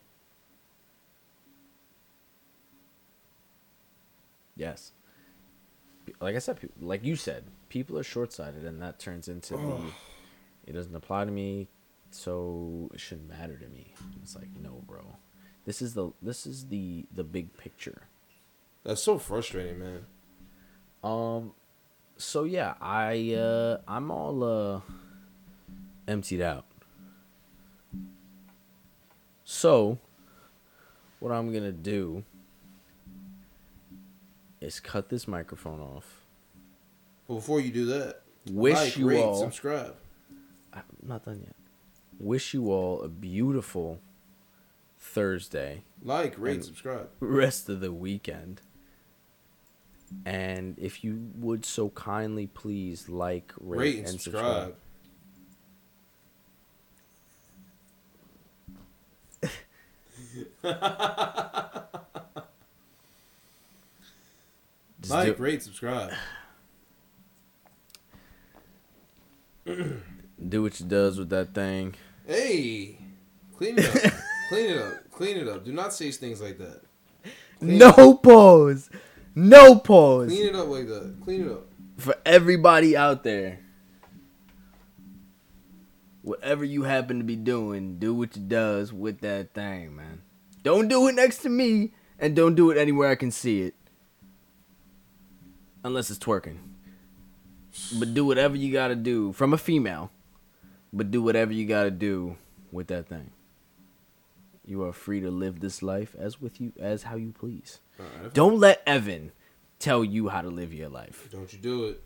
yes. 4.56 4.92
Like 6.20 6.36
I 6.36 6.40
said, 6.40 6.60
like 6.80 7.04
you 7.04 7.16
said, 7.16 7.46
people 7.70 7.98
are 7.98 8.04
short 8.04 8.32
sighted, 8.32 8.64
and 8.66 8.82
that 8.82 9.00
turns 9.00 9.28
into 9.28 9.54
the. 9.58 9.80
It 10.66 10.74
doesn't 10.74 10.96
apply 10.96 11.26
to 11.26 11.32
me, 11.32 11.68
so 12.12 12.90
it 12.94 13.00
shouldn't 13.00 13.30
matter 13.30 13.58
to 13.58 13.68
me. 13.68 13.94
It's 14.22 14.36
like 14.36 14.50
no, 14.62 14.82
bro. 14.88 15.18
This 15.66 15.82
is 15.82 15.94
the 15.94 16.12
this 16.22 16.46
is 16.46 16.68
the 16.68 17.06
the 17.14 17.24
big 17.24 17.56
picture. 17.58 18.04
That's 18.84 19.02
so 19.02 19.18
frustrating, 19.18 19.80
man. 19.80 20.06
Um, 21.04 21.54
so 22.18 22.44
yeah, 22.44 22.76
I 22.82 23.34
uh, 23.34 23.78
I'm 23.88 24.12
all 24.12 24.44
uh, 24.44 24.82
emptied 26.08 26.42
out. 26.42 26.66
So, 29.44 30.00
what 31.20 31.32
I'm 31.32 31.54
gonna 31.54 31.72
do 31.72 32.24
is 34.62 34.80
cut 34.80 35.10
this 35.10 35.28
microphone 35.28 35.80
off. 35.80 36.26
But 37.28 37.36
before 37.36 37.60
you 37.60 37.72
do 37.72 37.86
that, 37.86 38.22
Wish 38.52 38.76
like, 38.76 38.98
you 38.98 39.10
rate, 39.10 39.24
all. 39.24 39.36
subscribe. 39.40 39.96
I'm 40.76 40.84
not 41.04 41.26
done 41.26 41.42
yet. 41.44 41.56
Wish 42.20 42.54
you 42.54 42.72
all 42.72 43.02
a 43.02 43.08
beautiful 43.08 44.00
Thursday. 44.98 45.84
Like, 46.02 46.36
rate, 46.38 46.64
subscribe. 46.64 47.10
rest 47.20 47.70
of 47.70 47.80
the 47.82 47.92
weekend. 47.92 48.62
And 50.26 50.78
if 50.78 51.04
you 51.04 51.32
would 51.36 51.66
so 51.66 51.90
kindly 51.90 52.48
please 52.48 53.10
like, 53.10 53.54
rate, 53.60 53.80
Rate 53.80 53.98
and 54.00 54.08
and 54.10 54.22
subscribe. 54.22 54.76
subscribe. 60.62 61.82
Like, 65.08 65.38
do, 65.38 65.44
rate, 65.44 65.62
subscribe. 65.62 66.14
do 70.38 70.64
what 70.64 70.80
you 70.80 70.86
does 70.86 71.18
with 71.18 71.30
that 71.30 71.54
thing. 71.54 71.96
Hey, 72.26 72.98
clean 73.58 73.78
it 73.78 74.06
up. 74.06 74.14
clean 74.50 74.70
it 74.72 74.78
up. 74.78 75.12
Clean 75.12 75.38
it 75.38 75.48
up. 75.48 75.66
Do 75.66 75.72
not 75.72 75.94
say 75.94 76.12
things 76.12 76.42
like 76.42 76.58
that. 76.58 76.82
Clean 77.60 77.78
No 77.78 78.16
pause. 78.16 78.90
No 79.34 79.80
pause. 79.80 80.30
Clean 80.30 80.48
it 80.48 80.56
up 80.56 80.68
like 80.68 80.88
that. 80.88 81.16
Clean 81.24 81.46
it 81.46 81.52
up. 81.52 81.68
For 81.98 82.16
everybody 82.26 82.98
out 82.98 83.24
there. 83.24 83.60
Whatever 86.22 86.66
you 86.66 86.84
happen 86.84 87.20
to 87.20 87.24
be 87.24 87.36
doing, 87.36 88.00
do 88.00 88.14
what 88.14 88.36
you 88.36 88.42
does 88.42 88.92
with 88.92 89.20
that 89.22 89.54
thing, 89.54 89.96
man. 89.96 90.22
Don't 90.64 90.88
do 90.88 91.08
it 91.08 91.14
next 91.14 91.40
to 91.44 91.50
me, 91.50 91.94
and 92.18 92.36
don't 92.36 92.56
do 92.56 92.72
it 92.72 92.78
anywhere 92.78 93.10
I 93.10 93.16
can 93.16 93.30
see 93.30 93.62
it. 93.62 93.76
Unless 95.84 96.10
it's 96.10 96.18
twerking. 96.18 96.58
But 98.00 98.16
do 98.16 98.26
whatever 98.26 98.56
you 98.56 98.74
gotta 98.74 98.96
do 98.96 99.32
from 99.34 99.54
a 99.54 99.58
female. 99.58 100.10
But 100.96 101.12
do 101.12 101.22
whatever 101.22 101.52
you 101.52 101.66
gotta 101.68 101.92
do 101.92 102.38
with 102.72 102.88
that 102.88 103.10
thing. 103.10 103.32
You 104.66 104.84
are 104.84 104.94
free 104.94 105.20
to 105.20 105.30
live 105.30 105.60
this 105.60 105.84
life 105.84 106.16
as 106.18 106.40
with 106.40 106.62
you 106.62 106.72
as 106.80 107.04
how 107.04 107.18
you 107.18 107.34
please. 107.38 107.82
Right. 108.00 108.34
Don't 108.34 108.58
let 108.58 108.82
Evan 108.88 109.34
tell 109.78 110.06
you 110.06 110.30
how 110.30 110.42
to 110.42 110.50
live 110.50 110.74
your 110.74 110.88
life. 110.88 111.28
Don't 111.32 111.52
you 111.52 111.60
do 111.60 111.86
it. 111.86 112.02